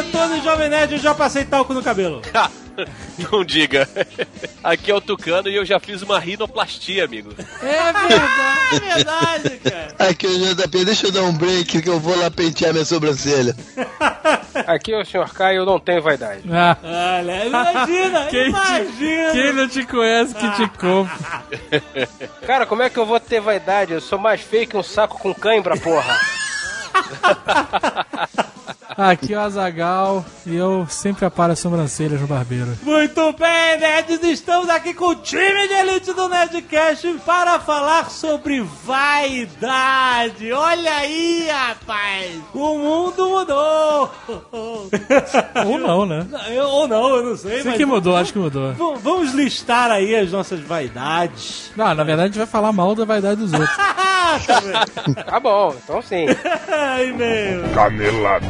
Antônio, 0.00 0.42
Jovem 0.42 0.68
Nerd, 0.68 0.92
eu 0.94 0.98
já 0.98 1.14
passei 1.14 1.44
talco 1.44 1.74
no 1.74 1.82
cabelo. 1.82 2.22
Não 3.30 3.44
diga. 3.44 3.86
Aqui 4.64 4.90
é 4.90 4.94
o 4.94 5.00
Tucano 5.00 5.48
e 5.48 5.56
eu 5.56 5.64
já 5.66 5.78
fiz 5.78 6.00
uma 6.00 6.18
rinoplastia, 6.18 7.04
amigo. 7.04 7.34
É 7.62 7.92
verdade, 7.92 8.74
é 8.74 8.94
verdade, 8.94 9.50
cara. 9.58 10.10
Aqui 10.10 10.26
é 10.26 10.30
o 10.30 10.54
JP, 10.54 10.84
deixa 10.86 11.06
eu 11.08 11.12
dar 11.12 11.22
um 11.22 11.36
break 11.36 11.82
que 11.82 11.88
eu 11.88 12.00
vou 12.00 12.18
lá 12.18 12.30
pentear 12.30 12.72
minha 12.72 12.84
sobrancelha. 12.84 13.54
Aqui 14.66 14.92
é 14.92 14.98
o 15.00 15.04
Sr. 15.04 15.32
K 15.32 15.52
e 15.52 15.56
eu 15.56 15.66
não 15.66 15.78
tenho 15.78 16.02
vaidade. 16.02 16.42
Ah, 16.50 16.76
Olha, 16.82 17.46
imagina, 17.46 18.26
quem, 18.26 18.48
imagina. 18.48 19.30
te, 19.30 19.32
quem 19.32 19.52
não 19.52 19.68
te 19.68 19.84
conhece 19.86 20.34
que 20.34 20.50
te 20.52 20.68
compra. 20.78 21.44
Cara, 22.46 22.66
como 22.66 22.82
é 22.82 22.88
que 22.90 22.98
eu 22.98 23.06
vou 23.06 23.20
ter 23.20 23.40
vaidade? 23.40 23.92
Eu 23.92 24.00
sou 24.00 24.18
mais 24.18 24.40
feio 24.40 24.66
que 24.66 24.76
um 24.76 24.82
saco 24.82 25.18
com 25.18 25.34
cãibra, 25.34 25.76
porra. 25.76 26.18
Aqui 29.02 29.32
é 29.32 29.38
o 29.38 29.40
Azagal 29.40 30.24
e 30.44 30.54
eu 30.54 30.86
sempre 30.86 31.24
aparo 31.24 31.52
as 31.54 31.58
sobrancelhas 31.58 32.20
no 32.20 32.26
barbeiro. 32.26 32.76
Muito 32.82 33.32
bem, 33.32 33.78
nerds, 33.80 34.22
estamos 34.24 34.68
aqui 34.68 34.92
com 34.92 35.06
o 35.06 35.14
time 35.14 35.68
de 35.68 35.72
elite 35.74 36.12
do 36.12 36.28
Nerdcast 36.28 37.08
para 37.24 37.58
falar 37.60 38.10
sobre 38.10 38.60
vaidade. 38.84 40.52
Olha 40.52 40.92
aí, 40.96 41.48
rapaz, 41.48 42.40
o 42.52 42.74
mundo 42.78 43.26
mudou. 43.26 44.10
Ou 45.66 45.78
não, 45.78 46.04
né? 46.04 46.26
Eu- 46.50 46.68
Ou 46.68 46.86
não, 46.88 47.08
eu 47.16 47.22
não 47.24 47.36
sei, 47.38 47.62
mas 47.64 47.76
que 47.76 47.86
mudou, 47.86 48.16
acho 48.16 48.32
que 48.34 48.38
mudou. 48.38 48.74
vamos 49.02 49.32
listar 49.32 49.90
aí 49.90 50.14
as 50.14 50.30
nossas 50.30 50.60
vaidades. 50.60 51.70
Não, 51.74 51.94
na 51.94 52.04
verdade 52.04 52.22
a 52.22 52.26
gente 52.26 52.38
vai 52.38 52.46
falar 52.46 52.70
mal 52.72 52.94
da 52.94 53.04
vaidade 53.06 53.40
dos 53.40 53.52
outros. 53.52 53.76
Tá? 53.76 53.96
Tá 55.26 55.40
bom, 55.40 55.74
então 55.82 56.00
sim. 56.02 56.26
Ai, 56.70 57.06
meu. 57.12 57.68
Canelada. 57.74 58.46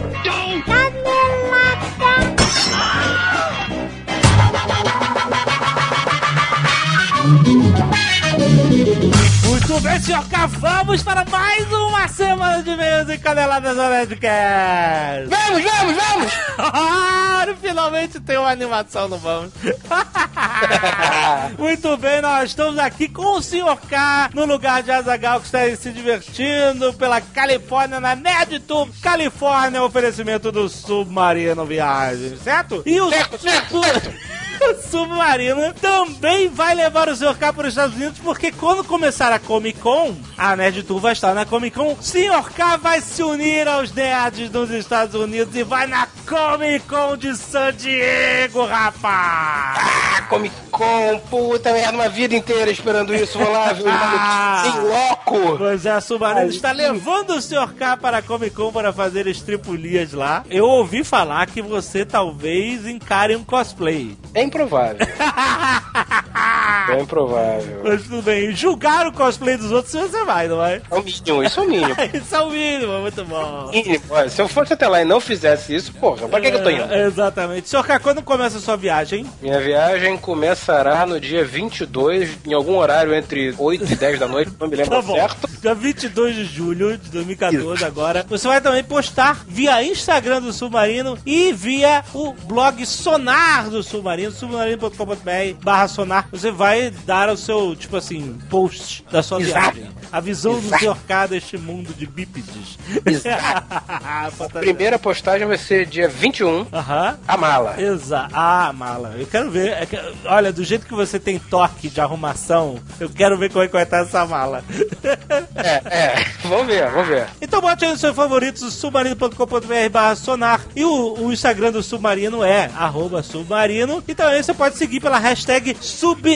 Thank 8.42 9.14
you. 9.14 9.29
Muito 9.50 9.80
bem, 9.80 10.00
senhor 10.00 10.24
K, 10.28 10.46
vamos 10.46 11.02
para 11.02 11.24
mais 11.24 11.72
uma 11.72 12.06
semana 12.06 12.62
de 12.62 12.76
meios 12.76 13.08
e 13.08 13.18
caneladas 13.18 13.74
do 13.74 13.82
Nerdcast. 13.82 15.28
Vamos, 15.28 15.64
vamos, 15.64 15.96
vamos! 15.96 16.32
Ah, 16.72 17.46
finalmente 17.60 18.20
tem 18.20 18.36
uma 18.36 18.50
animação 18.50 19.08
no 19.08 19.18
Vamos. 19.18 19.52
Muito 21.58 21.96
bem, 21.96 22.20
nós 22.20 22.50
estamos 22.50 22.78
aqui 22.78 23.08
com 23.08 23.38
o 23.38 23.42
Sr. 23.42 23.76
K 23.88 24.30
no 24.34 24.44
lugar 24.44 24.82
de 24.82 24.92
Azagal 24.92 25.40
que 25.40 25.46
está 25.46 25.58
se 25.74 25.90
divertindo 25.90 26.92
pela 26.94 27.20
Califórnia 27.20 27.98
na 27.98 28.14
Nerd 28.14 28.60
Tour 28.60 28.88
Califórnia, 29.02 29.82
oferecimento 29.82 30.52
do 30.52 30.68
Submarino 30.68 31.64
Viagem, 31.64 32.36
certo? 32.36 32.82
E 32.86 33.00
o 33.00 33.08
o 33.08 33.10
Submarino 34.90 35.72
também 35.74 36.48
vai 36.48 36.74
levar 36.74 37.08
o 37.08 37.16
Sr. 37.16 37.36
K 37.38 37.52
para 37.52 37.62
os 37.66 37.68
Estados 37.72 37.96
Unidos, 37.96 38.18
porque 38.18 38.52
quando 38.52 38.84
começar 38.84 39.32
a 39.32 39.38
Comic 39.38 39.78
Con, 39.80 40.14
a 40.36 40.56
Nerd 40.56 40.82
Tour 40.82 41.00
vai 41.00 41.12
estar 41.12 41.34
na 41.34 41.44
Comic 41.44 41.76
Con, 41.76 41.96
Sr. 42.00 42.50
K 42.54 42.76
vai 42.76 43.00
se 43.00 43.22
unir 43.22 43.66
aos 43.68 43.92
nerds 43.92 44.50
dos 44.50 44.70
Estados 44.70 45.14
Unidos 45.14 45.54
e 45.54 45.62
vai 45.62 45.86
na 45.86 46.06
Comic 46.26 46.86
Con 46.86 47.16
de 47.16 47.36
San 47.36 47.72
Diego, 47.74 48.64
rapaz! 48.64 49.78
Ah, 49.80 50.22
Comic 50.28 50.54
Con, 50.70 51.18
puta 51.30 51.72
merda, 51.72 51.92
uma 51.96 52.08
vida 52.08 52.34
inteira 52.34 52.70
esperando 52.70 53.14
isso. 53.14 53.38
Vou 53.38 53.50
lá 53.50 53.72
ver 53.72 53.82
o 53.84 53.90
Ah. 53.90 54.62
em 54.66 54.88
loco. 54.88 55.58
Pois 55.58 55.84
é, 55.86 55.90
a 55.90 56.00
Submarino 56.00 56.48
está 56.50 56.72
levando 56.72 57.30
o 57.30 57.40
Sr. 57.42 57.74
K 57.74 57.96
para 57.96 58.18
a 58.18 58.22
Comic 58.22 58.54
Con 58.54 58.72
para 58.72 58.92
fazer 58.92 59.26
estripulias 59.26 60.12
lá. 60.12 60.44
Eu 60.50 60.66
ouvi 60.66 61.02
falar 61.04 61.46
que 61.46 61.60
você 61.62 62.04
talvez 62.04 62.86
encare 62.86 63.34
um 63.36 63.44
cosplay. 63.44 64.16
É 64.34 64.42
improvável. 64.50 64.96
É 66.90 67.00
improvável. 67.00 67.80
Mas 67.84 68.02
tudo 68.02 68.22
bem, 68.22 68.52
julgar 68.52 69.06
o 69.06 69.12
cosplay 69.12 69.56
dos 69.56 69.70
outros 69.70 69.92
você 69.92 70.24
vai, 70.24 70.48
não 70.48 70.56
vai? 70.56 70.82
É 70.90 70.94
o 70.94 71.02
mínimo, 71.02 71.42
isso 71.44 71.60
é 71.60 71.62
o 71.62 71.68
mínimo. 71.68 71.96
Isso 72.14 72.34
é 72.34 72.40
o 72.40 72.50
mínimo, 72.50 73.00
muito 73.00 73.24
bom. 73.24 73.70
Mínimo. 73.70 74.02
Se 74.28 74.42
eu 74.42 74.48
fosse 74.48 74.72
até 74.72 74.88
lá 74.88 75.02
e 75.02 75.04
não 75.04 75.20
fizesse 75.20 75.74
isso, 75.74 75.92
porra, 75.94 76.28
pra 76.28 76.40
que, 76.40 76.50
que 76.50 76.56
eu 76.56 76.62
tô 76.62 76.70
indo? 76.70 76.92
É, 76.92 77.06
exatamente. 77.06 77.68
Sr. 77.68 77.84
K, 77.84 77.98
quando 78.00 78.22
começa 78.22 78.58
a 78.58 78.60
sua 78.60 78.76
viagem? 78.76 79.26
Minha 79.40 79.60
viagem 79.60 80.16
começará 80.16 81.06
no 81.06 81.20
dia 81.20 81.44
22, 81.44 82.38
em 82.46 82.52
algum 82.52 82.76
horário 82.76 83.14
entre 83.14 83.54
8 83.56 83.92
e 83.92 83.96
10 83.96 84.18
da 84.18 84.28
noite, 84.28 84.52
não 84.58 84.68
me 84.68 84.76
lembro 84.76 84.90
Tá 85.00 85.02
bom. 85.02 85.14
certo. 85.14 85.48
Dia 85.60 85.74
22 85.74 86.34
de 86.34 86.44
julho 86.44 86.96
de 86.98 87.10
2014 87.10 87.84
agora. 87.84 88.24
Você 88.28 88.46
vai 88.48 88.60
também 88.60 88.82
postar 88.84 89.44
via 89.46 89.82
Instagram 89.84 90.40
do 90.42 90.52
Submarino 90.52 91.16
e 91.24 91.52
via 91.52 92.02
o 92.14 92.32
blog 92.32 92.84
Sonar 92.86 93.68
do 93.70 93.82
Submarino, 93.82 94.32
submarino.com.br 94.32 95.62
barra 95.62 95.88
sonar. 95.88 96.28
Você 96.32 96.50
vai 96.60 96.90
dar 97.06 97.30
o 97.30 97.38
seu, 97.38 97.74
tipo 97.74 97.96
assim, 97.96 98.38
post 98.50 99.02
da 99.10 99.22
sua 99.22 99.40
Exato. 99.40 99.76
viagem. 99.76 99.90
A 100.12 100.20
visão 100.20 100.60
do 100.60 100.68
Sr. 100.68 100.94
K 101.08 101.26
deste 101.28 101.56
mundo 101.56 101.94
de 101.94 102.04
bípedes. 102.04 102.78
Exato. 103.06 103.66
Fantasia. 104.36 104.60
Primeira 104.60 104.98
postagem 104.98 105.46
vai 105.46 105.56
ser 105.56 105.86
dia 105.86 106.06
21, 106.06 106.66
Aham. 106.70 107.18
a 107.26 107.36
mala. 107.38 107.80
Exato. 107.80 108.34
Ah, 108.34 108.74
mala. 108.74 109.14
Eu 109.16 109.26
quero 109.26 109.50
ver. 109.50 109.68
é 109.70 109.88
olha, 110.26 110.52
do 110.52 110.62
jeito 110.62 110.84
que 110.84 110.92
você 110.92 111.18
tem 111.18 111.38
toque 111.38 111.88
de 111.88 111.98
arrumação, 111.98 112.78
eu 112.98 113.08
quero 113.08 113.38
ver 113.38 113.50
como 113.50 113.64
é 113.64 113.66
que 113.66 113.72
vai 113.72 113.84
estar 113.84 114.02
essa 114.02 114.26
mala. 114.26 114.62
É, 115.54 115.82
é, 115.84 116.26
vamos 116.44 116.66
ver, 116.66 116.90
vamos 116.90 117.08
ver. 117.08 117.26
Então 117.40 117.60
bote 117.60 117.84
aí 117.84 117.90
nos 117.90 118.00
seus 118.00 118.16
favoritos, 118.16 118.72
submarino.com.br 118.74 119.88
barra 119.90 120.16
sonar. 120.16 120.60
E 120.74 120.84
o, 120.84 121.14
o 121.18 121.32
Instagram 121.32 121.72
do 121.72 121.82
Submarino 121.82 122.42
é 122.42 122.70
arroba 122.76 123.22
submarino. 123.22 124.02
E 124.08 124.14
também 124.14 124.42
você 124.42 124.54
pode 124.54 124.76
seguir 124.76 125.00
pela 125.00 125.18
hashtag 125.18 125.76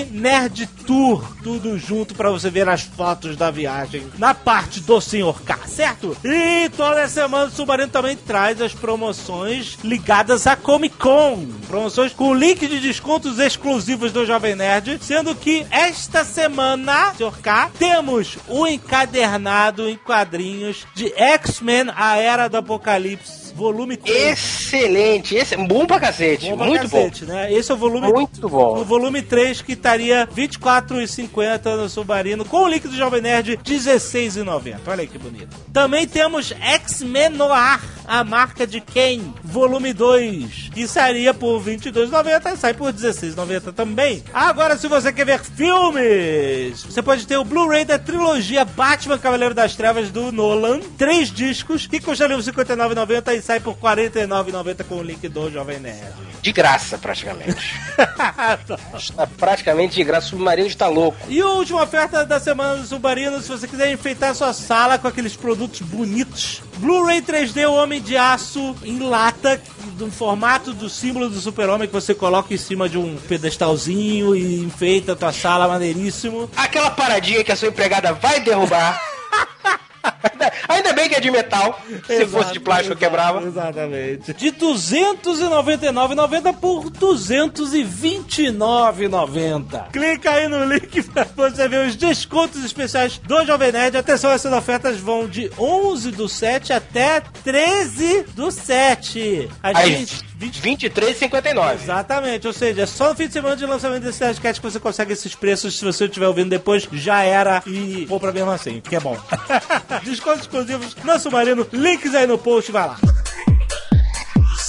SubNerdTour. 0.05 1.37
Tudo 1.43 1.79
junto 1.79 2.15
pra 2.15 2.31
você 2.31 2.51
ver 2.51 2.69
as 2.69 2.83
fotos 2.83 3.37
da 3.37 3.51
viagem 3.51 4.07
na 4.19 4.35
parte 4.35 4.81
do 4.81 5.01
Sr. 5.01 5.43
K, 5.45 5.59
certo? 5.67 6.17
E 6.25 6.71
toda 6.71 7.09
semana 7.09 7.47
o 7.47 7.51
Submarino 7.51 7.89
também 7.89 8.17
traz 8.17 8.61
as 8.61 8.73
promoções 8.73 9.79
ligadas 9.83 10.47
à 10.47 10.57
Comic 10.57 10.97
Con. 10.97 11.47
Promoções 11.67 12.13
com 12.13 12.35
link 12.35 12.67
de 12.67 12.81
descontos 12.81 13.39
exclusivos 13.39 14.13
do 14.13 14.25
Jovem 14.25 14.55
Nerd. 14.55 14.99
Sendo 15.03 15.35
que 15.35 15.67
esta 15.71 16.25
semana, 16.25 17.13
Sr. 17.15 17.39
K, 17.43 17.71
temos 17.79 18.39
o 18.49 18.67
encadernado 18.67 19.89
em 19.89 19.97
quadrinhos 19.97 20.87
de 20.95 21.13
X-Men 21.15 21.91
A 21.95 22.17
Era 22.17 22.49
do 22.49 22.57
Apocalipse, 22.57 23.44
volume 23.55 23.97
3. 23.97 24.33
Excelente, 24.33 25.35
esse, 25.35 25.57
bom 25.57 25.87
pra 25.87 26.01
cacete, 26.01 26.51
Bom 26.51 26.57
pra 26.57 26.67
muito 26.67 26.83
cacete, 26.83 27.25
né? 27.25 27.53
Esse 27.53 27.71
é 27.71 27.75
o 27.75 27.77
volume 27.77 28.09
bom. 28.09 28.19
Muito 28.21 28.49
bom. 28.49 28.81
o 28.81 28.85
volume 28.85 29.23
3 29.23 29.63
que 29.63 29.73
estaria 29.73 30.29
R$ 30.35 30.49
24,50 30.49 31.77
no 31.77 31.89
Submarino, 31.89 32.45
com 32.45 32.65
o 32.65 32.69
link 32.69 32.87
do 32.89 32.97
Jovem 32.97 33.21
Nerd, 33.21 33.53
R$ 33.53 33.59
16,90. 33.59 34.79
Olha 34.87 35.01
aí 35.03 35.07
que 35.07 35.19
bonito. 35.19 35.57
Também 35.73 36.07
temos 36.07 36.53
X-Men 36.61 37.31
Noir, 37.31 37.81
a 38.07 38.25
marca 38.25 38.67
de 38.67 38.81
quem? 38.81 39.33
Volume 39.43 39.93
2, 39.93 40.71
que 40.75 40.87
sairia 40.89 41.33
por 41.33 41.61
R$ 41.63 41.77
22,90 41.77 42.55
e 42.55 42.57
sai 42.57 42.75
por 42.75 42.87
R$ 42.87 42.93
16,90 42.93 43.73
também. 43.73 44.23
Agora, 44.33 44.77
se 44.77 44.89
você 44.89 45.13
quer 45.13 45.25
ver 45.25 45.41
filmes, 45.41 46.83
você 46.83 47.03
pode 47.03 47.27
ter 47.27 47.37
o 47.37 47.45
Blu-ray 47.45 47.85
da 47.85 47.99
trilogia 47.99 48.65
Batman 48.65 49.19
Cavaleiro 49.19 49.55
das 49.55 49.77
Trevas 49.77 50.11
do 50.11 50.33
Nolan, 50.33 50.81
três 50.99 51.31
discos, 51.31 51.87
que 51.87 52.01
custariam 52.01 52.41
R$ 52.41 52.45
59,90 52.45 53.37
e 53.37 53.43
sai 53.45 53.61
por 53.61 53.75
R$ 53.75 54.07
49,90 54.07 54.85
com 54.85 54.95
o 54.95 55.03
link 55.03 55.29
do 55.29 55.51
Jovem 55.51 55.79
Nerd. 55.79 56.15
De 56.41 56.51
graça, 56.51 56.97
praticamente. 56.97 57.79
Está 58.97 59.27
praticamente 59.27 59.97
de 59.97 60.03
graça, 60.05 60.29
o 60.29 60.31
submarino 60.31 60.67
está 60.67 60.89
louco. 60.89 61.19
E 61.29 61.43
a 61.43 61.47
última 61.49 61.83
oferta 61.83 62.25
da 62.25 62.41
semana 62.41 62.77
do 62.77 62.87
Submarino, 62.87 63.41
se 63.43 63.49
você 63.49 63.69
quiser 63.69 63.93
enfeitar 63.93 64.35
sua 64.35 64.55
sala 64.55 64.99
com 64.99 65.07
aqueles 65.09 65.37
produtos 65.37 65.81
bonitos. 65.83 66.63
Blu-ray 66.79 67.21
3D 67.21 67.69
o 67.69 67.75
Homem 67.75 68.01
de 68.01 68.17
Aço 68.17 68.75
em 68.83 68.99
lata, 68.99 69.61
no 69.99 70.11
formato 70.11 70.73
do 70.73 70.89
símbolo 70.89 71.29
do 71.29 71.39
super-homem 71.39 71.87
que 71.87 71.93
você 71.93 72.15
coloca 72.15 72.53
em 72.55 72.59
cima 72.59 72.89
de 72.89 72.97
um 72.97 73.17
pedestalzinho 73.17 74.35
e 74.35 74.61
enfeita 74.61 75.13
a 75.13 75.17
tua 75.17 75.33
sala, 75.33 75.69
maneiríssimo. 75.69 76.51
Aquela 76.57 76.91
paradinha 76.91 77.45
que 77.45 77.53
a 77.53 77.57
sua 77.57 77.69
empregada 77.69 78.15
vai 78.15 78.41
derrubar. 78.41 78.99
Ainda- 80.69 80.93
bem 80.95 81.09
que 81.09 81.15
é 81.17 81.21
de 81.21 81.31
metal. 81.31 81.81
Se 82.07 82.27
fosse 82.27 82.53
de 82.53 82.61
plástico, 82.61 82.95
quebrava. 82.97 83.43
Exatamente. 83.47 84.33
De 84.35 84.53
299,90 84.53 86.53
por 86.55 86.85
229,90. 86.91 89.91
Clica 89.93 90.31
aí 90.31 90.49
no 90.49 90.65
link 90.65 91.03
pra 91.03 91.27
você 91.37 91.69
ver 91.69 91.87
os 91.87 91.97
descontos 91.97 92.65
especiais 92.65 93.19
do 93.19 93.45
Jovem 93.45 93.73
Nerd. 93.73 93.97
Atenção, 93.97 94.31
essas 94.31 94.53
ofertas 94.53 94.99
vão 94.99 95.27
de 95.29 95.51
11 95.59 96.11
do 96.13 96.29
7 96.29 96.73
até 96.73 97.21
13 97.43 98.25
do 98.35 98.51
7. 98.51 99.49
A 99.63 99.77
Aí, 99.79 99.97
gente... 99.99 100.25
20 100.37 100.61
23,59. 100.61 101.75
Exatamente, 101.75 102.47
ou 102.47 102.53
seja, 102.53 102.83
é 102.83 102.87
só 102.87 103.11
no 103.11 103.15
fim 103.15 103.27
de 103.27 103.33
semana 103.33 103.57
de 103.57 103.67
lançamento 103.67 104.03
desse 104.03 104.23
Nerdcast 104.23 104.61
que 104.61 104.71
você 104.71 104.81
consegue 104.81 105.13
esses 105.13 105.35
preços. 105.35 105.79
Se 105.79 105.85
você 105.85 106.05
estiver 106.05 106.27
ouvindo 106.27 106.51
depois, 106.51 106.89
já 106.93 107.23
era 107.23 107.63
e 107.67 108.07
compra 108.09 108.33
mesmo 108.33 108.51
assim, 108.51 108.81
que 108.81 108.97
é 108.97 109.01
bom. 109.01 109.17
Descontos 110.05 110.43
exclusivos 110.43 110.97
no 110.97 111.19
Submarino, 111.19 111.67
links 111.73 112.15
aí 112.15 112.27
no 112.27 112.39
post, 112.39 112.73
vai 112.73 112.87
lá. 112.89 112.99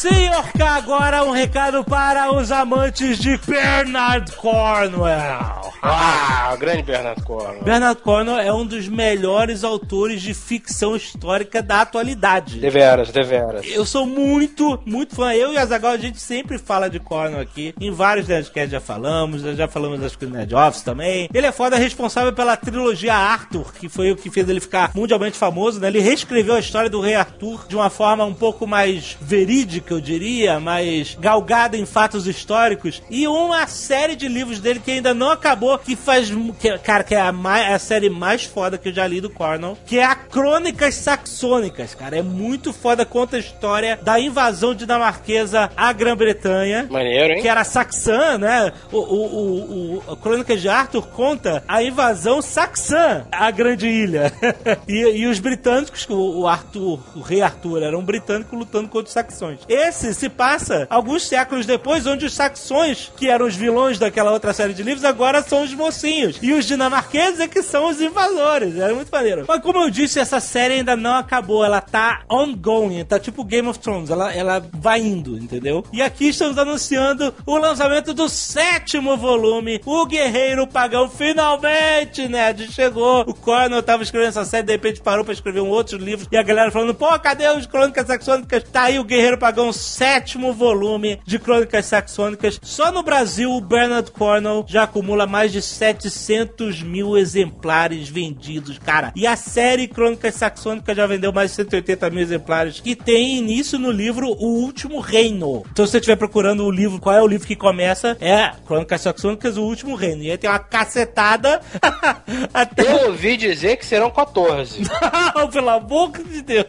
Senhor 0.08 0.52
K, 0.56 0.64
agora 0.64 1.24
um 1.24 1.32
recado 1.32 1.84
para 1.84 2.32
os 2.32 2.52
amantes 2.52 3.18
de 3.18 3.40
Bernard 3.40 4.32
Cornwell. 4.34 5.74
Ah, 5.82 6.52
o 6.54 6.58
grande 6.58 6.84
Bernardo 6.84 7.24
Corno. 7.24 7.64
Bernard 7.64 8.02
Cornwell 8.02 8.40
é 8.40 8.54
um 8.54 8.66
dos 8.66 8.88
melhores 8.88 9.64
autores 9.64 10.22
de 10.22 10.36
ficção 10.36 10.96
histórica 10.96 11.62
da 11.62 11.82
atualidade. 11.82 12.60
Deveras, 12.60 13.12
deveras. 13.12 13.66
Eu 13.68 13.84
sou 13.84 14.06
muito, 14.06 14.80
muito 14.86 15.16
fã. 15.16 15.34
Eu 15.34 15.54
e 15.54 15.58
a 15.58 15.66
Zagal, 15.66 15.94
a 15.94 15.98
gente 15.98 16.20
sempre 16.20 16.60
fala 16.60 16.88
de 16.88 17.00
Cornwell 17.00 17.42
aqui. 17.42 17.74
Em 17.82 17.92
vários 17.92 18.28
Nerdcasts 18.28 18.72
já 18.72 18.80
falamos, 18.80 19.42
já 19.42 19.68
falamos 19.68 20.00
das 20.00 20.16
Nerd 20.18 20.54
Office 20.54 20.84
também. 20.84 21.30
Ele 21.34 21.48
é 21.48 21.52
foda 21.52 21.78
responsável 21.78 22.32
pela 22.32 22.56
trilogia 22.56 23.16
Arthur, 23.16 23.74
que 23.74 23.90
foi 23.90 24.12
o 24.12 24.16
que 24.16 24.30
fez 24.30 24.48
ele 24.48 24.60
ficar 24.60 24.92
mundialmente 24.94 25.36
famoso, 25.38 25.80
né? 25.80 25.88
Ele 25.88 26.00
reescreveu 26.00 26.54
a 26.54 26.60
história 26.60 26.92
do 26.92 27.02
rei 27.02 27.16
Arthur 27.16 27.66
de 27.68 27.76
uma 27.76 27.90
forma 27.90 28.24
um 28.24 28.36
pouco 28.36 28.68
mais 28.68 29.18
verídica, 29.20 29.95
eu 29.96 30.02
diria, 30.02 30.60
mais 30.60 31.16
galgada 31.20 31.78
em 31.78 31.86
fatos 31.86 32.28
históricos. 32.28 33.02
E 33.10 33.28
uma 33.28 33.66
série 33.68 34.16
de 34.16 34.28
livros 34.28 34.60
dele 34.60 34.80
que 34.84 34.92
ainda 34.92 35.14
não 35.14 35.30
acabou, 35.32 35.78
que 35.78 35.96
faz. 35.96 36.32
Que, 36.60 36.78
cara, 36.80 37.04
que 37.04 37.16
é 37.16 37.20
a, 37.22 37.32
mai- 37.32 37.74
a 37.74 37.80
série 37.80 38.10
mais 38.10 38.44
foda 38.44 38.78
que 38.78 38.90
eu 38.90 38.94
já 38.94 39.08
li 39.08 39.20
do 39.22 39.30
Cornwell, 39.30 39.78
que 39.86 39.98
é 40.00 40.04
a 40.06 40.16
Crônicas 40.16 40.96
Saxônicas, 40.96 41.96
cara. 41.96 42.18
É 42.18 42.22
muito 42.22 42.72
foda, 42.74 43.06
conta 43.06 43.38
a 43.38 43.40
história 43.40 43.98
da 44.02 44.20
invasão 44.20 44.74
dinamarquesa 44.74 45.70
à 45.76 45.92
Grã-Bretanha 45.94 46.88
Maneiro, 46.90 47.34
hein? 47.34 47.42
que 47.42 47.48
era 47.48 47.64
saxã, 47.64 48.38
né? 48.38 48.72
O, 48.92 48.98
o, 48.98 49.26
o, 49.26 49.96
o- 50.08 50.14
a 50.14 50.16
Crônica 50.16 50.56
de 50.56 50.68
Arthur 50.70 51.08
conta 51.08 51.64
a 51.68 51.82
invasão 51.84 52.42
saxã 52.42 53.26
à 53.32 53.50
Grande 53.52 53.88
Ilha. 53.88 54.32
e, 54.88 55.22
e 55.22 55.28
os 55.28 55.40
britânicos, 55.40 56.06
o, 56.10 56.42
o 56.42 56.48
Arthur, 56.48 57.00
o 57.16 57.22
rei 57.22 57.42
Arthur, 57.42 57.82
era 57.84 57.98
um 57.98 58.04
britânico 58.04 58.56
lutando 58.56 58.88
contra 58.90 59.08
os 59.08 59.14
saxões. 59.14 59.60
Esse 59.76 60.14
se 60.14 60.30
passa 60.30 60.88
alguns 60.90 61.28
séculos 61.28 61.66
depois, 61.66 62.08
onde 62.08 62.26
os 62.26 62.34
saxões, 62.34 63.12
que 63.18 63.30
eram 63.30 63.46
os 63.46 63.56
vilões 63.56 64.00
daquela 64.00 64.32
outra 64.32 64.54
série 64.54 64.74
de 64.74 64.82
livros, 64.82 65.04
agora 65.04 65.42
são 65.42 65.64
os 65.64 65.74
mocinhos. 65.74 66.40
E 66.42 66.54
os 66.54 66.66
dinamarqueses 66.66 67.42
é 67.42 67.48
que 67.48 67.62
são 67.62 67.90
os 67.90 68.00
invasores. 68.00 68.78
Era 68.78 68.94
muito 68.94 69.10
maneiro. 69.12 69.44
Mas 69.46 69.62
como 69.62 69.80
eu 69.80 69.90
disse, 69.90 70.18
essa 70.20 70.40
série 70.40 70.76
ainda 70.76 70.96
não 70.96 71.16
acabou. 71.16 71.64
Ela 71.66 71.82
tá 71.82 72.22
ongoing, 72.32 73.04
tá 73.04 73.20
tipo 73.20 73.44
Game 73.44 73.68
of 73.68 73.78
Thrones. 73.80 74.10
Ela, 74.10 74.34
ela 74.34 74.66
vai 74.74 75.02
indo, 75.02 75.38
entendeu? 75.38 75.84
E 75.92 76.02
aqui 76.02 76.30
estamos 76.30 76.58
anunciando 76.58 77.34
o 77.46 77.58
lançamento 77.58 78.14
do 78.14 78.30
sétimo 78.30 79.18
volume, 79.18 79.82
O 79.86 80.06
Guerreiro 80.06 80.66
Pagão. 80.68 81.10
Finalmente, 81.10 82.28
Ned, 82.30 82.72
chegou. 82.72 83.22
O 83.28 83.34
Cornel 83.34 83.84
tava 83.84 84.04
escrevendo 84.04 84.30
essa 84.30 84.46
série, 84.46 84.66
de 84.66 84.72
repente 84.72 85.02
parou 85.02 85.26
pra 85.26 85.34
escrever 85.34 85.60
um 85.60 85.70
outro 85.70 85.98
livro. 85.98 86.28
E 86.32 86.38
a 86.38 86.44
galera 86.44 86.72
falando, 86.72 86.96
pô, 86.96 87.08
cadê 87.20 87.50
os 87.50 87.66
Crônicas 87.66 88.08
Saxônicas? 88.08 88.64
Tá 88.64 88.84
aí 88.84 89.00
o 89.00 89.04
Guerreiro 89.04 89.38
Pagão, 89.38 89.65
sétimo 89.74 90.54
volume 90.54 91.20
de 91.26 91.40
Crônicas 91.40 91.86
Saxônicas. 91.86 92.60
Só 92.62 92.92
no 92.92 93.04
Brasil, 93.04 93.52
o 93.52 93.62
Bernard 93.62 94.12
Cornell 94.12 94.66
já 94.68 94.84
acumula 94.84 95.26
mais 95.26 95.52
de 95.52 95.62
700 95.62 96.82
mil 96.82 97.18
exemplares 97.18 98.10
vendidos, 98.10 98.78
cara. 98.80 99.12
E 99.16 99.26
a 99.28 99.36
série 99.36 99.88
Crônicas 99.88 100.36
Saxônicas 100.36 100.96
já 100.96 101.08
vendeu 101.08 101.32
mais 101.32 101.52
de 101.52 101.58
180 101.58 102.10
mil 102.10 102.22
exemplares. 102.22 102.82
E 102.86 102.96
tem 102.96 103.38
início 103.38 103.78
no 103.78 103.92
livro 103.92 104.28
O 104.28 104.64
Último 104.64 105.00
Reino. 105.00 105.64
Então, 105.72 105.86
se 105.86 105.92
você 105.92 105.98
estiver 105.98 106.16
procurando 106.16 106.64
o 106.66 106.72
livro, 106.72 107.00
qual 107.00 107.16
é 107.16 107.22
o 107.22 107.28
livro 107.28 107.48
que 107.48 107.56
começa? 107.56 108.18
É 108.20 108.52
Crônicas 108.66 109.02
Saxônicas, 109.02 109.58
O 109.58 109.64
Último 109.64 109.96
Reino. 109.96 110.24
E 110.24 110.32
aí 110.32 110.38
tem 110.38 110.50
uma 110.50 110.60
cacetada 110.60 111.62
até 112.54 112.84
Eu 112.84 113.10
ouvi 113.10 113.38
dizer 113.38 113.78
que 113.78 113.86
serão 113.86 114.10
14. 114.10 114.82
não, 115.36 115.50
pelo 115.50 115.70
amor 115.70 116.12
de 116.12 116.42
Deus. 116.42 116.68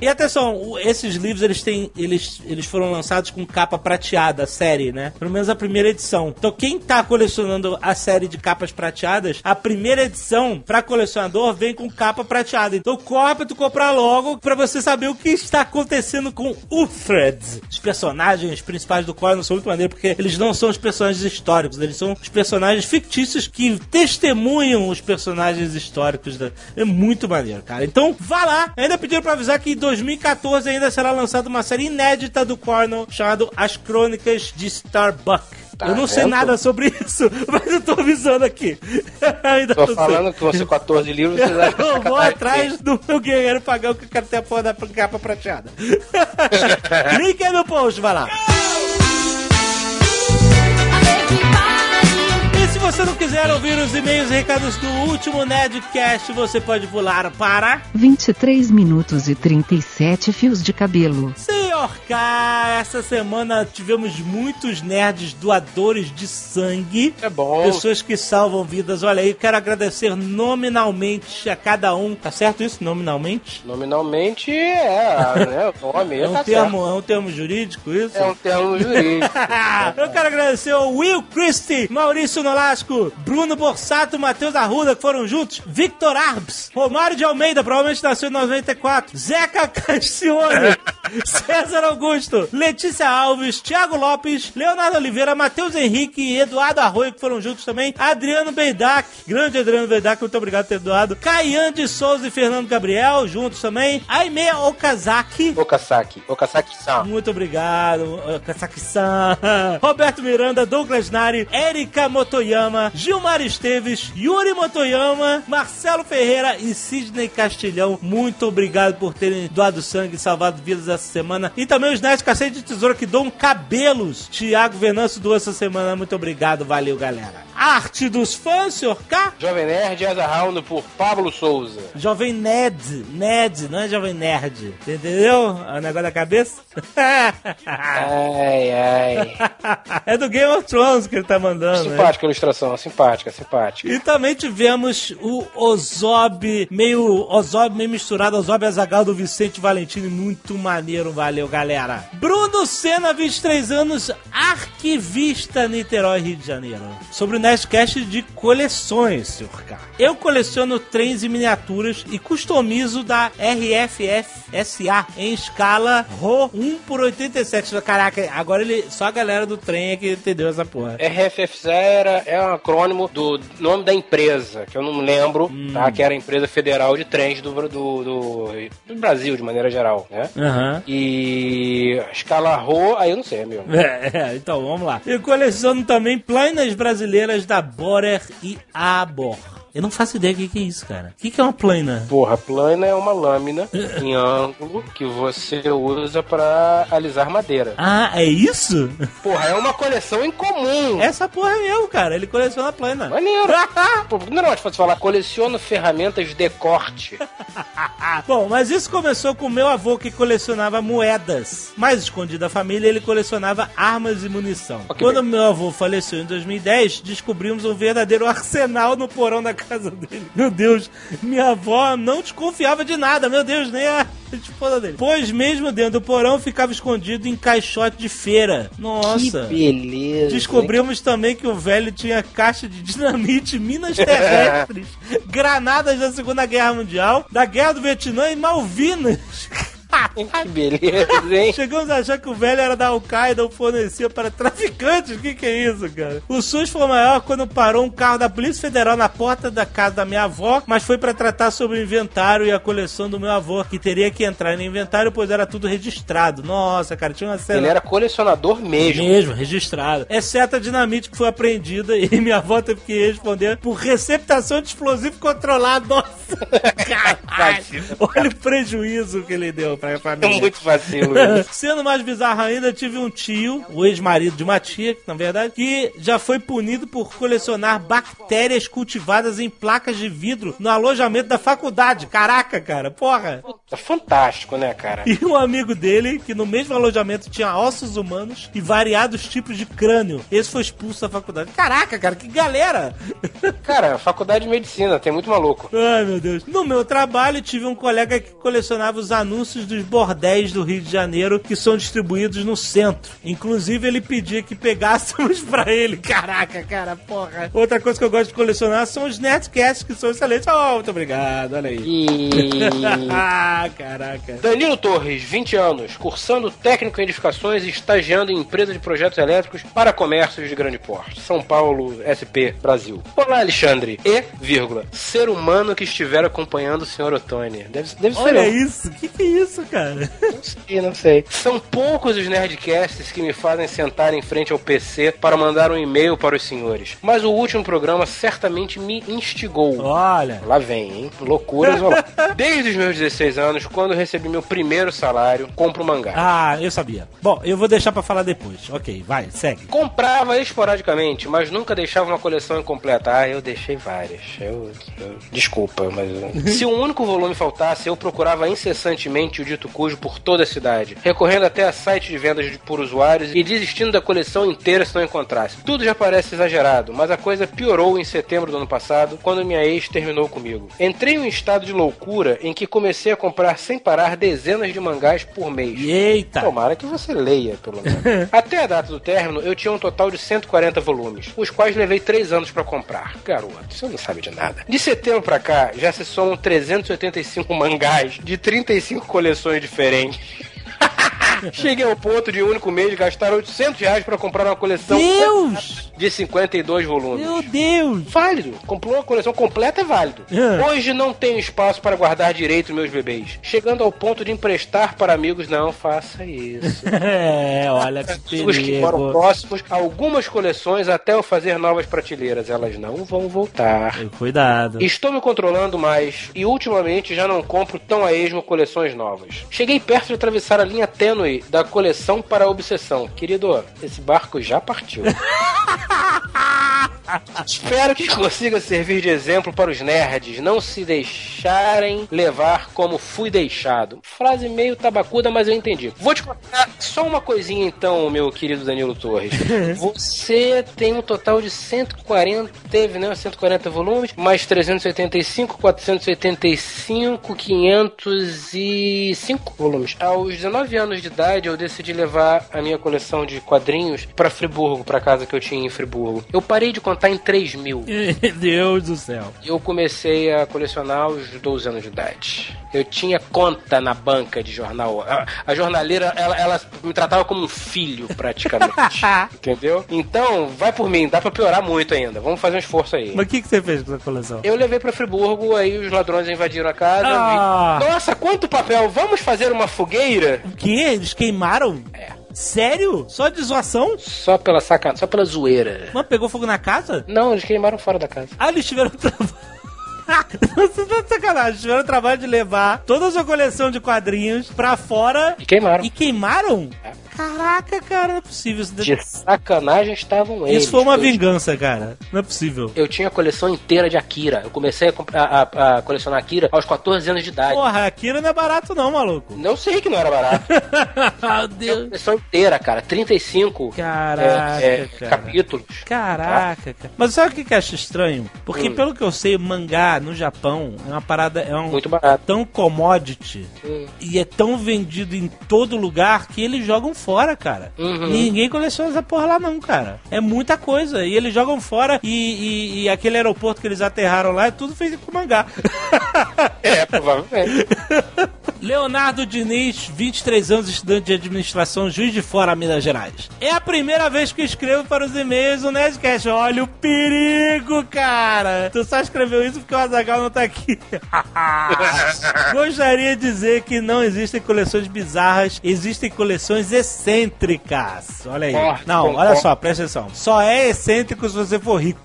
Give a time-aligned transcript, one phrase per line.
[0.00, 4.92] E atenção, esses livros eles têm, eles, eles foram lançados com capa prateada, a série,
[4.92, 5.12] né?
[5.18, 6.34] Pelo menos a primeira edição.
[6.36, 11.74] Então quem tá colecionando a série de capas prateadas, a primeira edição pra colecionador vem
[11.74, 12.76] com capa prateada.
[12.76, 17.38] Então corre pra tu comprar logo pra você saber o que está acontecendo com Uthred.
[17.70, 21.24] Os personagens principais do Core não são muito maneiros porque eles não são os personagens
[21.24, 26.36] históricos, eles são os personagens fictícios que testemunham os personagens históricos.
[26.36, 26.50] Da...
[26.76, 27.84] É muito maneiro, cara.
[27.84, 28.72] Então, vá lá.
[28.76, 33.06] Ainda pediram pra avisar que em 2014 ainda será lançada uma série inédita do Cornell
[33.10, 35.44] chamado As Crônicas de Starbuck.
[35.78, 38.76] Tá eu não sei nada sobre isso, mas eu tô avisando aqui.
[39.44, 42.16] ainda Tô não falando que vão ser 14 livros, vocês acham que é eu vou
[42.16, 45.70] atrás do meu guerreiro pagão que eu quero ter a porra da capa prateada.
[47.18, 48.28] Link aí no post, vai lá.
[52.68, 56.86] E se você não quiser ouvir os e-mails e recados do último Nerdcast, você pode
[56.88, 57.80] pular para...
[57.94, 61.32] 23 minutos e 37 fios de cabelo.
[61.34, 67.14] Senhor K, essa semana tivemos muitos nerds doadores de sangue.
[67.22, 67.62] É bom.
[67.62, 69.02] Pessoas que salvam vidas.
[69.02, 72.14] Olha aí, quero agradecer nominalmente a cada um.
[72.14, 72.84] Tá certo isso?
[72.84, 73.62] Nominalmente?
[73.64, 75.16] Nominalmente é,
[75.46, 75.72] né?
[75.80, 78.10] O nome É um, tá termo, é um termo jurídico isso?
[78.10, 78.26] certo.
[78.26, 79.38] É um termo jurídico.
[79.96, 85.62] Eu quero agradecer ao Will Christie, Maurício Nolasco, Bruno Borsato, Matheus Arruda, que foram juntos,
[85.64, 90.76] Victor Arbs, Romário de Almeida, provavelmente nasceu em 94, Zeca Castione,
[91.24, 97.40] César Augusto, Letícia Alves, Thiago Lopes, Leonardo Oliveira, Matheus Henrique e Eduardo Arroio, que foram
[97.40, 102.26] juntos também, Adriano Beidac, grande Adriano Beidac, muito obrigado por ter doado, Caian de Souza
[102.26, 106.24] e Fernando Gabriel, juntos também, Aime Okazaki, Okasaki.
[106.26, 107.04] Okasaki-san.
[107.04, 109.38] muito obrigado, Kasaki-san.
[109.80, 112.47] Roberto Miranda, Douglas Nari, Erika Motoyama,
[112.94, 117.98] Gilmar Esteves, Yuri Motoyama, Marcelo Ferreira e Sidney Castilhão.
[118.00, 121.52] Muito obrigado por terem doado sangue e salvado vidas essa semana.
[121.56, 124.28] E também os Nerds Cacete de Tesoura que doam cabelos.
[124.30, 125.96] Tiago Venâncio doou essa semana.
[125.96, 127.47] Muito obrigado, valeu, galera.
[127.58, 129.34] Arte dos fãs, senhor K?
[129.38, 131.80] Jovem Nerd Asa Round por Pablo Souza.
[131.96, 133.04] Jovem Ned.
[133.12, 134.74] Ned, não é Jovem Nerd.
[134.86, 135.48] Entendeu?
[135.50, 136.62] O negócio da cabeça?
[137.66, 139.36] Ai, ai.
[140.06, 141.84] é do Game of Thrones que ele tá mandando.
[141.84, 141.90] né?
[141.90, 143.88] Simpática a ilustração, simpática, simpática.
[143.92, 150.56] E também tivemos o Ozob, meio Ozob, meio misturado, Ozob Azagal do Vicente Valentini, muito
[150.56, 152.04] maneiro, valeu galera.
[152.14, 156.82] Bruno Senna, 23 anos, arquivista Niterói, Rio de Janeiro.
[157.10, 159.78] Sobre o Nerdcast de coleções, senhor K.
[159.98, 167.00] Eu coleciono trens e miniaturas e customizo da RFF SA em escala RO 1 por
[167.00, 167.80] 87.
[167.80, 170.98] Caraca, agora ele, só a galera do trem é que entendeu essa porra.
[171.00, 175.90] RFFZ era, é um acrônimo do nome da empresa, que eu não lembro, tá?
[175.90, 178.52] Que era a empresa federal de trens do, do, do,
[178.86, 180.28] do Brasil, de maneira geral, né?
[180.36, 180.82] Aham.
[180.86, 183.64] E a escala RO, aí eu não sei, meu.
[183.88, 185.00] É, é, então vamos lá.
[185.06, 189.57] Eu coleciono também planas brasileiras da Borer e Abor.
[189.78, 191.14] Eu não faço ideia do que, que é isso, cara.
[191.16, 192.04] O que, que é uma plana?
[192.08, 193.68] Porra, plana é uma lâmina
[194.02, 197.74] em ângulo que você usa pra alisar madeira.
[197.78, 198.90] Ah, é isso?
[199.22, 201.00] Porra, é uma coleção em comum.
[201.00, 202.16] Essa porra é meu, cara.
[202.16, 203.08] Ele coleciona plana.
[203.08, 203.52] Maneiro.
[204.10, 207.16] Pô, não é mais fácil falar, coleciono ferramentas de corte.
[208.26, 211.72] Bom, mas isso começou com meu avô que colecionava moedas.
[211.76, 214.80] Mais escondido da família, ele colecionava armas e munição.
[214.88, 219.67] Ok, Quando meu avô faleceu em 2010, descobrimos um verdadeiro arsenal no porão da casa
[219.76, 220.26] dele.
[220.34, 220.90] Meu Deus,
[221.22, 224.94] minha avó não desconfiava de nada, meu Deus, nem a esposa dele.
[224.98, 228.70] Pois mesmo dentro do porão ficava escondido em caixote de feira.
[228.78, 229.42] Nossa.
[229.42, 230.34] beleza.
[230.34, 234.86] Descobrimos também que o velho tinha caixa de dinamite, minas terrestres,
[235.26, 239.18] granadas da Segunda Guerra Mundial, da Guerra do Vietnã e Malvinas.
[240.14, 241.52] Que beleza, hein?
[241.52, 245.16] Chegamos a achar que o velho era da Al-Qaeda ou fornecia para traficantes.
[245.16, 246.22] O que, que é isso, cara?
[246.28, 249.96] O susto foi maior quando parou um carro da Polícia Federal na porta da casa
[249.96, 253.30] da minha avó, mas foi para tratar sobre o inventário e a coleção do meu
[253.30, 256.42] avô, que teria que entrar no inventário, pois era tudo registrado.
[256.42, 257.60] Nossa, cara, tinha uma cena.
[257.60, 259.04] Ele era colecionador mesmo.
[259.04, 260.06] Mesmo, registrado.
[260.10, 264.68] Exceto a dinamite que foi apreendida e minha avó teve que responder por receptação de
[264.68, 265.88] explosivo controlado.
[265.88, 266.36] Nossa,
[266.86, 267.84] caralho.
[268.00, 270.38] Olha o prejuízo que ele deu pra É família.
[270.40, 271.14] muito vacilo.
[271.14, 271.44] né?
[271.50, 275.92] Sendo mais bizarro ainda, tive um tio, o ex-marido de uma tia, na verdade, que
[275.98, 282.06] já foi punido por colecionar bactérias cultivadas em placas de vidro no alojamento da faculdade.
[282.06, 283.42] Caraca, cara, porra.
[283.70, 285.04] É fantástico, né, cara?
[285.06, 289.64] E um amigo dele, que no mesmo alojamento tinha ossos humanos e variados tipos de
[289.66, 290.20] crânio.
[290.30, 291.50] Esse foi expulso da faculdade.
[291.52, 292.94] Caraca, cara, que galera!
[293.62, 295.70] Cara, faculdade de medicina, tem muito maluco.
[295.74, 296.44] Ai, meu Deus.
[296.46, 300.90] No meu trabalho, tive um colega que colecionava os anúncios dos bordéis do Rio de
[300.90, 303.12] Janeiro que são distribuídos no centro.
[303.24, 305.96] Inclusive, ele pedia que pegássemos pra ele.
[305.98, 307.50] Caraca, cara, porra.
[307.52, 310.46] Outra coisa que eu gosto de colecionar são os Nerdcasts, que são excelentes.
[310.48, 311.78] Oh, muito obrigado, olha aí.
[311.78, 312.30] E...
[313.10, 314.34] ah, caraca.
[314.42, 319.62] Danilo Torres, 20 anos, cursando técnico em edificações e estagiando em empresa de projetos elétricos
[319.62, 321.20] para comércios de grande porte.
[321.20, 323.02] São Paulo, SP, Brasil.
[323.16, 323.98] Olá, Alexandre.
[324.04, 327.14] E, vírgula, ser humano que estiver acompanhando o Sr.
[327.14, 327.64] Otoni.
[327.64, 328.66] Deve, deve ser Olha eu.
[328.66, 330.10] isso, que que é isso, cara?
[330.22, 331.24] Não sei, não sei.
[331.30, 335.76] São poucos os Nerdcasts que me fazem sentar em frente ao PC para mandar um
[335.78, 336.96] e-mail para os senhores.
[337.02, 339.80] Mas o último programa certamente me instigou.
[339.80, 340.40] Olha.
[340.46, 341.10] Lá vem, hein?
[341.20, 342.04] Loucuras vão lá.
[342.36, 346.12] Desde os meus 16 anos, quando eu recebi meu primeiro salário, compro mangá.
[346.16, 347.08] Ah, eu sabia.
[347.22, 348.68] Bom, eu vou deixar pra falar depois.
[348.70, 349.66] Ok, vai, segue.
[349.66, 353.14] Comprava esporadicamente, mas nunca deixava uma coleção incompleta.
[353.14, 354.20] Ah, eu deixei várias.
[354.40, 356.08] Eu, eu- desculpa, mas
[356.54, 360.96] se um único volume faltasse, eu procurava incessantemente o dito cujo por toda a cidade,
[361.02, 364.94] recorrendo até a site de vendas de- por usuários e desistindo da coleção inteira se
[364.94, 365.56] não encontrasse.
[365.64, 369.64] Tudo já parece exagerado, mas a coisa piorou em setembro do ano passado, quando minha
[369.64, 370.68] ex terminou comigo.
[370.78, 374.80] Entrei em um estado de loucura em que comecei a comprar sem parar dezenas de
[374.80, 375.78] mangás por mês.
[375.82, 376.40] Eita.
[376.42, 377.98] Tomara que você leia, pelo menos.
[378.32, 381.98] Até a data do término, eu tinha um total de 140 volumes, os quais levei
[382.00, 383.16] 3 anos pra comprar.
[383.24, 384.64] Garoto, você não sabe de nada.
[384.68, 390.18] De setembro pra cá, já se somam 385 mangás de 35 coleções diferentes.
[391.52, 395.90] Cheguei ao ponto de um único mês gastar 800 reais pra comprar uma coleção Deus!
[395.96, 397.26] de 52 volumes.
[397.26, 398.02] Meu Deus!
[398.08, 398.52] Válido.
[398.66, 400.22] Comprou uma coleção completa é válido.
[400.30, 400.64] É.
[400.66, 403.38] Hoje não tenho espaço para guardar direito meus bebês.
[403.42, 406.84] Chegando ao ponto de emprestar para amigos, não faça isso.
[407.00, 409.18] É, olha que Pessoas que foram perigo.
[409.18, 412.50] próximos, algumas coleções até eu fazer novas prateleiras.
[412.50, 413.96] Elas não vão voltar.
[414.18, 414.82] Cuidado.
[414.82, 419.44] Estou me controlando mais e ultimamente já não compro tão a esmo coleções novas.
[419.50, 423.08] Cheguei perto de atravessar a linha tênue da coleção para a obsessão.
[423.08, 425.04] Querido, esse barco já partiu.
[427.46, 433.30] Espero que consiga servir de exemplo para os nerds não se deixarem levar como fui
[433.30, 434.00] deixado.
[434.02, 435.92] Frase meio tabacuda, mas eu entendi.
[435.96, 439.32] Vou te contar só uma coisinha então, meu querido Danilo Torres.
[439.78, 443.14] Você tem um total de 140, teve, né?
[443.14, 449.96] 140 volumes, mais 385, 485, 505 volumes.
[450.00, 454.84] Aos 19 anos de idade, eu decidi levar a minha coleção de quadrinhos para Friburgo,
[454.84, 456.24] para casa que eu tinha em Friburgo.
[456.32, 457.84] Eu parei de contar em 3 mil.
[458.36, 459.32] Deus do céu.
[459.44, 462.58] Eu comecei a colecionar aos 12 anos de idade.
[462.72, 465.02] Eu tinha conta na banca de jornal.
[465.02, 468.74] A, a jornaleira, ela, ela me tratava como um filho, praticamente.
[469.34, 469.84] entendeu?
[469.88, 472.20] Então, vai por mim, dá pra piorar muito ainda.
[472.20, 473.12] Vamos fazer um esforço aí.
[473.14, 474.40] Mas o que, que você fez com a coleção?
[474.42, 477.08] Eu levei pra Friburgo, aí os ladrões invadiram a casa.
[477.08, 477.78] Ah.
[477.80, 478.88] Nossa, quanto papel!
[478.90, 480.42] Vamos fazer uma fogueira?
[480.44, 480.90] O quê?
[480.92, 481.82] Eles queimaram?
[481.92, 482.17] É.
[482.32, 483.06] Sério?
[483.08, 483.96] Só de zoação?
[483.98, 484.94] Só pela sacan...
[484.96, 485.88] só pela zoeira.
[485.92, 487.04] Mas pegou fogo na casa?
[487.08, 488.28] Não, eles queimaram fora da casa.
[488.38, 489.28] Ah, eles tiveram trabalho.
[490.56, 491.48] Você tá de sacanagem.
[491.50, 495.84] Eles tiveram trabalho de levar toda a sua coleção de quadrinhos pra fora E queimaram.
[495.84, 496.70] e queimaram?
[496.82, 496.92] É.
[497.18, 498.62] Caraca, cara, não é possível.
[498.62, 500.62] Isso, De sacanagem estavam eles.
[500.62, 501.96] Isso foi uma vingança, cara.
[502.12, 502.70] Não é possível.
[502.76, 504.42] Eu tinha a coleção inteira de Akira.
[504.44, 507.54] Eu comecei a, a- a- colecionar Akira aos 14 anos de idade.
[507.54, 509.34] Porra, Akira não é barato não, maluco.
[509.42, 510.44] Eu sei que não era barato.
[510.48, 511.84] Meu Tinha a Deus.
[511.88, 512.82] coleção inteira, cara.
[512.82, 515.10] 35 Caraca, é, é, cara.
[515.16, 515.66] capítulos.
[515.84, 516.92] Caraca, cara.
[516.96, 518.30] Mas sabe o que que eu acho estranho?
[518.44, 518.74] Porque Hum.
[518.76, 522.22] pelo que eu sei, mangá no Japão é uma parada, é um Muito barato.
[522.26, 523.86] tão commodity Hum.
[524.00, 527.72] e é tão vendido em todo lugar que eles jogam fora, cara.
[527.78, 528.08] Uhum.
[528.08, 529.98] Ninguém coleciona essa porra lá não, cara.
[530.10, 531.06] É muita coisa.
[531.06, 534.76] E eles jogam fora e, e- e aquele aeroporto que eles aterraram lá é tudo
[534.76, 535.46] feito com mangá.
[536.62, 537.66] É, provavelmente.
[538.60, 543.30] Leonardo Diniz, 23 anos, estudante de administração, juiz de fora, Minas Gerais.
[543.40, 546.28] É a primeira vez que eu escrevo para os e-mails do Nerdcast.
[546.28, 548.68] Olha o perigo, cara!
[548.72, 550.78] Tu só escreveu isso porque o Azagal não tá aqui.
[552.52, 558.26] Gostaria de dizer que não existem coleções bizarras, existem coleções excêntricas.
[558.26, 558.52] Olha aí.
[558.52, 560.08] Forte, não, olha só, presta atenção.
[560.12, 562.00] Só é excêntrico se você for rico.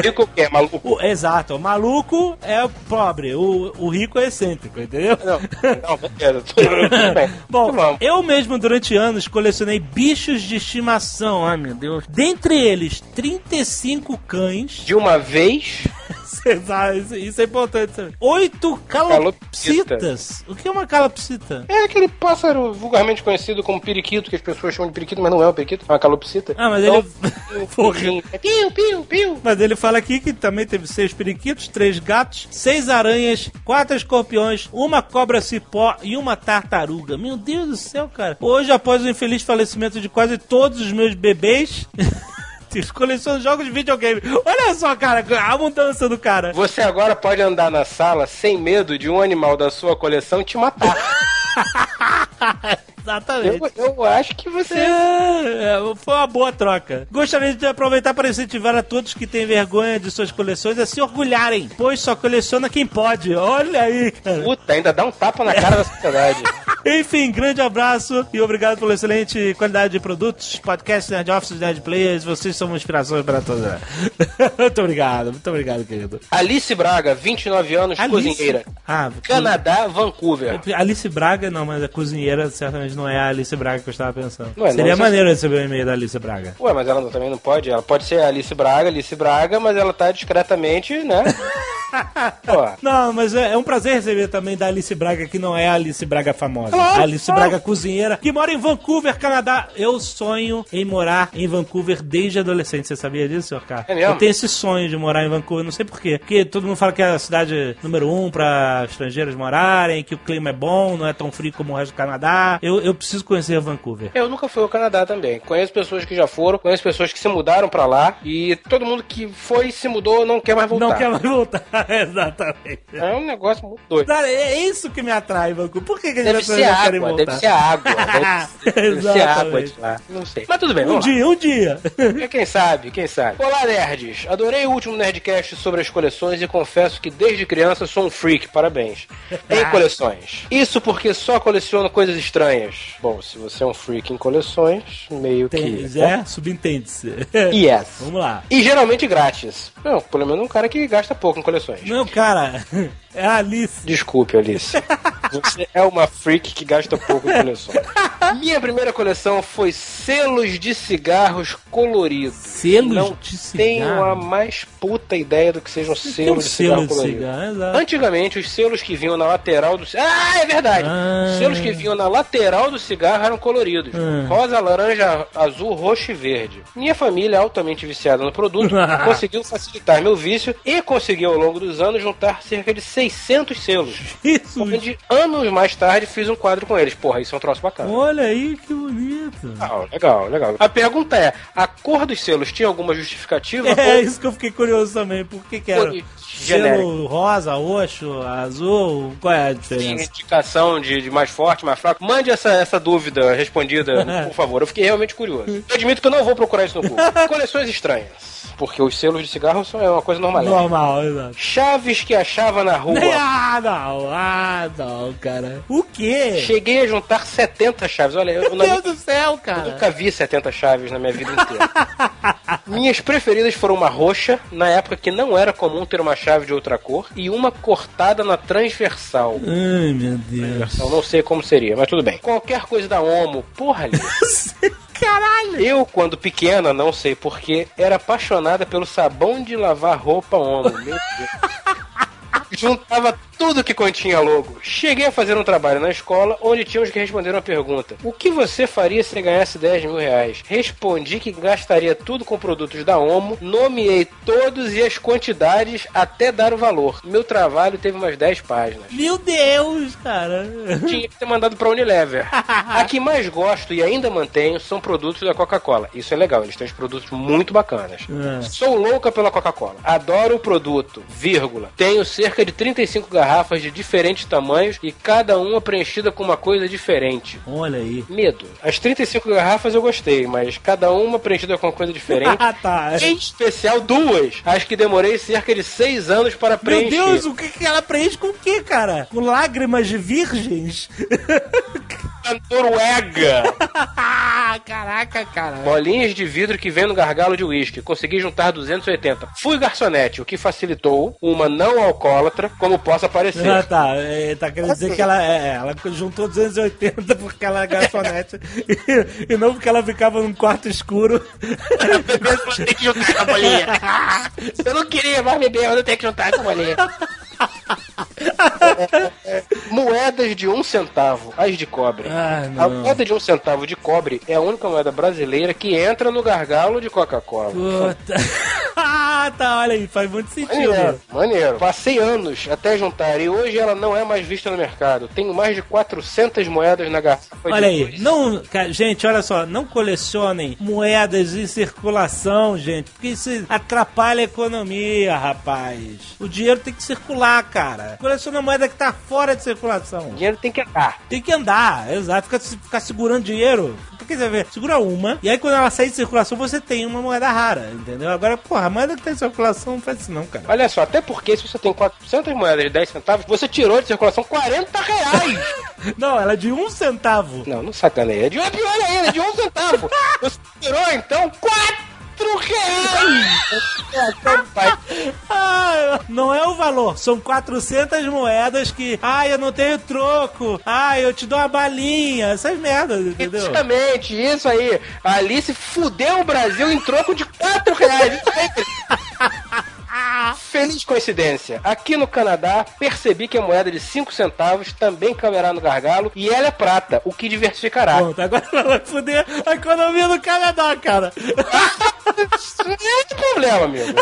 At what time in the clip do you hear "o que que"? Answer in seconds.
287.24-287.66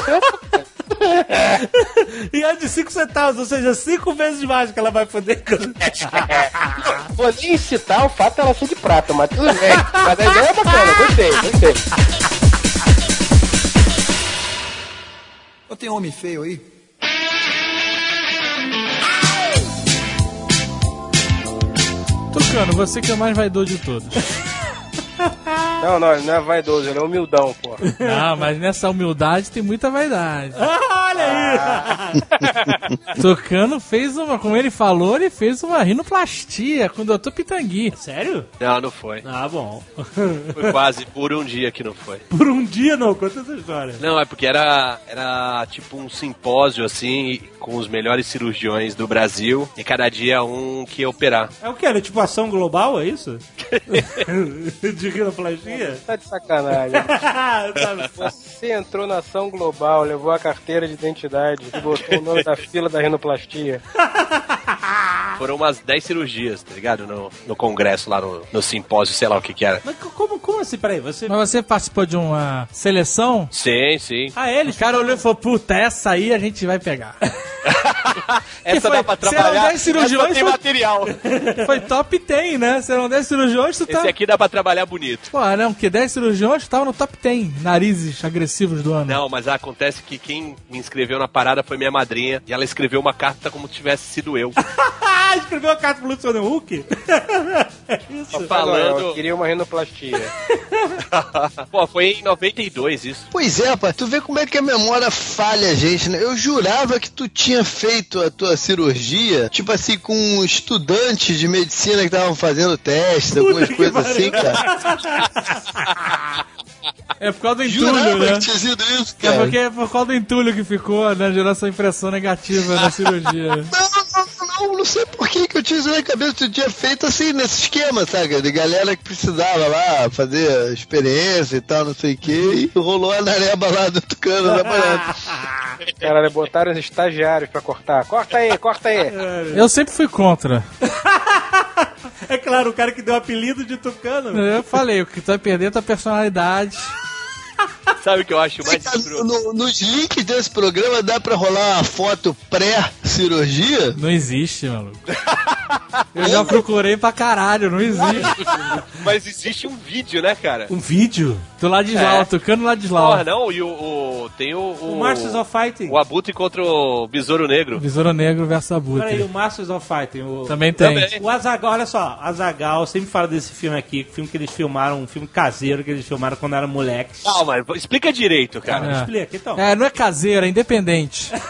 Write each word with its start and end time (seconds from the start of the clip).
É. 1.28 1.68
E 2.32 2.42
é 2.42 2.56
de 2.56 2.68
5 2.68 2.90
centavos, 2.92 3.38
ou 3.38 3.46
seja, 3.46 3.74
5 3.74 4.14
vezes 4.14 4.44
mais 4.44 4.70
que 4.70 4.78
ela 4.78 4.90
vai 4.90 5.06
foder. 5.06 5.42
Não, 5.50 7.14
Vou 7.14 7.32
nem 7.42 7.56
citar 7.56 8.04
o 8.04 8.08
fato 8.08 8.36
dela 8.36 8.54
ser 8.54 8.68
de 8.68 8.76
prata, 8.76 9.12
mas 9.12 9.28
tudo 9.30 9.42
bem. 9.42 9.72
Mas 9.92 10.20
a 10.20 10.24
ideia 10.24 10.48
é 10.48 10.52
bacana, 10.52 10.92
gostei, 10.94 11.30
gostei. 11.30 12.33
Ô, 15.68 15.76
tem 15.76 15.88
homem 15.88 16.12
feio 16.12 16.42
aí? 16.42 16.60
Tucano, 22.32 22.72
você 22.74 23.00
que 23.00 23.10
é 23.10 23.14
o 23.14 23.18
mais 23.18 23.36
vaidoso 23.36 23.66
de 23.66 23.78
todos. 23.78 24.08
Não, 25.84 26.00
não, 26.00 26.14
ele 26.14 26.22
não 26.26 26.34
é 26.34 26.40
vaidoso, 26.40 26.88
ele 26.88 26.98
é 26.98 27.02
humildão, 27.02 27.54
pô. 27.62 27.76
Ah, 28.00 28.34
mas 28.34 28.58
nessa 28.58 28.88
humildade 28.88 29.50
tem 29.50 29.62
muita 29.62 29.90
vaidade. 29.90 30.54
Ah, 30.56 31.10
olha 31.10 32.12
Tucano 33.20 33.78
fez 33.78 34.16
uma, 34.16 34.38
como 34.38 34.56
ele 34.56 34.70
falou, 34.70 35.16
ele 35.16 35.28
fez 35.28 35.62
uma 35.62 35.82
rinoplastia 35.82 36.88
com 36.88 37.02
o 37.02 37.04
Dr. 37.04 37.30
Pitangui. 37.30 37.92
Sério? 37.96 38.46
Não, 38.58 38.80
não 38.80 38.90
foi. 38.90 39.22
Ah, 39.26 39.46
bom. 39.48 39.82
Foi 40.54 40.72
quase 40.72 41.04
por 41.06 41.32
um 41.32 41.44
dia 41.44 41.70
que 41.70 41.84
não 41.84 41.92
foi. 41.92 42.18
Por 42.18 42.48
um 42.48 42.64
dia 42.64 42.96
não, 42.96 43.14
conta 43.14 43.40
essa 43.40 43.54
história. 43.54 43.94
Não, 44.00 44.18
é 44.18 44.24
porque 44.24 44.46
era, 44.46 44.98
era 45.06 45.66
tipo 45.70 45.98
um 45.98 46.08
simpósio, 46.08 46.84
assim, 46.84 47.40
com 47.58 47.76
os 47.76 47.88
melhores 47.88 48.26
cirurgiões 48.26 48.94
do 48.94 49.06
Brasil, 49.06 49.68
e 49.76 49.84
cada 49.84 50.08
dia 50.08 50.42
um 50.42 50.84
que 50.84 51.02
ia 51.02 51.08
operar. 51.08 51.50
É 51.62 51.68
o 51.68 51.74
que? 51.74 51.84
Era 51.84 52.00
tipo 52.00 52.20
ação 52.20 52.48
global, 52.48 53.00
é 53.00 53.06
isso? 53.06 53.38
De 54.96 55.08
rinoplastia? 55.08 55.73
Tá 56.06 56.16
de 56.16 56.24
sacanagem. 56.24 57.00
Sabe? 57.82 58.10
Você 58.14 58.72
entrou 58.72 59.06
na 59.06 59.18
ação 59.18 59.50
global, 59.50 60.02
levou 60.02 60.30
a 60.32 60.38
carteira 60.38 60.86
de 60.86 60.94
identidade 60.94 61.62
e 61.72 61.80
botou 61.80 62.18
o 62.18 62.22
nome 62.22 62.42
da 62.44 62.56
fila 62.56 62.88
da 62.88 63.00
rinoplastia. 63.00 63.80
Foram 65.38 65.56
umas 65.56 65.78
10 65.80 66.04
cirurgias, 66.04 66.62
tá 66.62 66.74
ligado? 66.74 67.06
No, 67.06 67.30
no 67.46 67.56
congresso 67.56 68.08
lá, 68.08 68.20
no, 68.20 68.42
no 68.52 68.62
simpósio, 68.62 69.14
sei 69.14 69.26
lá 69.28 69.36
o 69.36 69.42
que 69.42 69.52
que 69.52 69.64
era. 69.64 69.80
Mas 69.84 69.96
co- 69.96 70.10
como, 70.10 70.38
como 70.38 70.60
assim? 70.60 70.78
Peraí, 70.78 71.00
você... 71.00 71.26
Mas 71.28 71.50
você 71.50 71.62
participou 71.62 72.06
de 72.06 72.16
uma 72.16 72.68
seleção? 72.70 73.48
Sim, 73.50 73.98
sim. 73.98 74.32
Ah, 74.36 74.50
ele? 74.50 74.70
O 74.70 74.74
cara 74.74 74.98
olhou 74.98 75.14
e 75.14 75.18
falou, 75.18 75.34
puta, 75.36 75.74
essa 75.74 76.10
aí 76.10 76.32
a 76.32 76.38
gente 76.38 76.64
vai 76.66 76.78
pegar. 76.78 77.16
Essa 78.64 78.88
foi- 78.88 78.96
dá 78.96 79.04
pra 79.04 79.16
serão 79.16 79.30
trabalhar. 79.42 79.68
10 79.68 79.80
cirurgiões, 79.80 80.24
essa 80.30 80.34
tem 80.34 80.42
foi- 80.42 80.52
material. 80.52 81.04
Foi 81.66 81.80
top 81.80 82.18
10, 82.18 82.60
né? 82.60 82.82
Serão 82.82 83.08
10 83.08 83.26
cirurgiões, 83.26 83.76
tu 83.78 83.86
tá... 83.86 83.98
Esse 83.98 84.08
aqui 84.08 84.26
dá 84.26 84.36
pra 84.38 84.48
trabalhar 84.48 84.86
bonito. 84.86 85.30
Pô, 85.30 85.38
não, 85.56 85.72
porque 85.72 85.90
10 85.90 86.12
cirurgiões 86.12 86.68
tava 86.68 86.84
no 86.84 86.92
top 86.92 87.16
10 87.22 87.62
narizes 87.62 88.24
agressivos 88.24 88.82
do 88.82 88.92
ano. 88.92 89.06
Não, 89.06 89.28
mas 89.28 89.48
acontece 89.48 90.02
que 90.02 90.18
quem 90.18 90.56
me 90.70 90.78
inscreveu 90.78 91.18
na 91.18 91.28
parada 91.28 91.62
foi 91.62 91.76
minha 91.76 91.90
madrinha 91.90 92.42
e 92.46 92.52
ela 92.52 92.64
escreveu 92.64 93.00
uma 93.00 93.12
carta 93.12 93.50
como 93.50 93.68
se 93.68 93.74
tivesse 93.74 94.04
sido 94.04 94.36
eu. 94.38 94.52
Ah, 95.02 95.36
escreveu 95.38 95.70
a 95.70 95.76
carta 95.76 96.00
pro 96.00 96.10
Luciano 96.10 96.46
Huck? 96.46 96.84
é 97.88 98.00
isso. 98.10 98.32
Não, 98.32 98.40
eu 98.40 98.48
falando. 98.48 99.14
queria 99.14 99.34
uma 99.34 99.46
rinoplastia. 99.46 100.20
Pô, 101.70 101.86
foi 101.86 102.12
em 102.12 102.22
92 102.22 103.04
isso. 103.04 103.26
Pois 103.30 103.60
é, 103.60 103.68
rapaz, 103.68 103.96
tu 103.96 104.06
vê 104.06 104.20
como 104.20 104.38
é 104.38 104.46
que 104.46 104.58
a 104.58 104.62
memória 104.62 105.10
falha 105.10 105.70
a 105.70 105.74
gente, 105.74 106.08
né? 106.08 106.22
Eu 106.22 106.36
jurava 106.36 106.98
que 107.00 107.10
tu 107.10 107.28
tinha 107.28 107.64
feito 107.64 108.20
a 108.20 108.30
tua 108.30 108.56
cirurgia, 108.56 109.48
tipo 109.48 109.72
assim, 109.72 109.98
com 109.98 110.44
estudantes 110.44 111.38
de 111.38 111.48
medicina 111.48 111.98
que 111.98 112.06
estavam 112.06 112.34
fazendo 112.34 112.76
testes, 112.76 113.36
algumas 113.36 113.68
coisas 113.70 113.96
assim, 113.96 114.30
cara. 114.30 115.43
É 117.20 117.32
por 117.32 117.40
causa 117.40 117.56
do 117.56 117.64
entulho, 117.64 117.86
Jurava 117.88 118.18
né? 118.18 118.38
isso, 118.38 118.76
É 119.22 119.32
porque 119.32 119.58
é 119.58 119.70
por 119.70 119.90
causa 119.90 120.06
do 120.06 120.14
entulho 120.14 120.52
que 120.52 120.64
ficou, 120.64 121.14
né? 121.14 121.32
Gerou 121.32 121.52
essa 121.52 121.68
impressão 121.68 122.10
negativa 122.10 122.74
na 122.74 122.90
cirurgia. 122.90 123.64
Não, 124.14 124.26
não, 124.58 124.68
não, 124.68 124.78
não 124.78 124.84
sei 124.84 125.04
por 125.06 125.28
que, 125.28 125.48
que 125.48 125.58
eu 125.58 125.62
tinha 125.62 125.80
isso 125.80 125.90
na 125.90 126.02
cabeça. 126.02 126.34
Tu 126.34 126.48
tinha 126.50 126.70
feito 126.70 127.06
assim, 127.06 127.32
nesse 127.32 127.62
esquema, 127.62 128.06
sabe? 128.06 128.40
De 128.40 128.52
galera 128.52 128.94
que 128.96 129.02
precisava 129.02 129.66
lá 129.66 130.08
fazer 130.10 130.72
experiência 130.72 131.56
e 131.56 131.60
tal, 131.60 131.84
não 131.86 131.94
sei 131.94 132.14
o 132.14 132.16
que, 132.16 132.30
e 132.74 132.78
rolou 132.78 133.12
a 133.12 133.20
nareba 133.20 133.68
lá 133.68 133.88
do 133.88 134.00
Tucano 134.00 134.56
da 134.56 134.62
parada. 134.62 135.16
Caralho, 135.98 136.30
botaram 136.30 136.72
os 136.72 136.78
estagiários 136.78 137.50
pra 137.50 137.60
cortar. 137.60 138.04
Corta 138.04 138.36
aí, 138.36 138.56
corta 138.56 138.88
aí. 138.88 139.12
Eu 139.56 139.68
sempre 139.68 139.92
fui 139.92 140.06
contra. 140.06 140.62
É 142.28 142.36
claro, 142.38 142.70
o 142.70 142.72
cara 142.72 142.92
que 142.92 143.02
deu 143.02 143.14
o 143.14 143.16
apelido 143.18 143.64
de 143.64 143.76
Tucano. 143.76 144.38
Eu 144.38 144.62
falei, 144.62 145.02
o 145.02 145.06
que 145.06 145.20
tu 145.20 145.26
vai 145.26 145.38
perder 145.38 145.66
é 145.66 145.70
tua 145.70 145.82
personalidade. 145.82 146.76
Sabe 148.02 148.22
o 148.22 148.24
que 148.24 148.32
eu 148.34 148.40
acho 148.40 148.62
mais 148.66 148.84
escroto? 148.84 149.24
no- 149.24 149.52
nos 149.54 149.80
links 149.80 150.24
desse 150.24 150.50
programa 150.50 151.02
dá 151.02 151.18
pra 151.18 151.34
rolar 151.36 151.76
uma 151.76 151.84
foto 151.84 152.36
pré-cirurgia? 152.50 153.94
Não 153.96 154.10
existe, 154.10 154.66
maluco. 154.66 154.98
Eu 156.14 156.28
já 156.28 156.44
procurei 156.44 156.96
pra 156.96 157.12
caralho, 157.12 157.70
não 157.70 157.80
existe. 157.80 158.44
Mas 159.04 159.26
existe 159.26 159.66
um 159.66 159.76
vídeo, 159.76 160.20
né, 160.20 160.34
cara? 160.34 160.66
Um 160.70 160.78
vídeo? 160.78 161.40
Do 161.64 161.70
Ladislau, 161.70 162.20
É. 162.20 162.24
tocando 162.26 162.62
Ladislau. 162.64 163.06
Porra, 163.12 163.24
não, 163.24 163.50
e 163.50 163.62
o, 163.62 163.68
o- 163.68 164.30
tem 164.36 164.54
o, 164.54 164.60
O 164.72 164.98
Masters 164.98 165.34
of 165.34 165.50
Fighting. 165.50 165.88
o 165.90 165.96
Abutre 165.96 166.32
contra 166.32 166.62
o 166.62 167.06
Besouro 167.08 167.48
Negro. 167.48 167.80
Besouro 167.80 168.12
Negro 168.12 168.44
versus 168.44 168.68
Peraí, 168.68 168.78
Abutre. 169.14 169.22
o 169.22 169.28
Masters 169.28 169.70
of 169.70 169.86
Fighting. 169.86 170.22
O... 170.22 170.44
Também 170.46 170.72
tem. 170.72 170.88
Também. 170.88 171.08
O 171.22 171.28
Azagal, 171.28 171.72
olha 171.72 171.86
só, 171.86 172.18
Azagal 172.20 172.86
sempre 172.86 173.08
fala 173.08 173.26
desse 173.28 173.52
filme 173.52 173.78
aqui, 173.78 174.04
filme 174.12 174.28
que 174.28 174.36
eles 174.36 174.50
filmaram, 174.50 175.00
um 175.02 175.06
filme 175.06 175.26
caseiro 175.26 175.82
que 175.82 175.90
eles 175.90 176.06
filmaram 176.06 176.36
quando 176.36 176.54
eram 176.54 176.68
moleques. 176.68 177.22
Calma, 177.22 177.64
explica 177.74 178.12
direito, 178.12 178.60
cara. 178.60 178.90
É. 178.90 178.96
Explica, 178.98 179.36
então. 179.36 179.58
É, 179.58 179.74
não 179.74 179.86
é 179.86 179.90
caseiro, 179.90 180.44
é 180.44 180.48
independente. 180.48 181.32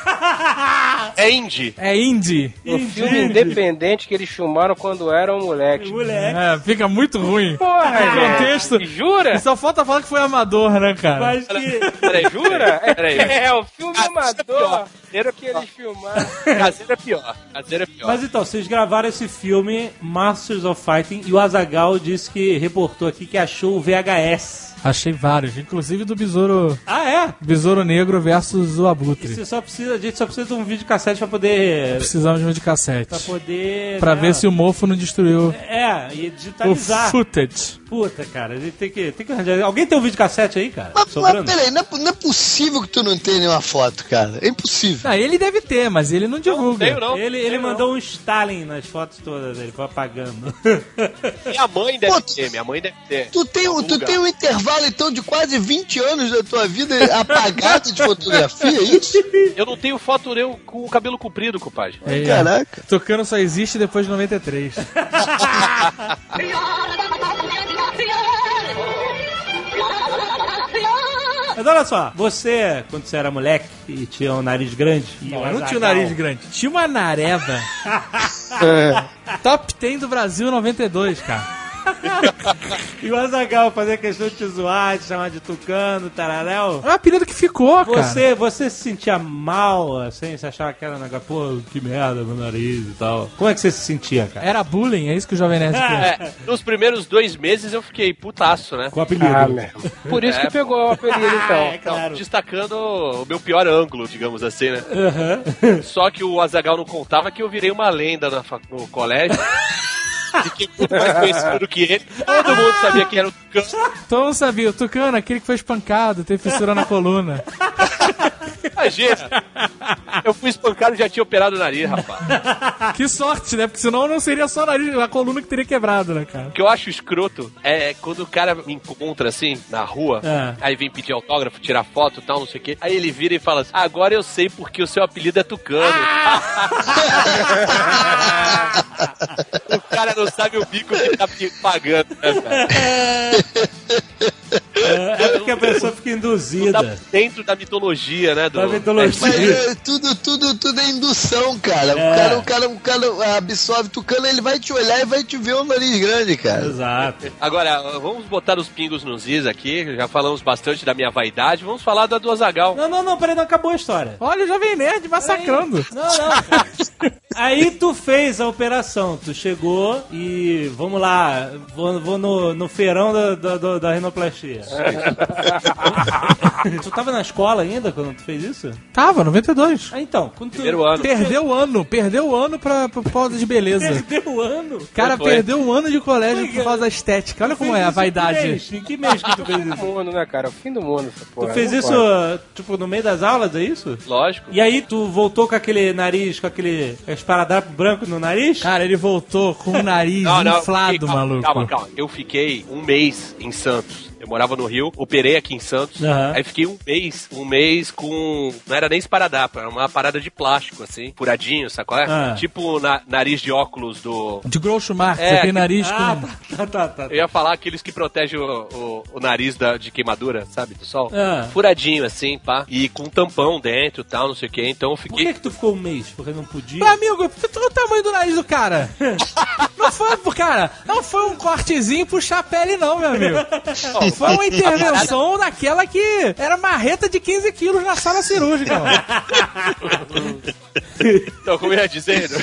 É 1.17 1.31
indie. 1.31 1.75
É 1.79 1.97
indie. 1.97 2.53
Um 2.67 2.79
filme 2.89 3.25
independente 3.27 4.09
que 4.09 4.15
eles 4.15 4.29
filmaram 4.29 4.75
quando 4.75 5.13
eram 5.13 5.39
moleques. 5.39 5.89
Moleque. 5.91 6.37
É, 6.37 6.59
fica 6.59 6.89
muito 6.89 7.21
ruim. 7.21 7.57
Porra, 7.57 8.01
No 8.01 8.21
contexto. 8.21 8.85
Jura? 8.85 9.35
E 9.35 9.39
só 9.39 9.55
falta 9.55 9.85
falar 9.85 10.01
que 10.05 10.09
foi 10.11 10.21
amador, 10.21 10.71
né, 10.79 10.95
cara? 10.95 11.21
Mas 11.21 11.47
que. 11.49 11.91
Peraí, 12.01 12.25
Jura? 12.31 12.81
Peraí. 12.95 13.19
É, 13.19 13.53
o 13.53 13.65
filme 13.65 13.95
Ah, 13.97 14.07
amador. 14.07 14.87
Era 15.13 15.33
que 15.33 15.47
eles 15.47 15.69
filmaram. 15.71 16.27
Caseiro 16.45 16.93
é 16.93 16.97
pior. 16.97 17.37
Caseiro 17.53 17.85
é 17.85 17.87
pior. 17.87 18.07
Mas 18.07 18.23
então, 18.25 18.45
vocês 18.45 18.67
gravaram 18.67 19.09
esse 19.09 19.29
filme, 19.29 19.91
Masters 20.01 20.65
of 20.65 20.81
Fighting, 20.81 21.23
e 21.27 21.33
o 21.33 21.39
Azagal 21.39 21.99
disse 21.99 22.31
que 22.31 22.59
reportou 22.59 23.07
aqui 23.09 23.25
que 23.27 23.39
achou 23.39 23.77
o 23.77 23.81
VHS. 23.81 24.75
Achei 24.85 25.13
vários, 25.15 25.57
inclusive 25.57 26.05
do 26.05 26.15
Besouro, 26.15 26.79
Ah, 26.87 27.09
é? 27.09 27.35
Besouro 27.41 27.83
Negro 27.85 28.21
versus 28.21 28.79
o 28.79 28.87
Abutre. 28.87 29.29
Você 29.35 29.47
só 29.47 29.63
precisa, 29.63 29.95
a 29.95 29.99
gente 29.99 30.19
só 30.19 30.27
precisa 30.27 30.47
de 30.47 30.53
um 30.53 30.63
vídeo 30.63 30.85
cassete 30.85 31.19
pra 31.19 31.27
poder. 31.27 31.97
Precisamos 31.97 32.41
de 32.41 32.47
um 32.47 32.51
de 32.53 32.61
cassete. 32.61 33.09
Pra 33.09 33.19
poder. 33.19 33.99
Pra 33.99 34.15
né, 34.15 34.21
ver 34.21 34.35
se 34.35 34.47
o 34.47 34.53
mofo 34.53 34.87
não 34.87 34.95
destruiu 34.95 35.55
É, 35.67 36.09
e 36.13 36.27
o 36.27 36.31
digitalizar. 36.33 37.11
footage. 37.11 37.81
Puta, 37.95 38.25
cara, 38.25 38.55
a 38.55 38.59
gente 38.59 38.73
tem 38.73 38.91
que, 38.91 39.13
tem 39.13 39.25
que 39.25 39.33
arranjar. 39.33 39.63
Alguém 39.63 39.87
tem 39.87 39.97
um 39.97 40.01
vídeo 40.01 40.19
cassete 40.19 40.59
aí, 40.59 40.69
cara? 40.69 40.91
Mas, 40.97 41.15
mas 41.15 41.45
peraí, 41.45 41.71
não 41.71 41.81
é, 41.83 41.87
não 41.99 42.09
é 42.09 42.13
possível 42.13 42.83
que 42.83 42.89
tu 42.89 43.05
não 43.05 43.17
tenha 43.17 43.39
nenhuma 43.39 43.61
foto, 43.61 44.05
cara. 44.07 44.37
É 44.43 44.49
impossível. 44.49 45.09
Ah, 45.09 45.17
ele 45.17 45.39
deve 45.39 45.61
ter, 45.61 45.89
mas 45.89 46.11
ele 46.11 46.27
não 46.27 46.41
divulga. 46.41 46.87
Tenho 46.87 46.99
não. 46.99 47.17
Ele, 47.17 47.39
ele 47.39 47.51
Tenho 47.51 47.63
mandou 47.63 47.95
um 47.95 47.97
Stalin 47.97 48.65
nas 48.65 48.85
fotos 48.85 49.19
todas 49.25 49.57
dele, 49.57 49.71
foi 49.71 49.85
apagando. 49.85 50.35
não. 50.43 50.53
Minha 51.47 51.69
mãe 51.69 51.97
deve 51.97 52.13
Pô, 52.15 52.21
ter, 52.21 52.51
minha 52.51 52.65
mãe 52.65 52.81
deve 52.81 52.97
ter. 53.09 53.31
Tu 53.31 53.45
tem, 53.45 53.69
um- 53.69 53.81
tu 53.85 53.97
tem 54.01 54.19
um 54.19 54.27
intervalo, 54.27 54.87
então, 54.87 55.13
de 55.13 55.23
quase 55.23 55.57
20 55.57 56.01
anos 56.01 56.33
da 56.33 56.43
tua 56.43 56.67
vida 56.67 56.97
apagado 57.15 57.93
de 57.93 58.03
fotografia, 58.03 58.71
é 58.77 58.83
isso? 58.83 59.23
Eu 59.57 59.67
não 59.67 59.77
tenho 59.77 59.99
foto 59.99 60.37
eu 60.37 60.59
com 60.67 60.85
o 60.85 60.91
cabelo 60.91 61.17
comprido, 61.17 61.61
compadre. 61.61 62.01
É, 62.05 62.25
Caraca. 62.25 62.83
Tocando 62.89 63.25
só 63.25 63.39
existe 63.39 63.79
depois 63.79 64.05
de 64.05 64.11
93. 64.11 64.75
Mas 71.57 71.67
olha 71.67 71.85
só, 71.85 72.13
você, 72.15 72.85
quando 72.91 73.05
você 73.05 73.17
era 73.17 73.31
moleque 73.31 73.69
e 73.89 74.07
tinha 74.07 74.33
um 74.35 74.43
nariz 74.43 74.75
grande. 74.75 75.07
Não, 75.23 75.47
eu 75.47 75.59
não 75.59 75.67
tinha 75.67 75.79
o 75.79 75.81
nariz 75.81 76.13
grande. 76.13 76.41
Tinha 76.53 76.71
uma 76.71 76.89
nareba. 76.89 77.61
Top 79.43 79.73
10 79.79 80.01
do 80.01 80.09
Brasil 80.09 80.51
92, 80.51 81.21
cara. 81.21 81.64
E 83.03 83.11
o 83.11 83.17
Azagal 83.17 83.71
fazia 83.71 83.99
questão 83.99 84.29
de 84.29 84.35
te 84.35 84.47
zoar, 84.47 84.97
te 84.97 85.05
chamar 85.05 85.29
de 85.31 85.39
tucano, 85.39 86.09
tararéu. 86.09 86.81
É 86.83 86.89
um 86.89 86.93
apelido 86.93 87.27
que 87.27 87.35
ficou, 87.35 87.85
cara. 87.85 88.03
Você, 88.03 88.35
você 88.35 88.71
se 88.71 88.83
sentia 88.83 89.19
mal, 89.19 89.99
assim, 90.01 90.35
você 90.37 90.47
achava 90.47 90.73
que 90.73 90.83
era 90.85 90.97
um 90.97 90.99
negócio, 90.99 91.27
pô, 91.27 91.59
que 91.71 91.83
merda, 91.83 92.23
meu 92.25 92.35
nariz 92.35 92.87
e 92.89 92.95
tal. 92.99 93.29
Como 93.37 93.51
é 93.51 93.53
que 93.55 93.61
você 93.61 93.71
se 93.71 93.81
sentia, 93.81 94.27
cara? 94.33 94.47
Era 94.47 94.65
bullying, 94.65 95.09
é 95.09 95.15
isso 95.15 95.29
que 95.29 95.35
o 95.35 95.37
Jovem 95.37 95.59
Nerd. 95.59 95.75
É, 95.85 96.31
nos 96.47 96.63
primeiros 96.63 97.05
dois 97.07 97.37
meses 97.37 97.73
eu 97.75 97.83
fiquei 97.83 98.13
putaço, 98.15 98.75
né? 98.77 98.89
Com 98.91 99.01
o 99.01 99.03
apelido. 99.03 99.27
Ah. 99.27 99.47
Por 100.09 100.25
isso 100.25 100.39
É, 100.39 100.43
que 100.47 100.51
pegou 100.53 100.89
o 100.89 100.93
apelido, 100.93 101.21
É, 101.53 101.75
então. 101.77 101.93
claro. 101.93 102.17
Destacando 102.17 102.73
o 102.73 103.27
meu 103.27 103.39
pior 103.39 103.67
ângulo, 103.67 104.09
digamos 104.09 104.43
assim, 104.43 104.71
né? 104.71 104.83
Aham. 104.91 105.83
Só 105.83 106.11
que 106.11 106.25
o 106.25 106.41
Azagal 106.41 106.77
não 106.77 106.85
contava 106.85 107.31
que 107.31 107.43
eu 107.43 107.49
virei 107.51 107.71
uma 107.71 107.91
lenda 107.91 108.31
na 108.31 108.43
no 108.71 108.87
colégio. 108.89 109.39
Fiquei 110.43 110.69
muito 110.79 110.91
mais 110.91 111.13
conhecido 111.19 111.59
do 111.61 111.69
que 111.69 111.83
ele. 111.83 112.07
Todo 112.27 112.57
mundo 112.57 112.75
sabia 112.81 113.05
que 113.07 113.19
era 113.19 113.29
o 113.29 113.33
Tucano. 113.33 113.89
Todo 114.09 114.25
mundo 114.25 114.35
sabia, 114.35 114.71
o 114.71 114.73
Tucano, 114.73 115.17
aquele 115.17 115.41
que 115.41 115.47
foi 115.47 115.55
espancado, 115.55 116.25
teve 116.25 116.43
fissura 116.43 116.75
na 116.75 116.85
coluna. 116.85 117.43
Imagina. 118.73 119.17
Eu 120.25 120.33
fui 120.35 120.51
espancado 120.51 120.95
e 120.95 120.99
já 120.99 121.09
tinha 121.09 121.23
operado 121.23 121.57
o 121.57 121.59
nariz, 121.59 121.89
rapaz. 121.89 122.21
Que 122.97 123.09
sorte, 123.09 123.57
né? 123.57 123.67
Porque 123.67 123.81
senão 123.81 124.07
não 124.09 124.21
seria 124.21 124.49
só 124.49 124.63
o 124.63 124.67
nariz, 124.67 124.97
a 124.97 125.09
coluna 125.09 125.41
que 125.43 125.49
teria 125.49 125.65
quebrado, 125.65 126.15
né, 126.15 126.25
cara? 126.25 126.49
O 126.49 126.53
que 126.53 126.61
eu 126.61 126.69
acho 126.69 126.89
escroto 126.91 127.51
é 127.63 127.95
quando 128.01 128.21
o 128.21 128.27
cara 128.27 128.55
me 128.55 128.75
encontra 128.75 129.29
assim, 129.29 129.61
na 129.71 129.83
rua, 129.83 130.21
É. 130.25 130.55
aí 130.61 130.77
vem 130.77 130.91
pedir 130.91 131.13
autógrafo, 131.13 131.61
tirar 131.61 131.85
foto 131.85 132.21
e 132.21 132.23
tal, 132.23 132.41
não 132.41 132.47
sei 132.47 132.61
o 132.61 132.65
quê. 132.65 132.79
Aí 132.81 132.95
ele 132.97 133.11
vira 133.11 133.35
e 133.35 133.39
fala 133.39 133.61
assim: 133.63 133.71
agora 133.73 134.15
eu 134.15 134.23
sei 134.23 134.49
porque 134.49 134.83
o 134.83 134.87
seu 134.87 135.03
apelido 135.03 135.39
é 135.39 135.43
Tucano. 135.43 135.85
o 139.69 139.81
cara 139.95 140.15
não 140.17 140.27
sabe 140.31 140.59
o 140.59 140.67
bico 140.67 140.95
que 140.95 141.17
tá 141.17 141.29
pagando, 141.63 142.17
né, 142.23 142.41
cara? 142.43 142.69
É, 144.77 145.23
é 145.25 145.29
porque 145.29 145.51
a 145.51 145.57
pessoa 145.57 145.93
fica. 145.93 146.05
Não 146.15 146.73
tá 146.73 146.83
dentro 147.11 147.43
da 147.43 147.57
mitologia, 147.57 148.35
né? 148.35 148.49
Do, 148.55 148.61
Da 148.61 148.69
mitologia. 148.69 149.21
Mas 149.21 149.51
é, 149.51 149.75
tudo, 149.75 150.15
tudo, 150.15 150.55
tudo 150.55 150.81
é 150.81 150.89
indução, 150.91 151.59
cara. 151.59 151.93
É. 151.93 151.93
O 151.93 152.17
cara. 152.17 152.39
O 152.39 152.43
cara, 152.45 152.69
o 153.11 153.17
cara 153.17 153.37
absorve 153.39 153.89
tucano, 153.89 154.27
ele 154.27 154.41
vai 154.41 154.61
te 154.61 154.73
olhar 154.73 155.01
e 155.01 155.05
vai 155.05 155.25
te 155.25 155.37
ver 155.37 155.55
o 155.55 155.65
nariz 155.65 155.99
grande, 155.99 156.37
cara. 156.37 156.65
Exato. 156.67 157.33
Agora, 157.41 157.99
vamos 157.99 158.25
botar 158.27 158.57
os 158.59 158.69
pingos 158.69 159.03
nos 159.03 159.27
is 159.27 159.47
aqui. 159.47 159.97
Já 159.97 160.07
falamos 160.07 160.41
bastante 160.41 160.85
da 160.85 160.95
minha 160.95 161.11
vaidade. 161.11 161.65
Vamos 161.65 161.83
falar 161.83 162.07
da 162.07 162.19
do 162.19 162.31
Azagal. 162.31 162.77
Não, 162.77 162.89
não, 162.89 163.03
não, 163.03 163.17
peraí, 163.19 163.35
não 163.35 163.43
acabou 163.43 163.73
a 163.73 163.77
história. 163.77 164.17
Olha 164.21 164.45
o 164.45 164.49
Jovem 164.49 164.77
Nerd 164.77 165.09
massacrando. 165.09 165.85
Não, 165.93 166.03
não. 166.03 167.11
Aí 167.37 167.73
tu 167.73 167.93
fez 167.93 168.41
a 168.41 168.47
operação, 168.47 169.19
tu 169.23 169.35
chegou 169.35 170.01
e 170.13 170.71
vamos 170.77 171.01
lá, 171.01 171.51
vou, 171.75 171.99
vou 172.01 172.17
no, 172.17 172.55
no 172.55 172.69
feirão 172.69 173.13
da, 173.13 173.35
da, 173.35 173.57
da- 173.57 173.79
da 173.81 173.93
rinoplastia. 173.93 174.61
tu 176.83 176.91
tava 176.91 177.11
na 177.11 177.21
escola 177.21 177.63
ainda 177.63 177.91
quando 177.91 178.15
tu 178.15 178.23
fez 178.23 178.44
isso? 178.45 178.71
Tava, 178.93 179.25
92. 179.25 179.91
Ah, 179.93 180.01
então, 180.01 180.31
quando 180.37 180.51
tu 180.51 180.55
Primeiro 180.55 180.85
ano. 180.85 181.03
Perdeu 181.03 181.47
o 181.47 181.53
ano, 181.53 181.85
perdeu 181.85 182.29
o 182.29 182.35
ano 182.37 182.59
pra, 182.59 182.89
pra 182.89 183.03
pausa 183.03 183.37
de 183.39 183.45
beleza. 183.47 183.87
perdeu 184.09 184.33
o 184.35 184.41
ano. 184.41 184.79
Cara 184.95 185.17
Foi. 185.17 185.31
perdeu 185.31 185.59
um 185.61 185.73
ano 185.73 185.91
de 185.91 186.01
colégio 186.01 186.47
por 186.53 186.65
causa 186.65 186.81
da 186.81 186.89
estética. 186.89 187.45
Olha 187.45 187.57
como 187.57 187.73
Fez 187.73 187.81
é 187.83 187.85
a 187.85 187.89
isso 187.89 187.97
vaidade. 187.97 188.39
Que 188.41 188.47
mês? 188.49 188.73
Em 188.73 188.81
que 188.83 188.97
mês 188.97 189.23
que 189.23 189.37
tu 189.37 189.45
fez 189.45 189.59
Fim 189.59 189.65
do 189.69 189.75
isso? 189.75 189.85
mundo, 189.87 190.13
né, 190.13 190.27
cara? 190.27 190.49
O 190.49 190.53
fim 190.53 190.73
do 190.73 190.83
mundo, 190.83 191.13
essa 191.15 191.27
porra. 191.35 191.49
Tu 191.49 191.55
fez 191.55 191.73
Não 191.73 191.79
isso, 191.79 191.89
pode. 191.93 192.41
tipo, 192.55 192.77
no 192.77 192.87
meio 192.89 193.03
das 193.03 193.23
aulas, 193.23 193.55
é 193.55 193.63
isso? 193.63 193.99
Lógico. 194.07 194.47
E 194.53 194.61
aí 194.61 194.83
tu 194.83 195.07
voltou 195.07 195.49
com 195.49 195.55
aquele 195.55 195.93
nariz, 195.93 196.39
com 196.41 196.47
aquele 196.47 196.97
esparadrapo 197.09 197.71
branco 197.73 198.07
no 198.07 198.19
nariz? 198.19 198.61
Cara, 198.61 198.85
ele 198.85 198.97
voltou 198.97 199.55
com 199.55 199.73
o 199.73 199.83
nariz 199.83 200.23
inflado, 200.23 200.93
fiquei- 200.93 200.99
calma, 201.09 201.15
maluco. 201.27 201.43
Calma, 201.43 201.67
calma. 201.67 201.89
Eu 201.97 202.09
fiquei 202.09 202.65
um 202.71 202.83
mês 202.83 203.35
em 203.41 203.51
Santos. 203.53 204.11
Eu 204.25 204.29
morava 204.29 204.57
no 204.57 204.65
Rio, 204.65 204.91
operei 204.97 205.37
aqui 205.37 205.55
em 205.55 205.59
Santos. 205.61 206.03
Aham. 206.03 206.33
Aí 206.35 206.43
fiquei 206.43 206.67
um 206.67 206.79
mês, 206.87 207.29
um 207.31 207.45
mês 207.45 207.91
com. 207.91 208.53
Não 208.67 208.75
era 208.75 208.89
nem 208.89 208.99
esparadrapo, 208.99 209.59
era 209.59 209.69
uma 209.69 209.87
parada 209.87 210.19
de 210.19 210.31
plástico, 210.31 210.83
assim, 210.83 211.13
furadinho, 211.15 211.69
sacou? 211.69 211.99
É? 211.99 212.05
Ah. 212.09 212.35
Tipo 212.35 212.81
na, 212.81 213.03
nariz 213.07 213.43
de 213.43 213.53
óculos 213.53 214.01
do. 214.01 214.41
De 214.47 214.59
Groucho 214.59 214.95
Marx, 214.95 215.21
É, 215.21 215.39
aquele 215.39 215.53
nariz 215.53 215.87
Ah, 215.91 216.17
com... 216.49 216.57
tá, 216.57 216.67
tá, 216.67 216.89
tá. 216.89 217.05
Eu 217.11 217.17
ia 217.17 217.29
falar 217.29 217.53
aqueles 217.53 217.83
que 217.83 217.93
protegem 217.93 218.41
o, 218.41 218.45
o, 218.73 219.05
o 219.13 219.21
nariz 219.21 219.57
da, 219.57 219.77
de 219.77 219.91
queimadura, 219.91 220.47
sabe? 220.47 220.75
Do 220.75 220.87
sol. 220.87 221.11
Ah. 221.13 221.47
Furadinho, 221.53 222.05
assim, 222.05 222.39
pá. 222.39 222.65
E 222.69 222.89
com 222.89 223.05
tampão 223.05 223.61
dentro 223.61 224.01
e 224.01 224.05
tal, 224.05 224.29
não 224.29 224.35
sei 224.35 224.49
o 224.49 224.53
que. 224.53 224.67
Então 224.67 224.91
eu 224.93 224.97
Por 224.97 225.03
fiquei. 225.03 225.27
que 225.27 225.35
que 225.35 225.41
tu 225.41 225.51
ficou 225.51 225.75
um 225.75 225.77
mês? 225.77 226.07
Porque 226.17 226.31
não 226.31 226.45
podia? 226.45 226.79
Meu 226.79 226.89
amigo, 226.89 227.29
tu 227.29 227.61
o 227.61 227.71
tamanho 227.71 228.03
do 228.03 228.13
nariz 228.13 228.35
do 228.35 228.45
cara. 228.45 228.89
Não 229.77 229.93
foi, 229.93 230.17
cara, 230.35 230.71
não 230.87 231.03
foi 231.03 231.27
um 231.27 231.37
cortezinho 231.37 232.07
puxar 232.07 232.39
a 232.39 232.43
pele, 232.43 232.79
não, 232.79 232.99
meu 232.99 233.11
amigo. 233.11 233.37
Foi 234.15 234.29
uma 234.31 234.47
intervenção 234.47 235.39
daquela 235.39 235.87
que 235.87 236.35
era 236.39 236.57
marreta 236.57 237.09
de 237.09 237.21
15 237.21 237.53
quilos 237.53 237.83
na 237.85 237.97
sala 237.97 238.23
cirúrgica. 238.23 238.75
Então, 241.41 241.57
como 241.59 241.73
eu 241.73 241.79
ia 241.79 241.89
dizendo. 241.89 242.35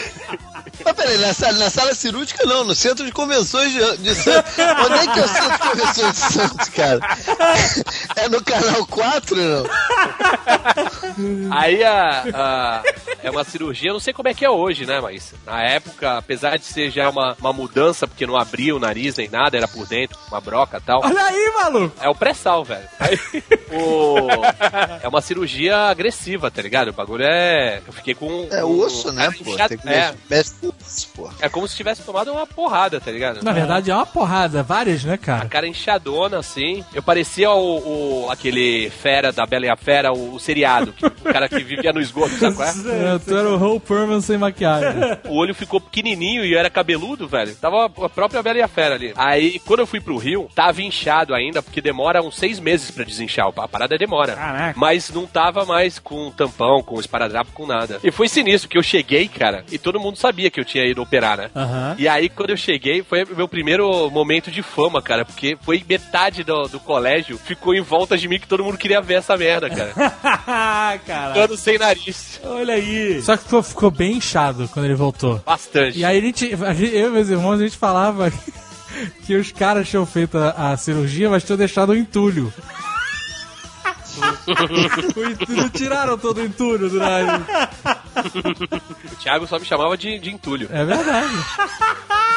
Mas 0.83 0.93
peraí, 0.95 1.17
na 1.17 1.33
sala, 1.33 1.53
na 1.57 1.69
sala 1.69 1.93
cirúrgica 1.95 2.45
não, 2.45 2.63
no 2.63 2.75
centro 2.75 3.05
de 3.05 3.11
convenções 3.11 3.71
de, 3.71 3.97
de 3.97 4.15
Santos. 4.15 4.51
Onde 4.57 4.93
é 4.99 5.13
que 5.13 5.19
é 5.19 5.23
o 5.23 5.27
centro 5.27 5.51
de 5.51 5.59
convenções 5.69 6.13
de 6.13 6.33
Santos, 6.33 6.69
cara? 6.69 6.99
É 8.15 8.29
no 8.29 8.43
canal 8.43 8.85
4, 8.87 9.35
não? 9.35 9.63
Aí 11.51 11.83
a, 11.83 12.23
a- 12.33 12.83
é 13.23 13.29
uma 13.29 13.43
cirurgia, 13.43 13.89
eu 13.89 13.93
não 13.93 13.99
sei 13.99 14.13
como 14.13 14.27
é 14.29 14.33
que 14.33 14.43
é 14.45 14.49
hoje, 14.49 14.85
né? 14.85 14.99
Mas 14.99 15.33
na 15.45 15.61
época, 15.63 16.17
apesar 16.17 16.57
de 16.57 16.65
ser 16.65 16.89
já 16.89 17.09
uma, 17.09 17.35
uma 17.39 17.53
mudança, 17.53 18.07
porque 18.07 18.25
não 18.25 18.35
abria 18.37 18.75
o 18.75 18.79
nariz 18.79 19.15
nem 19.17 19.29
nada, 19.29 19.57
era 19.57 19.67
por 19.67 19.85
dentro, 19.87 20.17
uma 20.29 20.41
broca 20.41 20.77
e 20.77 20.81
tal. 20.81 21.01
Olha 21.03 21.23
aí, 21.23 21.51
maluco. 21.61 21.95
É 22.01 22.09
o 22.09 22.15
pré-sal, 22.15 22.63
velho. 22.63 22.87
Aí, 22.99 23.17
o- 23.71 24.41
É 25.01 25.07
uma 25.07 25.21
cirurgia 25.21 25.75
agressiva, 25.89 26.49
tá 26.49 26.61
ligado? 26.61 26.89
O 26.89 26.93
bagulho 26.93 27.23
é. 27.25 27.81
Eu 27.85 27.93
fiquei 27.93 28.13
com. 28.15 28.47
É 28.51 28.63
osso, 28.63 29.11
né, 29.11 29.29
pô? 29.43 29.53
inchado- 29.53 29.69
Tem 29.69 29.77
que 29.77 29.89
É, 29.89 30.13
mexe 30.29 30.51
com 30.59 30.70
é 31.39 31.49
como 31.49 31.67
se 31.67 31.75
tivesse 31.75 32.03
tomado 32.03 32.31
uma 32.31 32.45
porrada, 32.47 32.99
tá 32.99 33.11
ligado? 33.11 33.43
Na 33.43 33.51
verdade 33.51 33.91
é 33.91 33.95
uma 33.95 34.05
porrada, 34.05 34.63
várias, 34.63 35.03
né, 35.03 35.13
A 35.13 35.17
cara? 35.17 35.45
cara 35.47 35.67
inchadona, 35.67 36.39
assim. 36.39 36.83
Eu 36.93 37.01
parecia 37.03 37.51
o, 37.51 38.25
o- 38.25 38.29
aquele 38.31 38.89
fera 38.89 39.31
da 39.31 39.45
Bela 39.45 39.65
e 39.65 39.69
a 39.69 39.75
Fera, 39.75 40.11
o, 40.13 40.35
o 40.35 40.39
seriado. 40.39 40.93
que- 40.93 41.05
o 41.05 41.11
cara 41.11 41.47
que 41.49 41.59
vivia 41.63 41.91
no 41.93 42.01
esgoto, 42.01 42.29
sabe 42.37 42.55
qual 42.55 42.67
é? 42.67 42.71
É, 43.15 43.19
tu 43.19 43.35
era 43.35 43.49
o 43.49 43.57
Whole 43.57 43.79
Perman 43.79 44.21
sem 44.21 44.37
maquiagem. 44.37 45.01
O 45.27 45.35
olho 45.37 45.53
ficou 45.55 45.79
pequenininho 45.81 46.43
e 46.45 46.53
eu 46.53 46.59
era 46.59 46.69
cabeludo, 46.69 47.27
velho. 47.27 47.55
Tava 47.55 47.85
a 47.85 48.09
própria 48.09 48.41
Bela 48.43 48.57
e 48.59 48.61
a 48.61 48.67
Fera 48.67 48.95
ali. 48.95 49.13
Aí, 49.15 49.59
quando 49.59 49.79
eu 49.81 49.87
fui 49.87 49.99
pro 49.99 50.17
Rio, 50.17 50.47
tava 50.55 50.81
inchado 50.81 51.33
ainda, 51.33 51.61
porque 51.61 51.81
demora 51.81 52.21
uns 52.21 52.35
seis 52.37 52.59
meses 52.59 52.91
pra 52.91 53.03
desinchar. 53.03 53.47
A 53.57 53.67
parada 53.67 53.97
demora. 53.97 54.33
Caraca. 54.35 54.79
Mas 54.79 55.09
não 55.09 55.25
tava 55.25 55.65
mais 55.65 55.99
com 55.99 56.31
tampão, 56.31 56.81
com 56.83 56.99
esparadrapo, 56.99 57.51
com 57.53 57.65
nada. 57.65 57.99
E 58.03 58.11
foi 58.11 58.27
sinistro, 58.29 58.69
que 58.69 58.77
eu 58.77 58.83
cheguei, 58.83 59.27
cara, 59.27 59.63
e 59.71 59.77
todo 59.77 59.99
mundo 59.99 60.17
sabia 60.17 60.49
que 60.49 60.59
eu 60.61 60.65
tinha 60.65 60.85
ido 60.85 61.01
operar, 61.01 61.37
né? 61.37 61.49
Aham. 61.55 61.95
E 61.97 62.07
aí, 62.07 62.29
quando 62.29 62.51
eu 62.51 62.57
cheguei, 62.57 63.03
foi 63.03 63.23
o 63.23 63.35
meu 63.35 63.47
primeiro 63.47 64.09
momento 64.09 64.49
de 64.49 64.61
fama, 64.63 65.01
cara, 65.01 65.25
porque 65.25 65.57
foi 65.61 65.83
metade 65.87 66.43
do, 66.43 66.63
do 66.63 66.79
colégio 66.79 67.37
ficou 67.37 67.73
em 67.75 67.81
volta 67.81 68.17
de 68.17 68.27
mim 68.27 68.39
que 68.39 68.47
todo 68.47 68.63
mundo 68.63 68.77
queria 68.77 69.01
ver 69.01 69.15
essa 69.15 69.35
merda, 69.37 69.69
cara. 69.69 69.91
Cara, 71.05 71.33
Ficando 71.33 71.57
sem 71.57 71.77
nariz. 71.77 72.39
olha 72.43 72.73
aí. 72.75 73.21
Só 73.21 73.35
que 73.37 73.43
ficou, 73.43 73.63
ficou 73.63 73.91
bem 73.91 74.13
inchado 74.17 74.67
quando 74.73 74.85
ele 74.85 74.95
voltou. 74.95 75.41
Bastante. 75.45 75.97
E 75.99 76.05
aí 76.05 76.17
a 76.17 76.21
gente, 76.21 76.53
a 76.65 76.73
gente- 76.73 76.95
eu 76.95 77.07
e 77.09 77.11
meus 77.11 77.29
irmãos, 77.29 77.59
a 77.59 77.63
gente 77.63 77.77
falava 77.77 78.31
que 79.25 79.35
os 79.35 79.51
caras 79.51 79.87
tinham 79.89 80.05
feito 80.05 80.37
a, 80.37 80.71
a 80.71 80.77
cirurgia, 80.77 81.29
mas 81.29 81.43
tinham 81.43 81.57
deixado 81.57 81.89
o 81.91 81.95
entulho. 81.97 82.53
O 85.15 85.25
entulho, 85.29 85.69
tiraram 85.69 86.17
todo 86.17 86.37
o 86.39 86.45
entulho 86.45 86.89
do 86.89 86.97
nariz. 86.97 87.45
O 89.11 89.15
Thiago 89.17 89.47
só 89.47 89.57
me 89.59 89.65
chamava 89.65 89.97
de, 89.97 90.19
de 90.19 90.31
entulho. 90.31 90.67
É 90.71 90.83
verdade. 90.85 91.27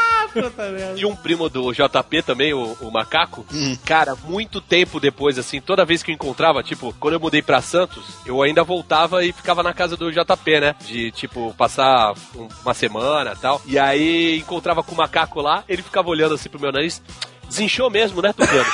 E 0.96 1.06
um 1.06 1.14
primo 1.14 1.48
do 1.48 1.72
JP 1.72 2.22
também, 2.22 2.52
o, 2.52 2.76
o 2.80 2.90
Macaco, 2.90 3.46
cara, 3.84 4.16
muito 4.24 4.60
tempo 4.60 4.98
depois, 4.98 5.38
assim, 5.38 5.60
toda 5.60 5.84
vez 5.84 6.02
que 6.02 6.10
eu 6.10 6.14
encontrava, 6.14 6.60
tipo, 6.60 6.92
quando 6.98 7.14
eu 7.14 7.20
mudei 7.20 7.40
pra 7.40 7.62
Santos, 7.62 8.04
eu 8.26 8.42
ainda 8.42 8.64
voltava 8.64 9.24
e 9.24 9.32
ficava 9.32 9.62
na 9.62 9.72
casa 9.72 9.96
do 9.96 10.10
JP, 10.10 10.60
né? 10.60 10.74
De, 10.84 11.12
tipo, 11.12 11.54
passar 11.56 12.14
um- 12.34 12.48
uma 12.64 12.74
semana 12.74 13.32
e 13.32 13.36
tal. 13.40 13.62
E 13.64 13.78
aí 13.78 14.38
encontrava 14.38 14.82
com 14.82 14.92
o 14.94 14.98
Macaco 14.98 15.40
lá, 15.40 15.62
ele 15.68 15.82
ficava 15.82 16.08
olhando 16.08 16.34
assim 16.34 16.48
pro 16.48 16.58
meu 16.60 16.72
nariz. 16.72 17.00
Desinchou 17.54 17.88
mesmo, 17.88 18.20
né, 18.20 18.32
Tucano? 18.32 18.66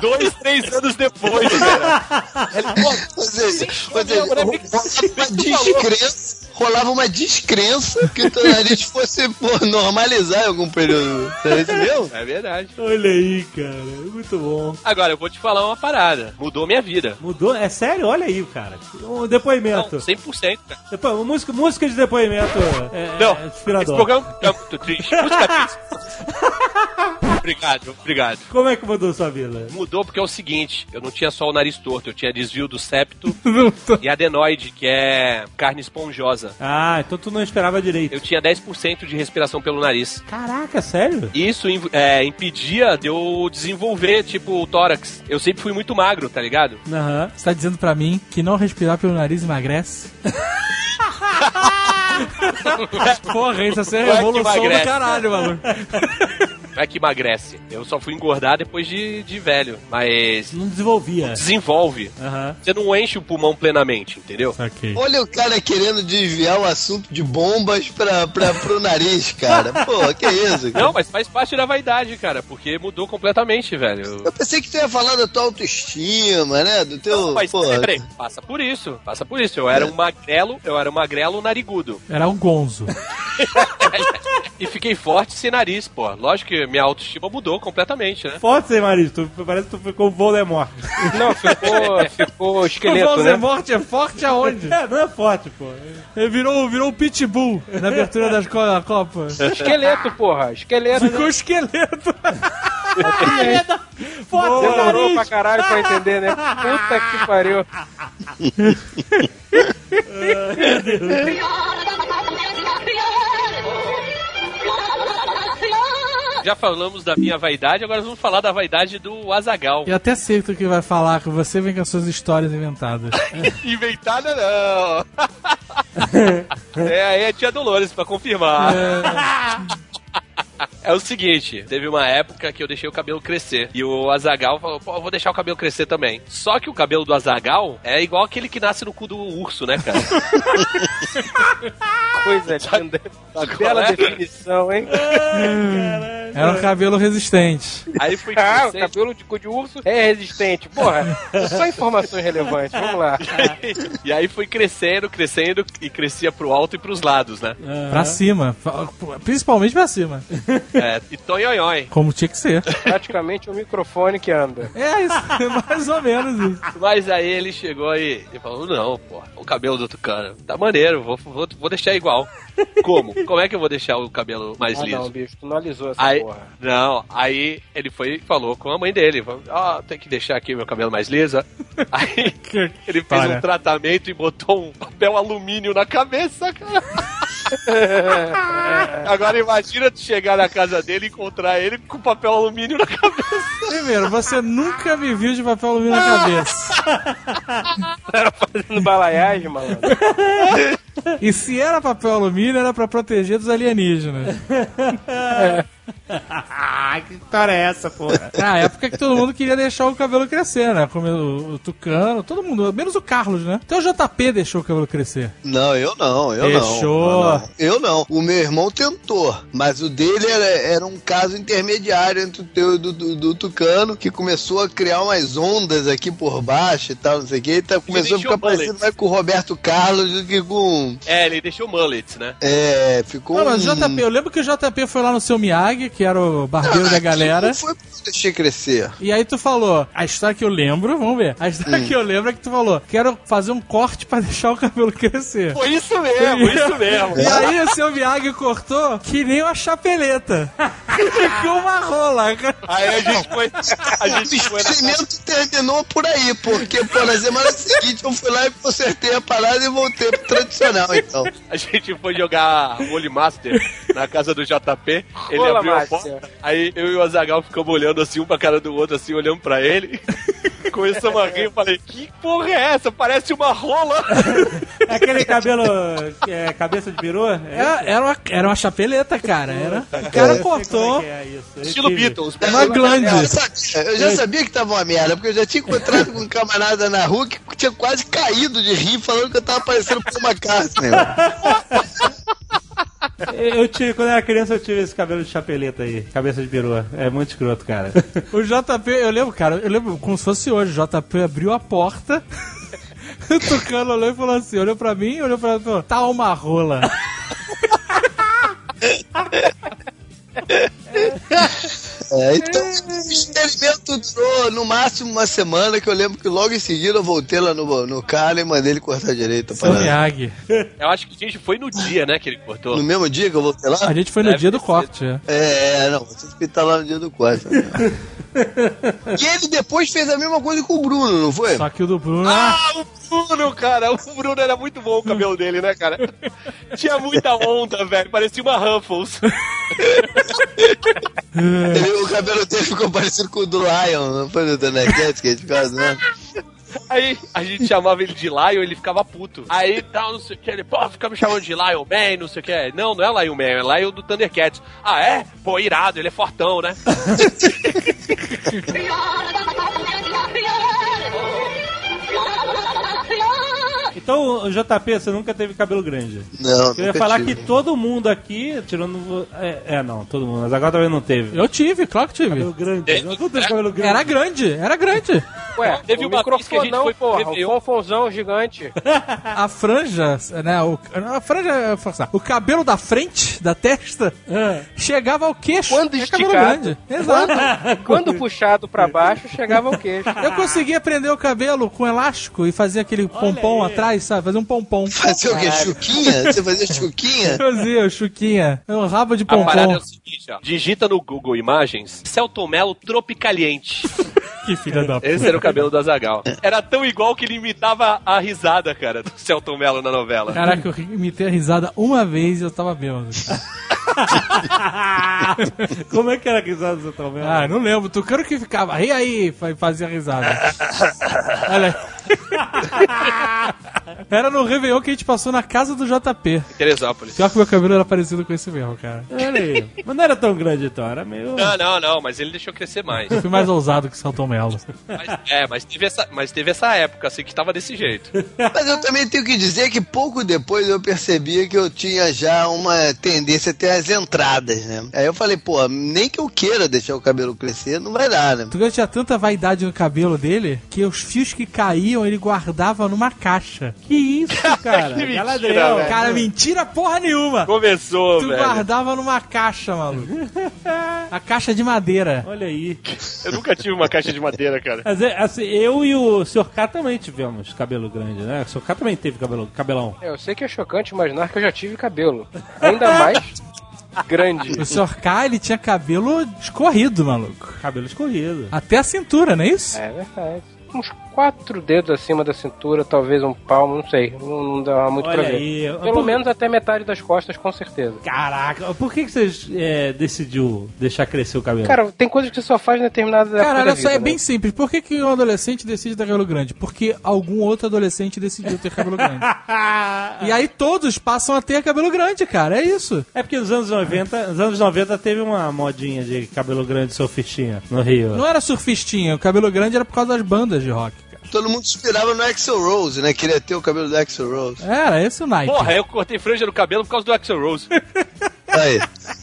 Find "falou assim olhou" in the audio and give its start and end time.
304.14-304.74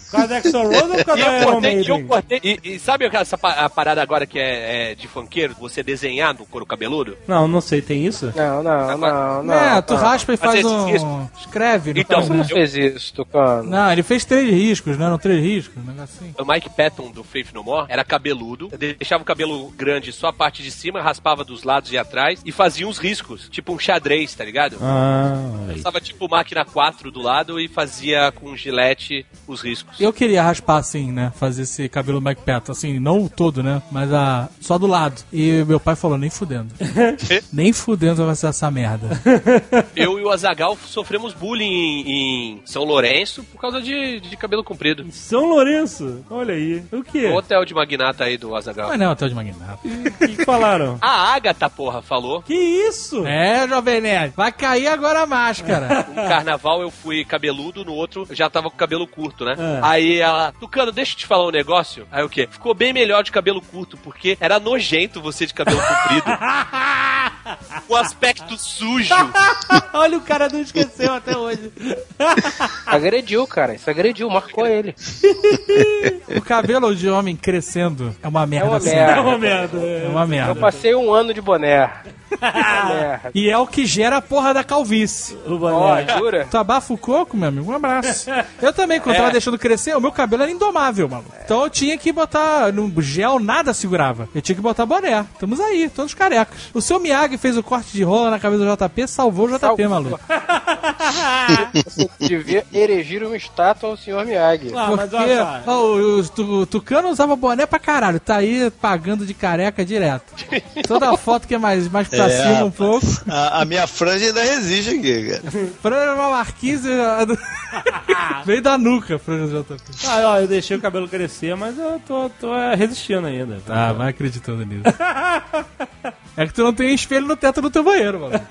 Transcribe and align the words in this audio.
Por 0.09 0.11
causa 0.11 0.27
do 0.27 0.33
Axl 0.35 0.57
Rose 0.57 0.81
ou 0.83 0.87
por 0.95 1.05
causa 1.05 1.21
E 1.21 1.25
eu 1.25 1.33
Iron 1.41 1.51
cortei, 1.51 1.71
e 1.71 1.87
eu 1.87 1.87
Maiden? 1.95 2.07
cortei. 2.07 2.41
E, 2.43 2.59
e 2.63 2.79
sabe 2.79 3.05
essa 3.13 3.37
a 3.41 3.69
parada 3.69 4.01
agora 4.01 4.25
que 4.25 4.39
é, 4.39 4.91
é 4.91 4.95
de 4.95 5.07
funkeiro? 5.07 5.55
Você 5.59 5.83
desenhar 5.83 6.33
no 6.33 6.45
couro 6.45 6.65
cabeludo? 6.65 7.17
Não, 7.27 7.47
não 7.47 7.61
sei, 7.61 7.81
tem 7.81 8.05
isso? 8.05 8.33
Não, 8.35 8.63
não, 8.63 8.97
não, 8.97 9.43
não. 9.43 9.53
é, 9.53 9.81
tu 9.81 9.93
não. 9.93 10.01
raspa 10.01 10.33
e 10.33 10.37
faz 10.37 10.63
um. 10.65 10.85
risco- 10.85 11.31
Escreve, 11.39 11.93
não 11.93 12.01
Então, 12.01 12.17
faz, 12.17 12.27
Você 12.27 12.33
né? 12.33 12.39
não 12.39 12.45
fez 12.45 12.75
isso, 12.75 13.13
Tucano. 13.13 13.69
Não, 13.69 13.91
ele 13.91 14.03
fez 14.03 14.25
três 14.25 14.49
riscos, 14.49 14.97
não 14.97 15.05
eram 15.07 15.17
três 15.17 15.41
riscos? 15.43 15.77
Um 15.83 15.85
negocinho. 15.87 16.33
O 16.39 16.45
Mike 16.45 16.69
Patton 16.69 17.11
do 17.11 17.23
Faith 17.23 17.53
No 17.53 17.63
More 17.63 17.85
era 17.89 18.03
cabeludo, 18.03 18.69
deixava 18.77 19.21
o 19.21 19.25
cabelo 19.25 19.69
grande 19.71 20.11
só 20.11 20.27
a 20.27 20.33
parte 20.33 20.63
de 20.63 20.71
cima, 20.71 21.01
raspava 21.01 21.43
dos 21.43 21.63
lados 21.63 21.91
e 21.91 21.97
atrás 21.97 22.41
e 22.45 22.51
fazia 22.51 22.87
uns 22.87 22.97
riscos, 22.97 23.47
tipo 23.49 23.73
um 23.73 23.79
xadrez, 23.79 24.33
tá 24.33 24.43
ligado? 24.43 24.77
Ah. 24.81 25.67
Passava 25.73 26.01
tipo 26.01 26.27
máquina 26.29 26.65
4 26.65 27.11
do 27.11 27.21
lado 27.21 27.59
e 27.59 27.67
fazia 27.67 28.31
com 28.31 28.55
gilete 28.55 29.25
os 29.47 29.61
riscos. 29.61 29.98
Eu 29.99 30.13
queria 30.13 30.43
raspar 30.43 30.77
assim, 30.77 31.11
né? 31.11 31.31
Fazer 31.35 31.63
esse 31.63 31.89
cabelo 31.89 32.21
Mike 32.21 32.41
Patton, 32.41 32.71
assim, 32.71 32.99
não 32.99 33.25
o 33.25 33.29
todo, 33.29 33.61
né? 33.61 33.81
Mas 33.91 34.11
a 34.13 34.49
só 34.61 34.77
do 34.77 34.87
lado. 34.87 35.21
E 35.31 35.63
meu 35.65 35.79
pai 35.79 35.95
falou, 35.95 36.17
nem 36.17 36.29
fudendo. 36.29 36.73
nem 37.51 37.73
fudendo 37.73 38.25
vai 38.25 38.35
ser 38.35 38.47
essa 38.47 38.69
merda. 38.71 39.09
Eu 39.95 40.19
e 40.19 40.23
o 40.23 40.29
Azagal 40.29 40.77
sofremos 40.85 41.33
bullying 41.33 41.65
em, 41.65 42.11
em 42.11 42.61
São 42.65 42.83
Lourenço 42.83 43.43
por 43.43 43.59
causa 43.59 43.81
de, 43.81 44.19
de 44.19 44.37
cabelo 44.37 44.63
comprido. 44.63 45.05
São 45.11 45.45
Lourenço, 45.45 46.23
olha 46.29 46.53
aí. 46.53 46.83
O 46.91 47.03
quê? 47.03 47.27
O 47.27 47.35
hotel 47.35 47.65
de 47.65 47.73
magnata 47.73 48.23
aí 48.23 48.37
do 48.37 48.55
Azagal. 48.55 48.89
Mas 48.89 48.99
não 48.99 49.07
é 49.07 49.09
hotel 49.09 49.29
de 49.29 49.35
magnata. 49.35 49.79
O 49.83 50.27
que 50.27 50.45
falaram? 50.45 50.97
A 51.01 51.33
Agatha, 51.33 51.69
porra, 51.69 52.01
falou. 52.01 52.41
Que 52.41 52.53
isso? 52.53 53.25
É, 53.25 53.67
Jovem 53.67 54.01
Nerd, 54.01 54.33
vai 54.35 54.51
cair 54.51 54.87
agora 54.87 55.21
a 55.21 55.25
máscara. 55.25 56.07
Um 56.09 56.15
carnaval 56.15 56.81
eu 56.81 56.91
fui 56.91 57.25
cabeludo, 57.25 57.83
no 57.83 57.93
outro 57.93 58.25
eu 58.29 58.35
já 58.35 58.49
tava 58.49 58.69
com 58.69 58.77
cabelo 58.77 59.07
curto, 59.07 59.45
né? 59.45 59.55
É. 59.57 59.79
Aí 59.89 60.19
ela, 60.19 60.53
Tucano, 60.59 60.91
deixa 60.91 61.13
eu 61.13 61.17
te 61.17 61.25
falar 61.25 61.47
um 61.47 61.51
negócio. 61.51 62.07
Aí 62.11 62.23
o 62.23 62.29
quê? 62.29 62.47
Ficou 62.49 62.75
bem 62.75 62.93
melhor 62.93 63.23
de 63.23 63.31
cabelo 63.31 63.59
curto, 63.59 63.97
porque 63.97 64.37
era 64.39 64.59
nojento 64.59 65.19
você 65.19 65.47
de 65.47 65.53
cabelo 65.53 65.81
comprido. 65.81 66.25
o 67.89 67.95
aspecto 67.95 68.55
sujo. 68.55 69.11
olha, 69.91 70.17
o 70.17 70.21
cara 70.21 70.47
não 70.47 70.61
esqueceu 70.61 71.11
até 71.11 71.35
hoje. 71.35 71.71
Agrediu, 72.85 73.47
cara. 73.47 73.73
Isso 73.73 73.89
agrediu, 73.89 74.29
marcou 74.29 74.67
ele. 74.67 74.93
o 76.35 76.41
cabelo 76.41 76.95
de 76.95 77.09
homem 77.09 77.35
crescendo 77.35 78.15
é 78.21 78.27
uma 78.27 78.45
merda. 78.45 78.67
uma 78.67 78.77
assim. 78.77 78.89
merda. 78.89 79.11
É 79.13 79.19
uma 79.19 79.37
merda. 79.37 79.77
É 79.79 80.07
uma 80.07 80.21
Eu 80.21 80.27
merda. 80.27 80.55
passei 80.55 80.93
um 80.93 81.11
ano 81.11 81.33
de 81.33 81.41
boné. 81.41 81.91
Merda. 82.41 83.31
E 83.35 83.49
é 83.49 83.57
o 83.57 83.67
que 83.67 83.85
gera 83.85 84.17
a 84.17 84.21
porra 84.21 84.53
da 84.53 84.63
calvície. 84.63 85.35
O 85.45 85.53
Ó, 85.55 85.57
boné. 85.57 86.17
jura? 86.17 86.47
Tu 86.49 86.57
abafa 86.57 86.93
o 86.93 86.97
coco, 86.97 87.35
meu 87.37 87.49
amigo, 87.49 87.71
um 87.71 87.75
abraço. 87.75 88.29
Eu 88.61 88.73
também, 88.73 88.99
quando 88.99 89.17
tava 89.17 89.31
deixando 89.31 89.57
crescer, 89.57 89.95
o 89.95 90.01
meu 90.01 90.11
cabelo 90.11 90.43
era 90.43 90.51
indomável, 90.51 91.07
maluco. 91.07 91.31
Então 91.43 91.63
eu 91.63 91.69
tinha 91.69 91.97
que 91.97 92.11
botar 92.11 92.71
no 92.73 93.01
gel, 93.01 93.39
nada 93.39 93.73
segurava. 93.73 94.27
Eu 94.33 94.41
tinha 94.41 94.55
que 94.55 94.61
botar 94.61 94.85
boné. 94.85 95.25
Estamos 95.33 95.59
aí, 95.59 95.89
todos 95.89 96.13
carecas. 96.13 96.69
O 96.73 96.81
seu 96.81 96.99
Miyagi 96.99 97.37
fez 97.37 97.57
o 97.57 97.63
corte 97.63 97.91
de 97.91 98.03
rola 98.03 98.29
na 98.31 98.39
cabeça 98.39 98.63
do 98.65 98.75
JP, 98.87 99.07
salvou 99.07 99.45
o 99.45 99.49
JP, 99.49 99.59
Salvou. 99.59 99.89
maluco. 99.89 100.19
Você 101.85 102.09
devia 102.19 102.65
erigir 102.73 103.23
uma 103.23 103.35
estátua 103.37 103.89
ao 103.89 103.97
senhor 103.97 104.25
Miyagi. 104.25 104.71
Ah, 104.75 104.91
mas 104.95 105.09
Porque 105.09 105.35
só. 105.37 105.61
ó, 105.67 105.85
o, 105.85 106.19
o 106.21 106.59
o 106.59 106.65
Tucano 106.65 107.09
usava 107.09 107.35
boné 107.35 107.65
pra 107.65 107.79
caralho, 107.79 108.19
tá 108.19 108.37
aí 108.37 108.71
pagando 108.81 109.25
de 109.25 109.33
careca 109.33 109.83
direto. 109.85 110.33
Toda 110.87 111.15
foto 111.17 111.47
que 111.47 111.55
é 111.55 111.57
mais, 111.57 111.87
mais 111.89 112.07
pra 112.07 112.28
É. 112.29 112.43
cima 112.43 112.65
um 112.65 112.71
pouco. 112.71 113.05
A, 113.27 113.61
a 113.61 113.65
minha 113.65 113.87
franja 113.87 114.25
ainda 114.25 114.43
resiste 114.43 114.91
aqui, 114.91 115.29
cara. 115.29 115.43
Franja 115.81 116.13
uma 116.15 116.29
marquise 116.31 116.89
veio 118.45 118.61
da 118.61 118.77
nuca, 118.77 119.19
franja 119.19 119.47
do 119.47 119.63
JP. 119.63 119.83
Ah, 120.07 120.21
ó, 120.25 120.39
eu 120.39 120.47
deixei 120.47 120.77
o 120.77 120.81
cabelo 120.81 121.07
crescer, 121.07 121.55
mas 121.55 121.77
eu 121.77 122.01
tô, 122.07 122.29
tô 122.39 122.55
é, 122.55 122.75
resistindo 122.75 123.27
ainda. 123.27 123.61
Tá, 123.65 123.93
vai 123.93 124.09
acreditando 124.09 124.65
nisso. 124.65 124.83
É 126.37 126.47
que 126.47 126.53
tu 126.53 126.63
não 126.63 126.73
tem 126.73 126.93
espelho 126.93 127.27
no 127.27 127.35
teto 127.35 127.61
do 127.61 127.69
teu 127.69 127.83
banheiro, 127.83 128.19
mano. 128.19 128.39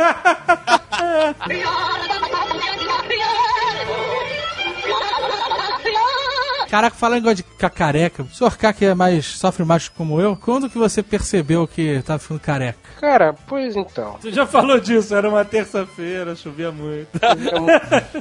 Caraca, 6.69 6.97
falando 6.97 7.19
em 7.19 7.21
negócio 7.23 7.37
de 7.37 7.43
ca- 7.57 7.71
careca, 7.71 8.23
o 8.23 8.29
senhor 8.29 8.57
K 8.57 8.73
que 8.73 8.85
é 8.85 8.95
mais, 8.95 9.27
sofre 9.27 9.65
mais 9.65 9.89
como 9.89 10.21
eu, 10.21 10.37
quando 10.37 10.69
que 10.69 10.79
você 10.79 11.03
percebeu 11.03 11.67
que 11.67 12.03
tava 12.03 12.19
ficando 12.19 12.41
careca? 12.41 12.79
Cara, 13.01 13.35
pois 13.47 13.75
então. 13.77 14.17
Você 14.21 14.31
já 14.33 14.47
falou 14.47 14.79
disso, 14.81 15.15
era 15.15 15.29
uma 15.29 15.45
terça-feira, 15.45 16.35
chovia 16.37 16.71
muito. 16.71 17.09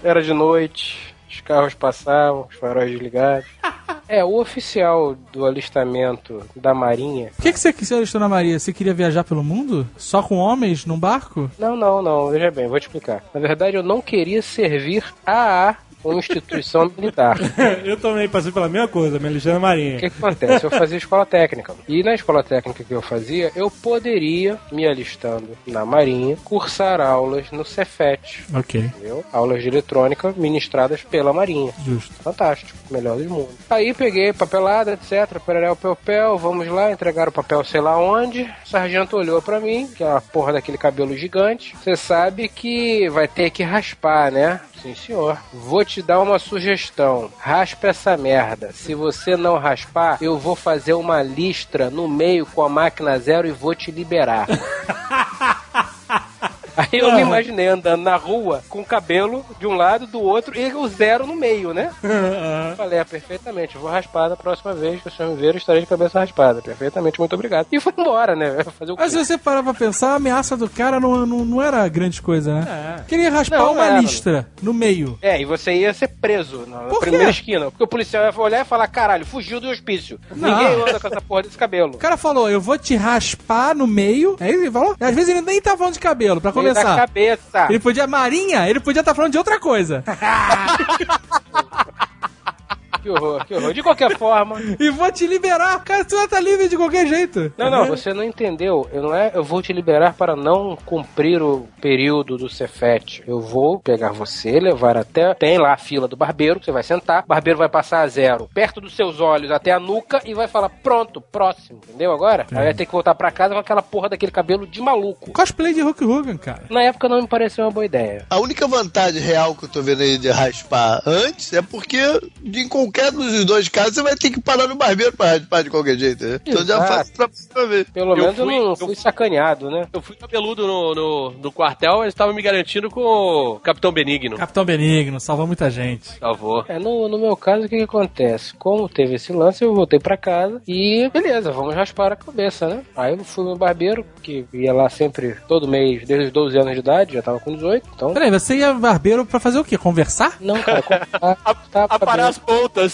Era 0.04 0.22
de 0.22 0.34
noite, 0.34 1.14
os 1.30 1.42
carros 1.42 1.74
passavam, 1.74 2.48
os 2.50 2.56
faróis 2.56 2.90
desligados. 2.92 3.48
É, 4.10 4.24
o 4.24 4.40
oficial 4.40 5.16
do 5.34 5.46
alistamento 5.46 6.42
da 6.56 6.74
Marinha. 6.74 7.32
Por 7.36 7.42
que, 7.44 7.52
que 7.52 7.60
você 7.60 7.74
se 7.74 7.94
alistou 7.94 8.22
na 8.22 8.30
Maria? 8.30 8.58
Você 8.58 8.72
queria 8.72 8.94
viajar 8.94 9.26
pelo 9.26 9.44
mundo? 9.44 9.86
Só 9.98 10.24
com 10.24 10.38
homens 10.38 10.86
num 10.86 10.98
barco? 10.98 11.52
Não, 11.60 11.76
não, 11.76 12.02
não, 12.02 12.30
veja 12.30 12.50
bem, 12.50 12.68
vou 12.70 12.80
te 12.80 12.84
explicar. 12.84 13.22
Na 13.34 13.40
verdade, 13.42 13.76
eu 13.76 13.84
não 13.84 14.00
queria 14.02 14.42
servir 14.42 15.04
a 15.26 15.76
uma 16.04 16.20
instituição 16.20 16.92
militar. 16.98 17.38
eu 17.84 17.98
também 17.98 18.28
passei 18.30 18.52
pela 18.52 18.70
mesma 18.70 18.88
coisa, 18.88 19.20
me 19.20 19.28
alistei 19.28 19.54
na 19.54 19.60
Marinha. 19.60 19.98
O 19.98 20.00
que, 20.00 20.10
que 20.10 20.18
acontece? 20.18 20.66
Eu 20.66 20.72
fazia 20.72 20.98
escola 20.98 21.26
técnica. 21.26 21.74
E 21.88 22.04
na 22.04 22.14
escola 22.14 22.44
técnica 22.44 22.84
que 22.84 22.94
eu 22.94 23.02
fazia, 23.02 23.52
eu 23.56 23.70
poderia, 23.70 24.58
me 24.72 24.88
alistando 24.88 25.50
na 25.66 25.86
Marinha, 25.86 26.38
cursar 26.44 27.02
aulas 27.02 27.52
no 27.52 27.66
Cefet. 27.66 28.46
Ok. 28.54 28.82
Entendeu? 28.82 29.24
Aulas 29.32 29.62
de 29.62 29.68
eletrônica 29.68 30.34
ministradas 30.38 31.04
pela 31.04 31.34
Marinha. 31.34 31.74
Justo. 31.86 32.14
Fantástico. 32.16 32.78
Melhor 32.90 33.18
do 33.18 33.30
mundo. 33.30 33.50
Aí 33.70 33.94
peguei 33.94 34.32
papelada, 34.34 34.94
etc. 34.94 35.40
Pererel, 35.46 35.76
papel, 35.76 36.38
vamos 36.38 36.68
lá, 36.68 36.92
entregar 36.92 37.28
o 37.28 37.32
papel 37.32 37.64
sei 37.64 37.82
lá 37.82 37.98
onde. 37.98 38.44
O 38.44 38.70
sargento 38.70 39.18
olhou 39.18 39.42
pra 39.42 39.60
mim, 39.60 39.88
que 39.88 40.04
é 40.04 40.12
a 40.12 40.22
porra 40.22 40.54
daquele 40.54 40.78
cabelo 40.78 41.16
gigante. 41.16 41.76
Você 41.76 41.96
sabe 41.96 42.48
que 42.48 43.10
vai 43.10 43.28
ter 43.28 43.50
que 43.50 43.64
raspar, 43.64 44.32
né? 44.32 44.62
Sim, 44.82 44.96
senhor. 44.96 45.38
Vou 45.52 45.84
te 45.88 46.02
dar 46.02 46.20
uma 46.20 46.38
sugestão. 46.38 47.32
Raspa 47.40 47.88
essa 47.88 48.18
merda. 48.18 48.72
Se 48.74 48.94
você 48.94 49.36
não 49.38 49.58
raspar, 49.58 50.18
eu 50.22 50.38
vou 50.38 50.56
fazer 50.56 50.94
uma 50.94 51.24
listra 51.24 51.90
no 51.90 52.08
meio 52.08 52.46
com 52.46 52.62
a 52.62 52.70
máquina 52.70 53.18
zero 53.18 53.48
e 53.48 53.52
vou 53.52 53.74
te 53.74 53.90
liberar. 53.90 54.48
Aí 56.78 57.00
eu 57.00 57.12
me 57.14 57.22
imaginei 57.22 57.68
andando 57.68 58.04
na 58.04 58.16
rua 58.16 58.64
com 58.70 58.80
o 58.82 58.86
cabelo 58.86 59.46
de 59.60 59.66
um 59.68 59.74
lado, 59.76 60.06
do 60.08 60.22
outro 60.22 60.58
e 60.58 60.74
o 60.74 60.88
zero 60.88 61.26
no 61.26 61.36
meio, 61.36 61.74
né? 61.74 61.92
Falei, 62.78 63.00
é, 63.00 63.04
perfeitamente, 63.04 63.78
vou 63.78 63.90
raspar 63.90 64.30
da 64.30 64.36
próxima 64.36 64.74
vez 64.74 65.02
que 65.02 65.08
o 65.08 65.12
senhor 65.12 65.30
me 65.36 65.42
ver, 65.42 65.56
estarei 65.56 65.82
de 65.82 65.88
cabeça 65.88 66.20
raspada. 66.20 66.62
Perfeitamente, 66.62 67.20
muito 67.20 67.34
obrigado. 67.34 67.68
E 67.72 67.80
foi 67.80 67.94
embora, 67.98 68.36
né? 68.36 68.64
Fazer 68.78 68.92
o 68.92 68.96
Mas 68.98 69.14
quê? 69.14 69.20
se 69.20 69.26
você 69.26 69.38
parar 69.38 69.64
pra 69.64 69.74
pensar, 69.74 70.12
a 70.12 70.16
ameaça 70.16 70.56
do 70.56 70.70
cara 70.70 71.00
não, 71.00 71.26
não, 71.26 71.44
não 71.46 71.62
era 71.62 71.88
grande 71.88 72.22
coisa, 72.22 72.54
né? 72.54 73.04
Queria 73.08 73.30
raspar 73.32 73.58
Não, 73.60 73.74
uma 73.74 73.86
era. 73.86 74.00
listra 74.00 74.48
no 74.62 74.74
meio. 74.74 75.18
É, 75.22 75.42
e 75.42 75.46
você 75.46 75.74
ia 75.74 75.94
ser 75.94 76.10
preso 76.10 76.66
na 76.68 76.80
Por 76.82 77.00
primeira 77.00 77.30
esquina. 77.30 77.72
Porque 77.72 77.84
o 77.84 77.88
policial 77.88 78.24
ia 78.24 78.40
olhar 78.40 78.62
e 78.62 78.66
falar, 78.66 78.88
caralho, 78.88 79.26
fugiu 79.26 79.60
do 79.60 79.70
hospício. 79.70 80.20
Não. 80.36 80.50
Ninguém 80.50 80.82
anda 80.82 81.00
com 81.00 81.08
essa 81.08 81.22
porra 81.22 81.44
desse 81.44 81.58
cabelo. 81.58 81.94
O 81.96 81.98
cara 81.98 82.18
falou, 82.18 82.50
eu 82.50 82.62
vou 82.62 82.78
te 82.78 82.96
raspar 82.96 83.76
no 83.76 83.88
meio. 83.88 84.36
É 84.40 84.50
isso 84.50 84.58
que 84.60 84.66
ele 84.66 84.72
falou? 84.72 84.96
Às 85.00 85.16
vezes 85.16 85.30
ele 85.30 85.42
nem 85.42 85.62
tá 85.62 85.76
falando 85.78 85.94
de 85.94 86.00
cabelo, 86.00 86.40
pra 86.42 86.52
Da 86.74 86.82
começar. 86.82 86.96
cabeça. 86.96 87.68
Ele 87.70 87.80
podia, 87.80 88.08
Marinha, 88.08 88.70
ele 88.70 88.80
podia 88.80 89.00
estar 89.02 89.14
falando 89.14 89.32
de 89.32 89.38
outra 89.38 89.60
coisa. 89.60 90.04
Que 93.08 93.12
horror, 93.12 93.46
que 93.46 93.56
horror. 93.56 93.74
De 93.74 93.82
qualquer 93.82 94.18
forma. 94.18 94.58
e 94.78 94.90
vou 94.90 95.10
te 95.12 95.26
liberar. 95.26 95.82
Cara, 95.84 96.04
tu 96.04 96.18
vai 96.18 96.28
tá 96.28 96.42
livre 96.42 96.68
de 96.68 96.76
qualquer 96.76 97.08
jeito. 97.08 97.54
Não, 97.58 97.72
não, 97.72 97.88
você 97.88 98.14
não 98.14 98.24
entendeu. 98.24 98.86
Eu 98.92 99.02
não 99.02 99.16
é, 99.16 99.32
eu 99.34 99.44
vou 99.44 99.62
te 99.62 99.72
liberar 99.72 100.14
para 100.14 100.36
não 100.36 100.78
cumprir 100.86 101.42
o 101.42 101.68
período 101.80 102.38
do 102.38 102.50
Cefet. 102.50 103.24
Eu 103.26 103.40
vou 103.40 103.80
pegar 103.80 104.12
você, 104.12 104.60
levar 104.60 104.98
até. 104.98 105.34
Tem 105.36 105.58
lá 105.58 105.74
a 105.74 105.78
fila 105.78 106.06
do 106.06 106.18
barbeiro, 106.18 106.62
você 106.62 106.72
vai 106.72 106.84
sentar. 106.84 107.24
O 107.24 107.28
barbeiro 107.28 107.58
vai 107.58 107.70
passar 107.70 108.02
a 108.02 108.08
zero 108.08 108.50
perto 108.54 108.82
dos 108.82 108.96
seus 108.96 109.22
olhos 109.22 109.52
até 109.52 109.72
a 109.72 109.80
nuca 109.80 110.22
e 110.26 110.34
vai 110.34 110.50
falar: 110.50 110.70
pronto, 110.70 111.22
próximo. 111.22 111.80
Entendeu 111.88 112.12
agora? 112.12 112.46
Aí 112.52 112.66
vai 112.66 112.74
ter 112.74 112.86
que 112.86 112.92
voltar 112.92 113.16
pra 113.16 113.32
casa 113.32 113.54
com 113.54 113.60
aquela 113.60 113.82
porra 113.82 114.10
daquele 114.10 114.34
cabelo 114.34 114.68
de 114.68 114.82
maluco. 114.82 115.32
Cosplay 115.32 115.74
de 115.74 115.82
Hulk 115.82 116.04
Hogan, 116.04 116.38
cara. 116.38 116.64
Na 116.70 116.84
época 116.84 117.08
não 117.08 117.22
me 117.22 117.28
pareceu 117.28 117.64
uma 117.64 117.72
boa 117.72 117.86
ideia. 117.86 118.26
A 118.30 118.38
única 118.38 118.68
vantagem 118.68 119.22
real 119.22 119.56
que 119.56 119.64
eu 119.64 119.70
tô 119.70 119.82
vendo 119.82 120.02
aí 120.02 120.18
de 120.18 120.30
raspar 120.30 121.02
antes 121.06 121.54
é 121.54 121.62
porque 121.62 121.98
de 122.42 122.68
em 122.68 122.68
qualquer 122.98 123.12
dos 123.12 123.46
dois 123.46 123.70
casos 123.70 123.94
você 123.96 124.02
vai 124.04 124.16
ter 124.16 124.30
que 124.32 124.42
parar 124.42 124.68
no 124.68 124.76
barbeiro 124.76 125.16
pra 125.16 125.32
raspar 125.32 125.64
de 125.64 125.70
qualquer 125.70 125.98
jeito, 125.98 126.26
né? 126.26 126.40
Então 126.46 126.66
já 126.66 126.82
faz 126.86 127.12
pra, 127.12 127.66
ver. 127.66 127.86
Pelo 127.92 128.12
Eu 128.14 128.18
menos 128.18 128.38
eu, 128.40 128.46
fui- 128.46 128.56
não 128.60 128.70
eu 128.70 128.76
fui 128.76 128.86
fui- 128.88 128.96
sacaneado, 128.96 129.70
né? 129.70 129.88
Eu 129.94 130.02
fui 130.02 130.16
cabeludo 130.16 130.66
no, 130.68 130.96
no, 130.96 131.32
no 131.32 131.52
quartel, 131.52 132.02
eles 132.02 132.14
estavam 132.14 132.34
me 132.34 132.42
garantindo 132.42 132.90
com 132.90 133.02
o 133.02 133.60
Capitão 133.60 133.92
Benigno. 133.92 134.38
Capitão 134.38 134.66
Benigno, 134.66 135.20
salvou 135.20 135.46
muita 135.48 135.70
gente. 135.70 136.18
Salvou. 136.20 136.66
É, 136.68 136.80
no, 136.80 137.08
no 137.08 137.18
meu 137.18 137.36
caso, 137.36 137.66
o 137.66 137.70
que, 137.70 137.78
que 137.78 137.84
acontece? 137.84 138.54
Como 138.56 138.90
teve 138.90 139.16
esse 139.16 139.32
lance, 139.32 139.64
eu 139.64 139.74
voltei 139.74 140.00
pra 140.00 140.18
casa 140.18 140.62
e 140.68 141.10
beleza, 141.14 141.52
vamos 141.52 141.76
raspar 141.76 142.12
a 142.12 142.16
cabeça, 142.16 142.68
né? 142.68 142.84
Aí 142.96 143.14
eu 143.14 143.24
fui 143.24 143.44
no 143.44 143.56
barbeiro, 143.56 144.06
que 144.24 144.46
ia 144.54 144.74
lá 144.74 144.90
sempre, 144.90 145.36
todo 145.48 145.68
mês, 145.68 146.06
desde 146.06 146.28
os 146.28 146.32
12 146.32 146.58
anos 146.58 146.74
de 146.74 146.80
idade, 146.80 147.14
já 147.14 147.22
tava 147.22 147.40
com 147.40 147.54
18, 147.54 147.88
então. 147.96 148.14
Peraí, 148.14 148.32
você 148.32 148.56
ia 148.58 148.74
barbeiro 148.74 149.26
pra 149.26 149.40
fazer 149.40 149.60
o 149.60 149.64
quê? 149.64 149.78
Conversar? 149.78 150.38
Não, 150.40 150.60
cara, 150.62 150.82
tá, 151.12 151.36
tá, 151.72 151.84
Aparar 151.90 152.28
as 152.28 152.38
pontas. 152.38 152.87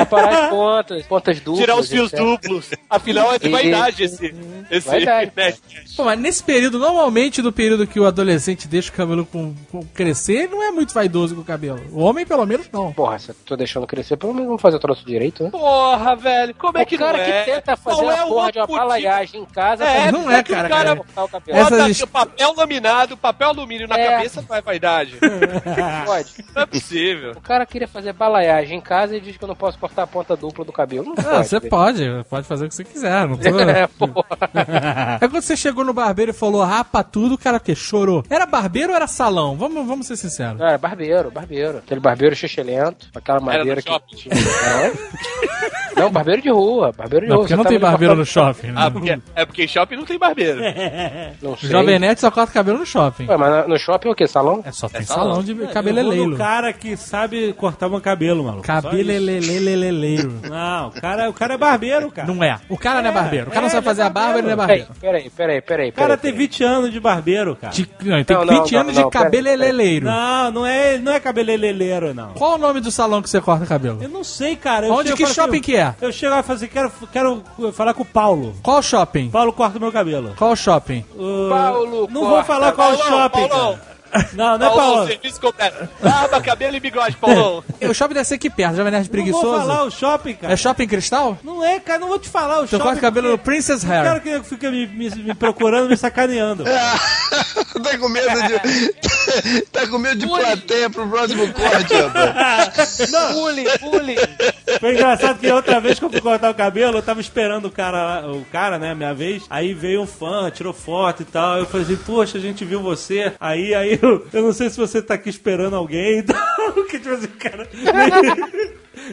Aparar 0.00 0.44
as 0.44 0.50
pontas, 0.50 1.06
pontas 1.06 1.40
duplas. 1.40 1.60
Tirar 1.60 1.76
os 1.76 1.88
fios 1.88 2.12
etc. 2.12 2.24
duplos. 2.24 2.70
Afinal, 2.88 3.32
é 3.34 3.38
de 3.38 3.48
vaidade 3.48 4.02
esse. 4.04 4.34
esse 4.70 4.88
Vaidade. 4.88 5.32
né? 5.36 5.54
Pô, 5.96 6.04
mas 6.04 6.18
nesse 6.18 6.42
período, 6.42 6.78
normalmente 6.78 7.42
do 7.42 7.52
período 7.52 7.86
que 7.86 7.98
o 8.00 8.06
adolescente 8.06 8.66
deixa 8.68 8.90
o 8.90 8.94
cabelo 8.94 9.24
com, 9.26 9.54
com 9.70 9.82
crescer, 9.86 10.34
ele 10.44 10.48
não 10.48 10.62
é 10.62 10.70
muito 10.70 10.92
vaidoso 10.94 11.34
com 11.34 11.40
o 11.40 11.44
cabelo. 11.44 11.80
O 11.92 12.00
homem, 12.02 12.24
pelo 12.26 12.44
menos, 12.46 12.68
não. 12.72 12.92
Porra, 12.92 13.18
se 13.18 13.30
eu 13.30 13.36
tô 13.44 13.56
deixando 13.56 13.86
crescer, 13.86 14.16
pelo 14.16 14.32
menos 14.32 14.46
vamos 14.48 14.62
fazer 14.62 14.76
o 14.76 14.80
troço 14.80 15.04
direito, 15.04 15.44
né? 15.44 15.50
Porra, 15.50 16.16
velho. 16.16 16.54
Como 16.54 16.78
é 16.78 16.82
o 16.82 16.86
que 16.86 16.98
cara 16.98 17.18
não 17.18 17.24
que 17.24 17.30
é? 17.30 17.42
tenta 17.44 17.76
fazer 17.76 18.06
a 18.08 18.12
é 18.14 18.16
porra 18.26 18.52
de 18.52 18.58
uma 18.58 18.62
outro 18.64 18.76
balaiagem 18.76 19.40
em 19.42 19.44
casa 19.46 19.84
É, 19.84 20.10
não 20.12 20.30
é, 20.30 20.42
que 20.42 20.52
o 20.52 20.54
cara, 20.54 20.68
cara 20.68 20.92
o 20.94 21.28
cabelo. 21.28 21.58
Bota 21.60 21.76
Essas- 21.90 22.04
papel 22.04 22.54
laminado, 22.56 23.16
papel 23.16 23.48
alumínio 23.48 23.86
na 23.88 23.98
É. 23.98 24.10
cabeça, 24.10 24.44
não 24.48 24.56
é 24.56 24.60
vaidade. 24.62 25.16
Pode. 26.06 26.30
Não 26.54 26.62
é 26.62 26.66
possível. 26.66 27.32
O 27.32 27.40
cara 27.40 27.66
queria 27.66 27.88
fazer 27.88 28.12
balaiagem 28.12 28.78
em 28.78 28.80
casa 28.80 29.19
e 29.20 29.24
diz 29.24 29.36
que 29.36 29.44
eu 29.44 29.48
não 29.48 29.54
posso 29.56 29.78
cortar 29.78 30.02
a 30.02 30.06
ponta 30.06 30.36
dupla 30.36 30.64
do 30.64 30.72
cabelo. 30.72 31.06
Não 31.06 31.14
Ah, 31.18 31.22
pode. 31.36 31.48
você 31.48 31.60
pode, 31.60 32.24
pode 32.28 32.46
fazer 32.46 32.64
o 32.66 32.68
que 32.68 32.74
você 32.74 32.84
quiser. 32.84 33.26
Não 33.28 33.36
tô... 33.38 33.48
É, 33.60 33.86
porra. 33.86 35.18
É 35.20 35.28
quando 35.28 35.42
você 35.42 35.56
chegou 35.56 35.84
no 35.84 35.92
barbeiro 35.92 36.30
e 36.30 36.34
falou 36.34 36.62
rapa 36.62 37.02
tudo, 37.04 37.34
o 37.34 37.38
cara 37.38 37.58
o 37.58 37.60
quê? 37.60 37.74
Chorou. 37.74 38.24
Era 38.30 38.46
barbeiro 38.46 38.90
ou 38.90 38.96
era 38.96 39.06
salão? 39.06 39.56
Vamos, 39.56 39.86
vamos 39.86 40.06
ser 40.06 40.16
sinceros. 40.16 40.58
Não, 40.58 40.66
era 40.66 40.78
barbeiro, 40.78 41.30
barbeiro. 41.30 41.78
Aquele 41.78 42.00
barbeiro 42.00 42.34
xixelento, 42.36 43.08
aquela 43.14 43.40
madeira 43.40 43.80
que. 43.82 43.90
Não. 45.96 46.10
barbeiro 46.10 46.40
de 46.42 46.50
rua, 46.50 46.92
barbeiro 46.96 47.26
de 47.26 47.30
Não, 47.30 47.36
rua. 47.38 47.44
porque 47.44 47.56
não 47.56 47.62
tava 47.64 47.74
tem 47.74 47.78
barbeiro 47.78 48.16
no 48.16 48.24
shopping. 48.24 48.68
Né? 48.68 48.74
Ah, 48.76 48.90
porque, 48.90 49.18
é 49.34 49.44
porque 49.44 49.64
em 49.64 49.68
shopping 49.68 49.96
não 49.96 50.04
tem 50.04 50.18
barbeiro. 50.18 50.60
Não 51.42 51.56
sei. 51.56 51.68
Jovem 51.70 51.98
Nerd 51.98 52.20
só 52.20 52.30
corta 52.30 52.52
cabelo 52.52 52.78
no 52.78 52.86
shopping. 52.86 53.26
Ué, 53.28 53.36
mas 53.36 53.68
no 53.68 53.78
shopping 53.78 54.08
é 54.08 54.10
o 54.12 54.14
quê? 54.14 54.26
Salão? 54.26 54.62
É 54.64 54.72
só 54.72 54.88
tem 54.88 55.02
salão. 55.02 55.24
salão 55.30 55.42
de 55.44 55.52
Eu 55.52 55.68
cabeleireiro. 55.68 56.16
vou 56.22 56.28
no 56.30 56.36
cara 56.38 56.72
que 56.72 56.96
sabe 56.96 57.52
cortar 57.54 57.88
meu 57.88 58.00
cabelo, 58.00 58.44
maluco. 58.44 58.66
Só 58.66 58.72
isso. 59.10 59.26
Cabeleleleleleiro. 59.26 60.40
Não, 60.48 60.88
o 60.88 60.90
cara, 60.92 61.28
o 61.30 61.32
cara 61.32 61.54
é 61.54 61.58
barbeiro, 61.58 62.10
cara. 62.10 62.28
Não 62.32 62.42
é. 62.42 62.58
O 62.68 62.76
cara 62.78 63.02
não 63.02 63.10
é 63.10 63.12
barbeiro. 63.12 63.46
O 63.48 63.50
cara 63.50 63.60
não 63.62 63.68
é, 63.68 63.70
sabe 63.70 63.84
fazer 63.84 64.02
é 64.02 64.04
a 64.04 64.10
barba, 64.10 64.38
ele 64.38 64.46
não 64.46 64.52
é 64.52 64.56
barbeiro. 64.56 64.86
peraí, 65.00 65.30
peraí, 65.30 65.60
peraí. 65.60 65.88
O 65.90 65.92
cara 65.92 66.16
tem 66.16 66.32
peraí. 66.32 66.46
20 66.46 66.64
anos 66.64 66.92
de 66.92 67.00
barbeiro, 67.00 67.56
cara. 67.56 67.72
De- 67.72 67.88
não, 68.02 68.16
ele 68.16 68.24
tem 68.24 68.36
Não, 68.36 68.44
não, 68.44 68.62
20 68.62 68.72
não, 68.72 68.80
anos 68.80 68.96
não, 68.96 69.04
de 69.04 69.10
cabeleleleiro. 69.10 70.06
Não, 70.06 70.50
não 70.52 70.66
é, 70.66 70.98
não 70.98 71.12
é 71.12 71.20
cabeleleleiro, 71.20 72.14
não. 72.14 72.30
Qual 72.34 72.54
o 72.54 72.58
nome 72.58 72.80
do 72.80 72.90
salão 72.90 73.22
que 73.22 73.28
você 73.30 73.40
corta 73.40 73.66
cabelo? 73.66 73.98
Eu 74.02 74.08
não 74.08 74.24
sei, 74.24 74.56
cara. 74.56 74.86
Eu 74.86 74.92
Onde 74.94 75.08
chego 75.10 75.16
que 75.18 75.26
shopping 75.26 75.50
assim, 75.52 75.60
que 75.60 75.76
é? 75.76 75.94
Eu 76.00 76.12
chego 76.12 76.34
lá 76.34 76.40
e 76.40 76.42
falo 76.42 76.56
assim, 76.56 76.66
quero, 76.68 76.92
quero 77.12 77.42
falar 77.72 77.94
com 77.94 78.02
o 78.02 78.06
Paulo. 78.06 78.54
Qual 78.62 78.82
shopping? 78.82 79.30
Paulo 79.30 79.52
corta 79.52 79.78
meu 79.78 79.92
cabelo. 79.92 80.34
Qual 80.36 80.54
shopping? 80.56 81.04
Uh, 81.14 81.48
Paulo 81.50 82.08
não 82.10 82.20
corta. 82.20 82.34
vou 82.36 82.44
falar 82.44 82.72
qual 82.72 82.96
Paulão, 82.96 83.08
shopping, 83.18 83.48
Paulão. 83.48 83.72
cara. 83.76 83.89
Não, 84.32 84.58
não 84.58 84.66
é 84.66 84.68
Paulão, 84.70 84.76
Paulo. 84.94 85.06
serviço 85.06 85.40
completo. 85.40 85.88
Barba, 86.02 86.40
cabelo 86.40 86.76
e 86.76 86.80
bigode, 86.80 87.16
Paulão. 87.16 87.62
O 87.88 87.94
shopping 87.94 88.14
deve 88.14 88.26
ser 88.26 88.34
aqui 88.34 88.50
perto, 88.50 88.76
Jovem 88.76 88.92
Nerd 88.92 89.04
Não 89.04 89.10
preguiçoso. 89.10 89.46
vou 89.46 89.58
falar 89.60 89.84
o 89.84 89.90
shopping, 89.90 90.34
cara. 90.34 90.52
É 90.52 90.56
shopping 90.56 90.86
cristal? 90.86 91.38
Não 91.42 91.64
é, 91.64 91.80
cara, 91.80 91.98
não 91.98 92.08
vou 92.08 92.18
te 92.18 92.28
falar 92.28 92.60
o 92.60 92.64
Então 92.64 92.78
shopping. 92.78 92.82
corta 92.84 93.00
cabelo 93.00 93.30
no 93.30 93.38
Princess 93.38 93.82
O 93.82 93.86
cara 93.86 94.10
Hair. 94.12 94.22
que 94.22 94.42
fica 94.42 94.70
me, 94.70 94.86
me- 94.86 95.10
me 95.10 95.34
procurando, 95.34 95.88
me 95.88 95.96
sacaneando. 95.96 96.64
tá 97.82 97.98
com 97.98 98.08
medo 98.08 98.28
de. 98.42 98.94
tá 99.72 99.86
com 99.86 99.98
medo 99.98 100.20
de 100.20 100.26
plateia 100.26 100.90
pro 100.90 101.08
próximo 101.08 101.52
corte, 101.52 101.94
rapaz. 101.94 103.10
Bullying, 103.34 103.66
bullying. 103.80 104.16
Foi 104.78 104.92
engraçado 104.92 105.38
que 105.38 105.50
outra 105.50 105.80
vez 105.80 105.98
que 105.98 106.04
eu 106.04 106.10
fui 106.10 106.20
cortar 106.20 106.50
o 106.50 106.54
cabelo, 106.54 106.98
eu 106.98 107.02
tava 107.02 107.20
esperando 107.20 107.66
o 107.66 107.70
cara, 107.70 108.26
o 108.30 108.44
cara, 108.46 108.78
né, 108.78 108.94
minha 108.94 109.14
vez. 109.14 109.44
Aí 109.50 109.74
veio 109.74 110.02
um 110.02 110.06
fã, 110.06 110.50
tirou 110.50 110.72
foto 110.72 111.22
e 111.22 111.24
tal. 111.24 111.58
Eu 111.58 111.66
falei 111.66 111.86
assim, 111.86 111.96
poxa, 111.96 112.38
a 112.38 112.40
gente 112.40 112.64
viu 112.64 112.80
você. 112.80 113.32
Aí, 113.40 113.74
aí 113.74 113.98
eu, 114.00 114.26
eu 114.32 114.42
não 114.42 114.52
sei 114.52 114.70
se 114.70 114.76
você 114.76 115.02
tá 115.02 115.14
aqui 115.14 115.28
esperando 115.28 115.76
alguém 115.76 116.18
e 116.20 116.22
tal. 116.22 116.84
Que 116.88 116.98
tipo 116.98 117.14
assim, 117.14 117.26
o 117.26 117.38
cara 117.38 117.68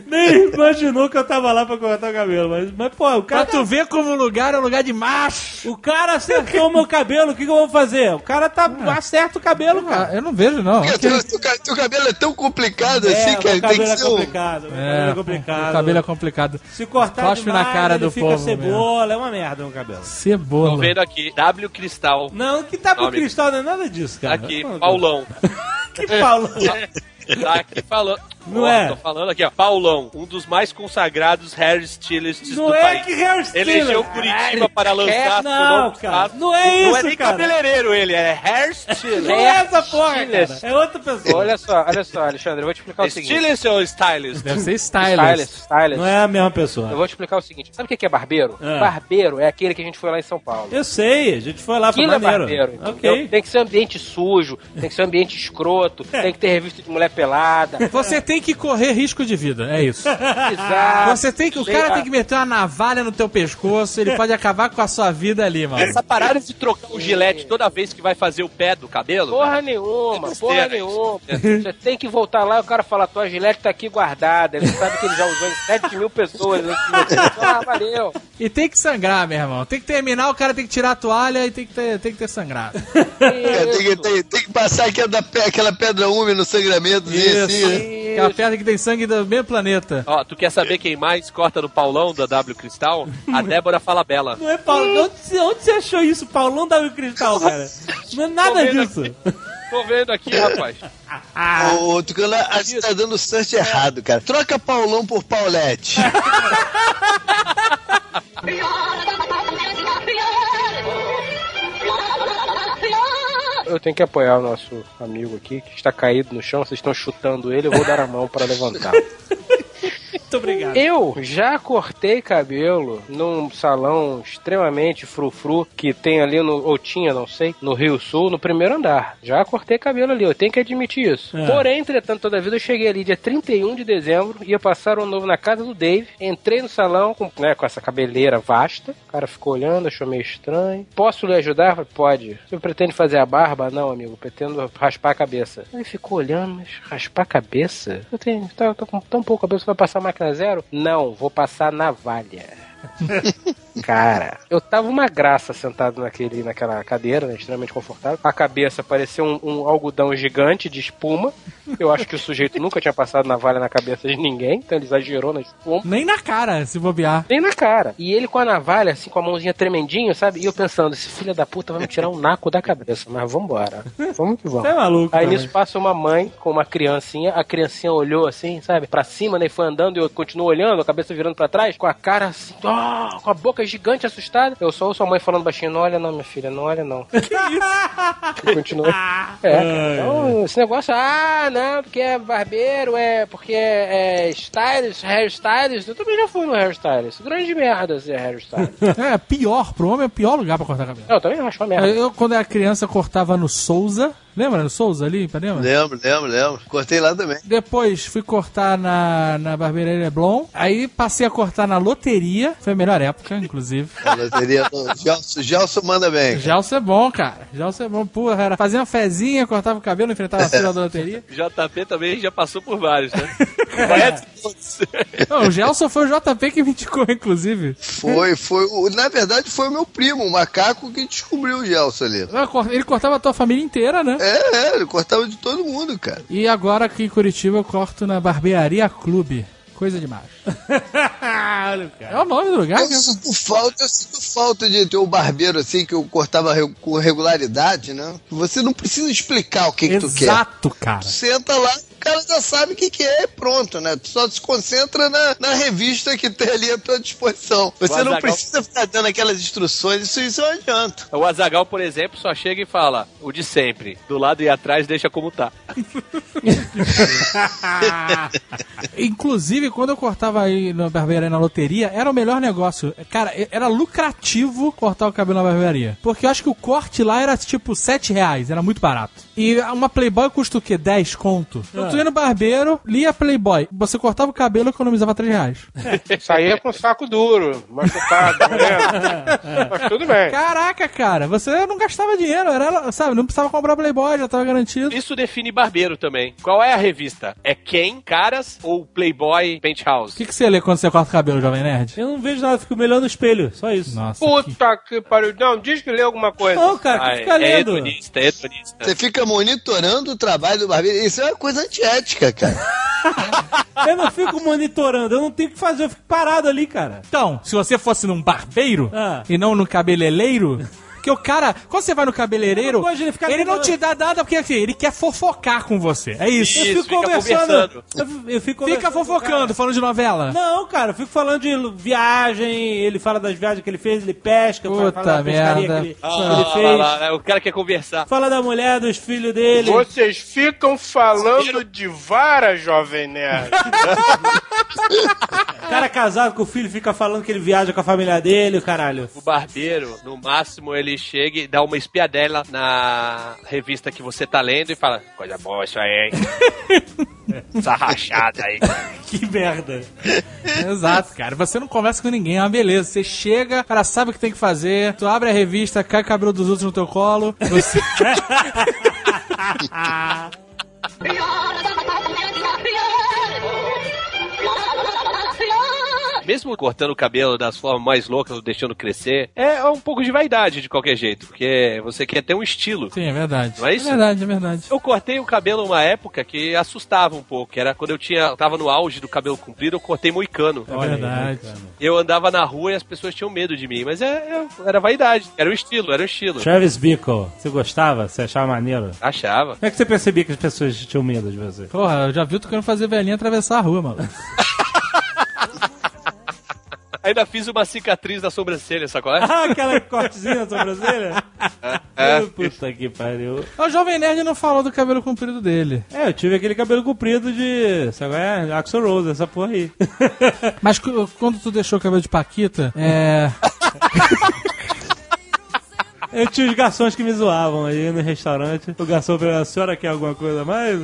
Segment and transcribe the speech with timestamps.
[0.06, 2.50] nem, imaginou que eu tava lá pra cortar o cabelo.
[2.50, 3.50] Mas, mas pô, o Pra cara.
[3.50, 5.70] tu ver como o lugar é um lugar de macho.
[5.72, 8.14] O cara acertou o meu cabelo, o que, que eu vou fazer?
[8.14, 10.10] O cara tá acerta o cabelo, cara.
[10.12, 10.82] Ah, eu não vejo, não.
[10.82, 13.56] Porque cabelo é tão complicado assim, É, cara.
[13.56, 14.10] meu Tem que é ser um.
[14.12, 14.62] complicado.
[14.70, 15.70] Cabelo é É, complicado.
[15.70, 16.62] o cabelo é complicado.
[16.72, 20.00] Se cortar Cospe demais, na cara do fica povo cebola, é uma merda meu cabelo.
[20.00, 20.78] Tô Cebola.
[20.78, 22.30] vendo aqui, W Cristal.
[22.34, 23.18] Não, que tá pro Nome.
[23.18, 24.36] cristal não é nada disso, cara.
[24.36, 25.26] Aqui, Pô, Paulão.
[25.94, 26.48] Que Paulo?
[27.42, 28.22] Tá aqui falando.
[28.50, 28.88] Não Ó, é?
[28.90, 29.50] Tô falando aqui, ó.
[29.52, 33.06] Paulão, um dos mais consagrados hairstylists Não do é país.
[33.06, 33.70] que hairstyle.
[33.72, 36.32] Elegeu é um Curitiba para lançar Não, novo cara.
[36.36, 37.32] Não é Não é isso, nem cara.
[37.32, 39.24] cabeleireiro ele, é hairstylist.
[39.28, 40.60] Não é essa porra, cara.
[40.64, 41.38] É outra pessoa.
[41.40, 43.34] Olha só, olha só, Alexandre, eu vou te explicar o seguinte.
[43.34, 44.44] Stylist ou stylist?
[44.44, 45.54] Deve ser Stylist, stylist.
[45.64, 45.98] stylist.
[46.00, 46.90] Não é a mesma pessoa.
[46.92, 47.70] Eu vou te explicar o seguinte.
[47.74, 48.58] Sabe o que que é barbeiro?
[48.62, 48.80] Ah.
[48.80, 50.70] Barbeiro é aquele que a gente foi lá em São Paulo.
[50.72, 52.40] Eu sei, a gente foi lá, Aquilo é maneiro.
[52.46, 52.90] barbeiro, entendeu?
[53.14, 53.28] ok.
[53.28, 56.90] Tem que ser ambiente sujo, tem que ser ambiente escroto, tem que ter revista de
[56.90, 57.78] mulher pelada.
[57.90, 60.08] Você tem que correr risco de vida, é isso.
[60.52, 61.10] Exato.
[61.10, 64.32] Você tem que, o cara tem que meter uma navalha no teu pescoço, ele pode
[64.34, 65.82] acabar com a sua vida ali, mano.
[65.84, 69.32] Essa parada de trocar o gilete toda vez que vai fazer o pé do cabelo?
[69.32, 71.20] Porra nenhuma, É porra nenhuma.
[71.28, 74.58] Você tem que voltar lá e o cara fala, tua gilete tá aqui guardada.
[74.58, 76.62] Ele sabe que ele já usou em 7 mil pessoas.
[76.66, 77.16] antes de você.
[77.42, 78.14] Ah, valeu.
[78.40, 79.66] E tem que sangrar, meu irmão.
[79.66, 82.12] Tem que terminar, o cara tem que tirar a toalha e tem que ter, tem
[82.12, 82.78] que ter sangrado.
[83.20, 87.66] É, tem, que, tem- tem que passar aquela, pe- aquela pedra úmida no sangramento assim,
[87.66, 88.27] né?
[88.34, 90.04] Pedra que tem sangue do mesmo planeta.
[90.08, 93.08] Ó, tu quer saber quem mais corta no Paulão da W Cristal?
[93.34, 94.36] A Débora fala bela.
[94.40, 95.04] Não é Paulo.
[95.06, 96.26] Onde, você- onde você achou isso?
[96.28, 97.70] Paulão da Cristal, cara.
[98.14, 99.04] Não é nada vendo disso.
[99.70, 100.78] Tô vendo aqui, rapaz.
[101.82, 104.22] Ô, Tucano, acho que tá dando search errado, cara.
[104.22, 106.00] Troca Paulão por Paulette.
[113.68, 116.64] Eu tenho que apoiar o nosso amigo aqui, que está caído no chão.
[116.64, 118.94] Vocês estão chutando ele, eu vou dar a mão para levantar.
[120.28, 120.76] Muito obrigado.
[120.76, 126.66] Eu já cortei cabelo num salão extremamente frufru que tem ali no.
[126.66, 129.18] Ou tinha, não sei, no Rio Sul, no primeiro andar.
[129.24, 131.38] Já cortei cabelo ali, eu tenho que admitir isso.
[131.38, 131.48] É.
[131.48, 135.12] Porém, entretanto, toda vida eu cheguei ali dia 31 de dezembro, ia passar o ano
[135.12, 136.10] novo na casa do Dave.
[136.20, 138.94] Entrei no salão com, né, com essa cabeleira vasta.
[139.08, 140.86] O cara ficou olhando, achou meio estranho.
[140.94, 141.86] Posso lhe ajudar?
[141.86, 142.38] Pode.
[142.50, 143.70] Você pretende fazer a barba?
[143.72, 145.64] Não, amigo, pretendo raspar a cabeça.
[145.74, 148.02] Ele ficou olhando, mas raspar a cabeça?
[148.12, 150.64] Eu tenho, tá, eu tô com tão pouco cabelo, você vai passar máquina zero?
[150.72, 152.46] Não, vou passar navalha.
[153.82, 158.20] Cara, eu tava uma graça sentado naquele, naquela cadeira, né, extremamente confortável.
[158.24, 161.32] A cabeça parecia um, um algodão gigante de espuma.
[161.80, 164.86] Eu acho que o sujeito nunca tinha passado navalha na cabeça de ninguém, então ele
[164.86, 165.82] exagerou na espuma.
[165.84, 167.26] Nem na cara, se bobear.
[167.30, 167.94] Nem na cara.
[167.98, 170.40] E ele com a navalha, assim, com a mãozinha tremendinho, sabe?
[170.40, 173.06] E eu pensando, esse filho da puta vai me tirar um naco da cabeça.
[173.10, 173.84] Mas vambora.
[174.16, 174.78] Vamos que Você é vamos.
[174.78, 175.16] maluco.
[175.16, 179.38] Aí nisso passa uma mãe com uma criancinha, a criancinha olhou assim, sabe, pra cima,
[179.38, 181.94] né, e foi andando e eu continuo olhando, a cabeça virando pra trás, com a
[181.94, 184.56] cara assim, ó, com a boca gigante, assustada.
[184.60, 187.04] Eu só ouço a mãe falando baixinho, não olha não, minha filha, não olha não.
[187.06, 187.28] Que isso?
[188.54, 188.88] Continua.
[189.44, 195.04] É, cara, então, esse negócio, ah, não, porque é barbeiro, é porque é, é stylist,
[195.04, 197.22] hairstylist, eu também já fui no hairstylist.
[197.22, 198.74] Grande merda ser hairstylist.
[198.98, 201.06] É, pior, pro homem é o pior lugar pra cortar cabelo.
[201.08, 201.88] eu também acho uma merda.
[201.88, 204.14] Eu, quando era criança, cortava no Souza.
[204.38, 205.60] Lembra no Souza ali, em Ipanema?
[205.60, 206.62] Lembro, lembro, lembro.
[206.70, 207.40] Cortei lá também.
[207.44, 210.46] Depois fui cortar na, na barbearia Leblon.
[210.54, 212.54] Aí passei a cortar na loteria.
[212.62, 213.90] Foi a melhor época, inclusive.
[214.06, 216.38] A loteria do Gelson, Gelson manda bem.
[216.40, 217.48] Gelson é bom, cara.
[217.52, 218.06] Gelson é bom.
[218.06, 221.24] Porra, era fazia uma fezinha, cortava o cabelo, enfrentava a fila da loteria.
[221.34, 223.36] JP também já passou por vários, né?
[225.30, 227.76] Não, o Gelson foi o JP que me indicou, inclusive.
[227.80, 228.68] Foi, foi.
[228.92, 232.28] Na verdade, foi o meu primo, o macaco, que descobriu o Gelson ali.
[232.70, 234.18] Ele cortava a tua família inteira, né?
[234.20, 236.24] É, é, ele cortava de todo mundo, cara.
[236.30, 239.46] E agora aqui em Curitiba eu corto na Barbearia Clube.
[239.76, 240.24] Coisa demais.
[240.48, 242.18] Olha, cara.
[242.18, 242.82] É o nome do lugar?
[242.82, 246.74] Eu sinto falta, eu sinto falta de ter um barbeiro assim que eu cortava re-
[246.82, 248.16] com regularidade, né?
[248.30, 250.24] Você não precisa explicar o que, que tu quer.
[250.26, 251.02] Exato, cara.
[251.02, 253.96] Tu senta lá, cara já sabe o que, que é e pronto, né?
[253.96, 257.74] Tu só se concentra na, na revista que tem ali à tua disposição.
[257.80, 261.08] Você não Azaghal- precisa ficar dando aquelas instruções, isso, isso não adianta.
[261.12, 263.98] O Azagal, por exemplo, só chega e fala o de sempre.
[264.08, 265.52] Do lado e atrás deixa como tá.
[268.98, 272.94] Inclusive, quando eu cortava aí na barbearia na loteria, era o melhor negócio.
[273.10, 275.98] Cara, era lucrativo cortar o cabelo na barbearia.
[276.02, 279.27] Porque eu acho que o corte lá era tipo 7 reais, era muito barato.
[279.38, 280.78] E uma Playboy custa o quê?
[280.78, 281.64] 10 conto.
[281.72, 283.68] Então tu ia no barbeiro, lia Playboy.
[283.72, 285.60] Você cortava o cabelo e economizava 3 reais.
[286.20, 289.68] Saía com saco duro, machucado, né?
[289.70, 290.32] Mas tudo bem.
[290.32, 294.94] Caraca, cara, você não gastava dinheiro, era, sabe, não precisava comprar Playboy, já tava garantido.
[294.96, 296.34] Isso define barbeiro também.
[296.42, 297.36] Qual é a revista?
[297.44, 300.16] É quem, Caras ou Playboy O Penthouse?
[300.18, 301.94] que, que você lê quando você corta o cabelo, Jovem Nerd?
[301.98, 303.96] Eu não vejo nada, fico me olhando no espelho, só isso.
[303.96, 304.20] Nossa.
[304.26, 305.34] que- Puta que pariu.
[305.40, 306.60] Não, diz que lê alguma coisa.
[306.60, 307.78] Não, cara, que fica é lendo.
[307.78, 308.78] hedonista, é hedonista.
[308.86, 311.06] Você fica monitorando o trabalho do barbeiro.
[311.06, 312.58] Isso é uma coisa antiética, cara.
[313.88, 317.02] Eu não fico monitorando, eu não tenho o que fazer, eu fico parado ali, cara.
[317.08, 319.22] Então, se você fosse num barbeiro Ah.
[319.30, 320.68] e não no cabeleireiro,
[321.08, 323.96] Porque o cara, quando você vai no cabeleireiro, Eu não ele ele não te dá
[323.96, 326.18] nada porque assim, ele quer fofocar com você.
[326.20, 326.60] É isso.
[326.60, 327.84] Eu Isso, fico fica conversando.
[327.96, 330.32] Eu, eu fico Fica conversando o fofocando, falando de novela.
[330.34, 334.14] Não, cara, eu fico falando de viagem, ele fala das viagens que ele fez, ele
[334.14, 335.82] pesca, fala- Puta fala da pescaria merda.
[335.82, 336.80] que ele, Ah, que ele lá, fez.
[336.80, 338.06] lá, lá, o cara quer conversar.
[338.08, 339.72] Fala da mulher, dos filhos dele.
[339.72, 343.50] Vocês ficam falando de vara, jovem nerd.
[345.64, 348.58] O cara casado com o filho fica falando que ele viaja com a família dele,
[348.58, 349.10] o caralho.
[349.16, 354.42] O barbeiro, no máximo, ele chega e dá uma espiadela na revista que você tá
[354.42, 357.44] lendo e fala: Coisa boa isso aí, hein?
[357.54, 358.60] Essa rachada aí.
[359.08, 359.84] Que merda.
[360.70, 361.34] Exato, cara.
[361.38, 362.92] Você não conversa com ninguém, é uma beleza.
[362.92, 366.02] Você chega, o cara sabe o que tem que fazer, tu abre a revista, cai
[366.02, 367.34] o cabelo dos outros no teu colo.
[367.40, 367.80] Você...
[376.28, 380.12] Mesmo cortando o cabelo das formas mais loucas ou deixando crescer, é um pouco de
[380.12, 382.92] vaidade de qualquer jeito, porque você quer ter um estilo.
[382.92, 383.60] Sim, é verdade.
[383.62, 383.88] Não é isso?
[383.88, 384.64] verdade, é verdade.
[384.70, 388.36] Eu cortei o cabelo uma época que assustava um pouco, que era quando eu tinha,
[388.36, 390.66] tava no auge do cabelo comprido, eu cortei moicano.
[390.68, 391.40] É verdade.
[391.80, 394.80] Eu andava na rua e as pessoas tinham medo de mim, mas é, é- era
[394.82, 396.42] vaidade, era o estilo, era o estilo.
[396.42, 398.08] Travis Bickle, você gostava?
[398.10, 398.92] Você achava maneiro?
[399.00, 399.56] Achava.
[399.56, 401.68] Como é que você percebia que as pessoas tinham medo de você?
[401.68, 403.98] Porra, eu já vi tu querendo fazer velhinha atravessar a rua, mano.
[407.08, 409.16] Ainda fiz uma cicatriz na sobrancelha, sacou?
[409.16, 409.20] é?
[409.28, 411.24] Ah, aquela cortezinha na sobrancelha?
[411.96, 412.22] É.
[412.22, 413.46] Puta que pariu.
[413.58, 415.86] O Jovem Nerd não falou do cabelo comprido dele.
[415.94, 417.92] É, eu tive aquele cabelo comprido de.
[417.94, 418.54] Sabe qual é?
[418.54, 419.72] Axel Rose, essa porra aí.
[420.62, 423.32] Mas quando tu deixou o cabelo de Paquita, é.
[426.12, 428.74] Eu tinha os garçons que me zoavam aí no restaurante.
[428.78, 430.80] O garçom perguntava, a senhora quer alguma coisa a mais?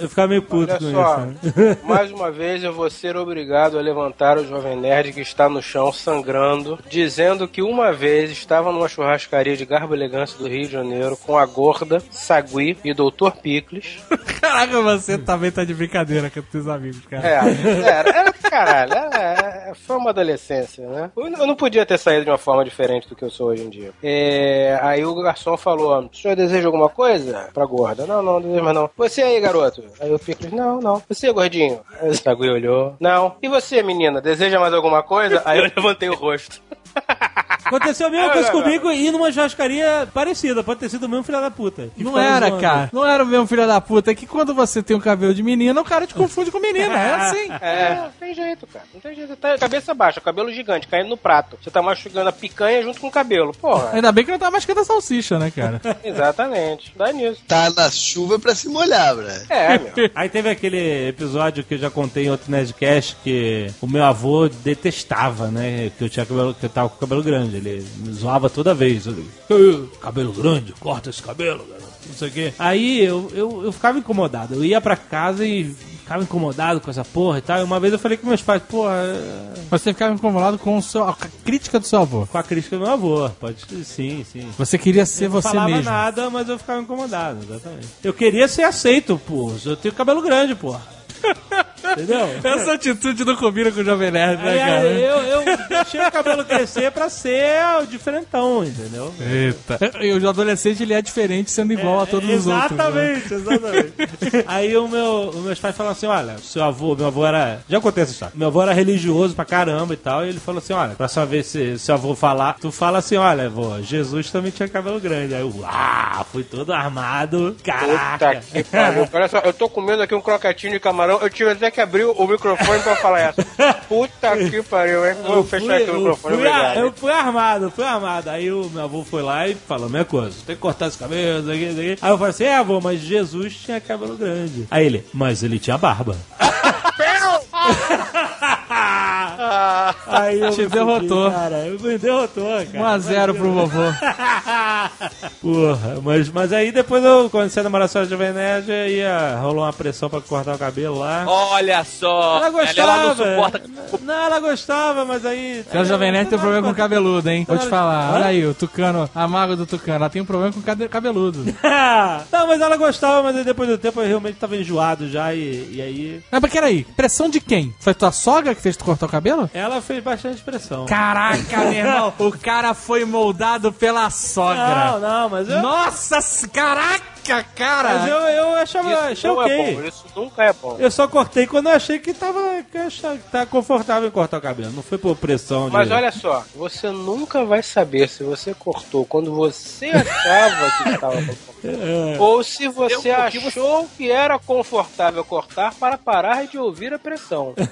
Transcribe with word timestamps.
Eu 0.00 0.08
ficava 0.08 0.28
meio 0.28 0.42
puto 0.42 0.72
Olha 0.72 0.78
com 0.78 0.92
só, 0.92 1.16
isso. 1.42 1.58
né? 1.60 1.76
mais 1.84 2.10
uma 2.12 2.30
vez 2.30 2.62
eu 2.62 2.72
vou 2.72 2.88
ser 2.90 3.16
obrigado 3.16 3.78
a 3.78 3.82
levantar 3.82 4.38
o 4.38 4.46
Jovem 4.46 4.76
Nerd 4.76 5.12
que 5.12 5.20
está 5.20 5.48
no 5.48 5.62
chão 5.62 5.92
sangrando, 5.92 6.78
dizendo 6.88 7.48
que 7.48 7.62
uma 7.62 7.92
vez 7.92 8.30
estava 8.30 8.70
numa 8.72 8.88
churrascaria 8.88 9.56
de 9.56 9.64
garbo 9.64 9.94
elegância 9.94 10.38
do 10.38 10.48
Rio 10.48 10.66
de 10.66 10.72
Janeiro 10.72 11.16
com 11.16 11.36
a 11.36 11.44
Gorda, 11.46 12.02
Sagui 12.10 12.76
e 12.84 12.94
Dr. 12.94 13.30
Picles. 13.42 13.98
Caraca, 14.40 14.80
você 14.80 15.18
também 15.18 15.50
tá 15.50 15.64
de 15.64 15.74
brincadeira 15.74 16.30
com 16.30 16.58
os 16.58 16.68
amigos, 16.68 17.00
cara. 17.06 17.26
É, 17.26 17.88
era, 17.88 18.10
era 18.10 18.32
caralho, 18.32 18.92
era- 18.92 19.12
é, 19.70 19.72
foi 19.74 19.96
uma 19.96 20.10
adolescência, 20.10 20.86
né? 20.88 21.10
Eu, 21.16 21.26
eu 21.28 21.46
não 21.46 21.54
podia 21.56 21.84
ter 21.86 21.98
saído 21.98 22.24
de 22.24 22.30
uma 22.30 22.38
forma 22.38 22.64
diferente 22.64 23.08
do 23.08 23.14
que 23.16 23.22
eu 23.24 23.30
sou 23.30 23.48
hoje 23.48 23.62
em 23.62 23.70
dia. 23.70 23.90
É, 24.02 24.51
aí 24.80 25.04
o 25.04 25.14
garçom 25.22 25.56
falou: 25.56 26.08
o 26.10 26.16
senhor 26.16 26.36
deseja 26.36 26.66
alguma 26.66 26.88
coisa? 26.88 27.48
Pra 27.52 27.66
gorda. 27.66 28.06
Não, 28.06 28.22
não, 28.22 28.34
não 28.34 28.42
desejo 28.42 28.62
mais 28.62 28.74
não. 28.74 28.90
Você 28.96 29.22
aí, 29.22 29.40
garoto? 29.40 29.84
Aí 30.00 30.12
o 30.12 30.18
Picles, 30.18 30.52
não, 30.52 30.80
não. 30.80 31.02
Você, 31.08 31.32
gordinho? 31.32 31.80
Aí 32.00 32.08
o 32.08 32.14
Sagui 32.14 32.48
olhou. 32.48 32.96
Não. 33.00 33.36
E 33.42 33.48
você, 33.48 33.82
menina, 33.82 34.20
deseja 34.20 34.60
mais 34.60 34.72
alguma 34.72 35.02
coisa? 35.02 35.42
Aí 35.44 35.58
eu 35.58 35.64
levantei 35.64 36.08
o 36.08 36.14
rosto. 36.14 36.60
Aconteceu 37.64 38.06
a 38.06 38.10
mesma 38.10 38.26
Não, 38.26 38.32
coisa 38.34 38.50
comigo 38.50 38.90
e 38.90 39.10
numa 39.10 39.30
churrascaria 39.32 40.08
parecida. 40.12 40.62
Pode 40.62 40.80
ter 40.80 40.88
sido 40.88 41.04
o 41.04 41.08
mesmo 41.08 41.22
filho 41.24 41.40
da 41.40 41.50
puta. 41.50 41.88
que 41.96 42.02
Não 42.04 42.18
era, 42.18 42.46
zoando. 42.48 42.60
cara. 42.62 42.90
Não 42.92 43.04
era 43.06 43.22
o 43.22 43.26
mesmo 43.26 43.46
filho 43.46 43.66
da 43.66 43.80
puta. 43.80 44.10
É 44.10 44.14
que 44.14 44.26
quando 44.26 44.54
você 44.54 44.82
tem 44.82 44.96
um 44.96 45.00
cabelo 45.00 45.34
de 45.34 45.42
menina, 45.42 45.80
o 45.80 45.84
cara 45.84 46.06
te 46.06 46.14
confunde 46.14 46.50
com 46.50 46.58
menina. 46.60 46.98
É 46.98 47.14
assim. 47.14 47.52
É, 47.62 47.94
não 47.94 48.10
tem 48.18 48.34
jeito, 48.34 48.66
cara. 48.66 48.84
Não 48.92 49.00
tem 49.00 49.14
jeito. 49.14 49.36
Tá 49.36 49.56
cabeça 49.56 49.94
baixa, 49.94 50.20
cabelo 50.20 50.50
gigante, 50.52 50.88
caindo 50.88 51.08
no 51.10 51.16
prato. 51.16 51.56
Você 51.62 51.70
tá 51.70 51.80
mastigando 51.80 52.28
a 52.28 52.32
picanha 52.32 52.82
junto 52.82 53.00
com 53.00 53.06
o 53.08 53.10
cabelo. 53.10 53.52
Porra. 53.52 53.90
Ainda 53.92 54.10
bem 54.10 54.24
que 54.24 54.30
não 54.30 54.38
tá 54.38 54.50
mascando 54.50 54.80
a 54.80 54.84
salsicha, 54.84 55.38
né, 55.38 55.50
cara? 55.50 55.80
Exatamente. 56.02 56.92
Dá 56.96 57.12
nisso. 57.12 57.40
Tá 57.46 57.70
na 57.70 57.90
chuva 57.90 58.38
pra 58.38 58.54
se 58.54 58.68
molhar, 58.68 59.14
bro. 59.14 59.26
É, 59.48 59.78
meu. 59.78 59.92
Aí 60.14 60.28
teve 60.28 60.50
aquele 60.50 61.08
episódio 61.08 61.62
que 61.64 61.74
eu 61.74 61.78
já 61.78 61.90
contei 61.90 62.26
em 62.26 62.30
outro 62.30 62.50
Nerdcast 62.50 63.16
que 63.22 63.70
o 63.80 63.86
meu 63.86 64.02
avô 64.04 64.48
detestava, 64.48 65.48
né? 65.48 65.90
Que 65.96 66.04
eu 66.04 66.08
tinha 66.10 66.26
cabelo, 66.26 66.54
que 66.54 66.66
eu 66.66 66.70
tava 66.70 66.88
com 66.88 66.96
cabelo 66.96 67.22
grande. 67.22 67.51
Ele 67.56 67.86
me 67.98 68.12
zoava 68.12 68.48
toda 68.50 68.74
vez. 68.74 69.06
Ele, 69.06 69.26
"Ê, 69.50 69.82
cabelo 70.00 70.32
grande, 70.32 70.72
corta 70.80 71.10
esse 71.10 71.22
cabelo, 71.22 71.64
garoto. 71.68 71.92
Não 72.06 72.14
sei 72.14 72.28
o 72.28 72.30
quê. 72.32 72.52
Aí 72.58 73.04
eu, 73.04 73.30
eu, 73.34 73.62
eu 73.64 73.72
ficava 73.72 73.98
incomodado. 73.98 74.54
Eu 74.54 74.64
ia 74.64 74.80
pra 74.80 74.96
casa 74.96 75.46
e 75.46 75.64
ficava 76.02 76.22
incomodado 76.24 76.80
com 76.80 76.90
essa 76.90 77.04
porra 77.04 77.38
e 77.38 77.40
tal. 77.42 77.60
E 77.60 77.62
uma 77.62 77.78
vez 77.78 77.92
eu 77.92 77.98
falei 77.98 78.18
com 78.18 78.26
meus 78.26 78.42
pais, 78.42 78.60
porra, 78.68 78.92
é, 78.94 79.54
Você 79.70 79.92
ficava 79.92 80.12
incomodado 80.12 80.58
com 80.58 80.76
o 80.76 80.82
seu, 80.82 81.04
a 81.04 81.16
crítica 81.44 81.78
do 81.78 81.86
seu 81.86 82.00
avô. 82.00 82.26
com 82.26 82.36
a 82.36 82.42
crítica 82.42 82.76
do 82.76 82.82
meu 82.82 82.92
avô. 82.92 83.30
Pode 83.38 83.58
sim, 83.84 84.24
sim. 84.30 84.48
Você 84.58 84.76
queria 84.78 85.06
ser 85.06 85.26
Eu 85.26 85.30
não 85.30 85.40
você 85.42 85.48
falava 85.48 85.68
mesmo. 85.68 85.84
nada, 85.84 86.28
mas 86.28 86.48
eu 86.48 86.58
ficava 86.58 86.82
incomodado, 86.82 87.38
exatamente. 87.44 87.86
Eu 88.02 88.12
queria 88.12 88.48
ser 88.48 88.64
aceito, 88.64 89.20
pô. 89.24 89.52
Eu 89.64 89.76
tenho 89.76 89.94
cabelo 89.94 90.20
grande, 90.22 90.56
pô. 90.56 90.74
Entendeu? 91.92 92.28
Essa 92.44 92.72
atitude 92.74 93.24
não 93.24 93.36
combina 93.36 93.70
com 93.70 93.80
o 93.80 93.84
Jovem 93.84 94.10
Nerd, 94.10 94.42
né, 94.42 94.50
Aí, 94.52 94.58
cara? 94.58 94.84
eu, 94.88 95.18
eu 95.22 95.58
deixei 95.68 96.00
o 96.00 96.10
cabelo 96.12 96.44
crescer 96.44 96.90
pra 96.90 97.08
ser 97.08 97.60
o 97.82 97.86
diferentão, 97.86 98.64
entendeu? 98.64 99.12
Eita. 99.20 99.78
E 100.00 100.12
o 100.12 100.28
adolescente 100.28 100.82
ele 100.82 100.94
é 100.94 101.02
diferente 101.02 101.50
sendo 101.50 101.72
igual 101.72 102.00
a 102.00 102.06
todos 102.06 102.28
os 102.28 102.46
outros. 102.46 102.70
né? 102.72 102.76
Exatamente, 102.84 103.34
exatamente. 103.34 103.92
Aí 104.46 104.76
o 104.76 104.88
meu, 104.88 105.28
os 105.30 105.44
meus 105.44 105.58
pais 105.60 105.76
falaram 105.76 105.92
assim: 105.92 106.06
olha, 106.06 106.36
seu 106.38 106.62
avô, 106.64 106.94
meu 106.94 107.06
avô 107.06 107.26
era. 107.26 107.60
Já 107.68 107.80
contei 107.80 108.02
essa 108.02 108.12
história. 108.12 108.34
Meu 108.36 108.48
avô 108.48 108.62
era 108.62 108.72
religioso 108.72 109.34
pra 109.34 109.44
caramba 109.44 109.94
e 109.94 109.96
tal. 109.96 110.24
E 110.24 110.28
ele 110.28 110.40
falou 110.40 110.58
assim: 110.58 110.72
olha, 110.72 110.94
próxima 110.94 111.26
vez 111.26 111.46
se 111.46 111.78
seu 111.78 111.94
avô 111.94 112.14
falar, 112.14 112.56
tu 112.60 112.70
fala 112.72 112.98
assim: 112.98 113.16
olha, 113.16 113.46
avô, 113.46 113.80
Jesus 113.82 114.30
também 114.30 114.50
tinha 114.50 114.68
cabelo 114.68 115.00
grande. 115.00 115.34
Aí 115.34 115.40
eu, 115.40 115.52
uau, 115.54 116.26
fui 116.32 116.42
todo 116.44 116.72
armado. 116.72 117.56
Puta 117.58 117.72
Caraca. 117.72 118.40
que 118.52 118.64
pariu. 118.64 119.08
Olha 119.12 119.28
só, 119.28 119.38
eu 119.38 119.52
tô 119.52 119.68
comendo 119.68 120.02
aqui 120.02 120.14
um 120.14 120.20
croquetinho 120.20 120.72
de 120.72 120.80
camarão. 120.80 121.18
Eu 121.20 121.28
tive 121.30 121.50
até 121.50 121.70
que 121.70 121.80
abrir 121.82 122.04
o 122.04 122.26
microfone 122.26 122.80
pra 122.82 122.96
falar 122.96 123.20
essa. 123.20 123.44
Puta 123.88 124.36
que 124.36 124.62
pariu, 124.62 125.06
hein? 125.08 125.16
Vou 125.26 125.36
Eu 125.36 125.44
fechar 125.44 125.76
aqui 125.76 125.90
o 125.90 125.94
microfone, 125.98 126.36
fui, 126.36 126.46
obrigado. 126.48 126.78
eu 126.78 126.92
fui 126.92 127.12
armado, 127.12 127.70
fui 127.70 127.84
armado. 127.84 128.30
Aí 128.30 128.50
o 128.50 128.68
meu 128.70 128.84
avô 128.84 129.04
foi 129.04 129.22
lá 129.22 129.46
e 129.48 129.54
falou 129.54 129.86
a 129.86 129.90
mesma 129.90 130.04
coisa. 130.06 130.36
Tem 130.46 130.56
que 130.56 130.62
cortar 130.62 130.86
esse 130.88 130.98
cabelo, 130.98 131.40
isso 131.40 131.50
aqui, 131.50 131.64
isso 131.64 131.80
aqui. 131.80 131.98
Aí 132.00 132.10
eu 132.10 132.18
falei 132.18 132.30
assim, 132.30 132.44
é 132.44 132.56
avô, 132.56 132.80
mas 132.80 133.00
Jesus 133.00 133.54
tinha 133.56 133.80
cabelo 133.80 134.16
grande. 134.16 134.66
Aí 134.70 134.86
ele, 134.86 135.04
mas 135.12 135.42
ele 135.42 135.58
tinha 135.58 135.76
barba. 135.76 136.16
Aí 140.06 140.40
eu 140.40 140.50
Te 140.50 140.66
derrotou. 140.66 141.30
cara. 141.30 141.66
Eu 141.66 141.78
me 141.78 141.98
derrotou, 141.98 142.44
cara. 142.72 142.98
1x0 142.98 143.34
pro 143.34 143.52
vovô. 143.52 143.80
Porra, 145.40 146.00
mas, 146.02 146.28
mas 146.30 146.52
aí 146.52 146.70
depois 146.72 147.02
eu, 147.04 147.28
quando 147.30 147.50
você 147.50 147.62
namorar 147.62 147.88
sua 147.88 148.04
Jovem 148.04 148.32
Nerd, 148.32 148.68
ia, 148.70 149.36
rolou 149.40 149.64
uma 149.64 149.72
pressão 149.72 150.08
pra 150.08 150.20
cortar 150.20 150.54
o 150.54 150.58
cabelo 150.58 150.98
lá. 150.98 151.24
Olha 151.26 151.84
só! 151.84 152.36
Ela 152.38 152.50
gostava. 152.50 152.92
Ela 152.92 153.02
não 153.02 153.16
suporta. 153.16 153.62
Não, 154.02 154.14
ela 154.14 154.40
gostava, 154.40 155.04
mas 155.04 155.24
aí. 155.24 155.64
Senhora 155.70 155.88
Jovem 155.88 156.12
Nerd 156.12 156.28
tem 156.28 156.38
um 156.38 156.40
problema 156.40 156.68
com 156.68 156.74
cabeludo, 156.74 157.28
hein? 157.28 157.44
Vou 157.46 157.58
te 157.58 157.66
falar. 157.66 158.14
Olha 158.14 158.26
aí, 158.26 158.46
o 158.46 158.54
Tucano, 158.54 159.08
a 159.14 159.28
maga 159.28 159.56
do 159.56 159.66
Tucano, 159.66 159.96
ela 159.96 160.10
tem 160.10 160.22
um 160.22 160.26
problema 160.26 160.52
com 160.52 160.62
cabeludo. 160.88 161.44
não, 162.32 162.46
mas 162.46 162.60
ela 162.60 162.76
gostava, 162.76 163.22
mas 163.22 163.36
aí 163.36 163.44
depois 163.44 163.68
do 163.68 163.78
tempo 163.78 164.00
eu 164.00 164.06
realmente 164.06 164.36
tava 164.36 164.56
enjoado 164.56 165.08
já 165.08 165.34
e, 165.34 165.70
e 165.72 165.82
aí. 165.82 166.20
Mas 166.30 166.52
peraí, 166.52 166.84
pressão 166.96 167.28
de 167.28 167.40
quem? 167.40 167.74
Foi 167.80 167.94
tua 167.94 168.12
sogra 168.12 168.54
que 168.54 168.61
fez 168.62 168.76
tu 168.76 168.84
cortar 168.84 169.06
o 169.06 169.08
cabelo? 169.08 169.50
Ela 169.52 169.82
fez 169.82 170.02
bastante 170.02 170.40
pressão. 170.42 170.86
Caraca, 170.86 171.56
meu 171.64 171.72
irmão, 171.72 172.14
o 172.18 172.30
cara 172.30 172.72
foi 172.74 173.04
moldado 173.04 173.72
pela 173.72 174.08
sogra. 174.08 174.92
Não, 174.92 175.00
não, 175.00 175.28
mas 175.28 175.48
eu. 175.48 175.60
Nossa, 175.60 176.48
caraca! 176.48 177.12
Cara. 177.54 177.98
Mas 177.98 178.08
eu, 178.08 178.16
eu 178.16 178.54
achava, 178.54 178.88
achei 178.88 179.12
Isso 179.12 179.26
não 179.26 179.38
ok. 179.38 179.52
é 179.52 179.74
bom, 179.74 179.82
isso 179.82 180.04
nunca 180.14 180.44
é 180.44 180.52
bom. 180.52 180.76
Eu 180.78 180.90
só 180.90 181.08
cortei 181.08 181.46
quando 181.46 181.68
eu 181.68 181.72
achei 181.72 181.98
que 181.98 182.12
tava, 182.12 182.62
que 182.70 182.78
achava 182.78 183.16
que 183.16 183.30
tava 183.30 183.46
confortável 183.46 184.08
em 184.08 184.12
cortar 184.12 184.38
o 184.38 184.40
cabelo. 184.40 184.72
Não 184.72 184.82
foi 184.82 184.98
por 184.98 185.16
pressão 185.16 185.66
de... 185.66 185.72
Mas 185.72 185.90
olha 185.90 186.10
só, 186.10 186.44
você 186.54 186.90
nunca 186.90 187.44
vai 187.44 187.62
saber 187.62 188.08
se 188.08 188.22
você 188.24 188.54
cortou 188.54 189.04
quando 189.04 189.34
você 189.34 189.86
achava 189.86 190.70
que 190.82 190.88
estava 190.90 191.14
confortável. 191.16 191.52
Ou 192.18 192.42
se 192.42 192.68
você 192.68 193.10
um 193.10 193.16
achou 193.16 193.88
que 193.96 194.10
era 194.10 194.38
confortável 194.38 195.24
cortar 195.24 195.72
para 195.74 195.96
parar 195.96 196.46
de 196.46 196.58
ouvir 196.58 196.92
a 196.92 196.98
pressão. 196.98 197.54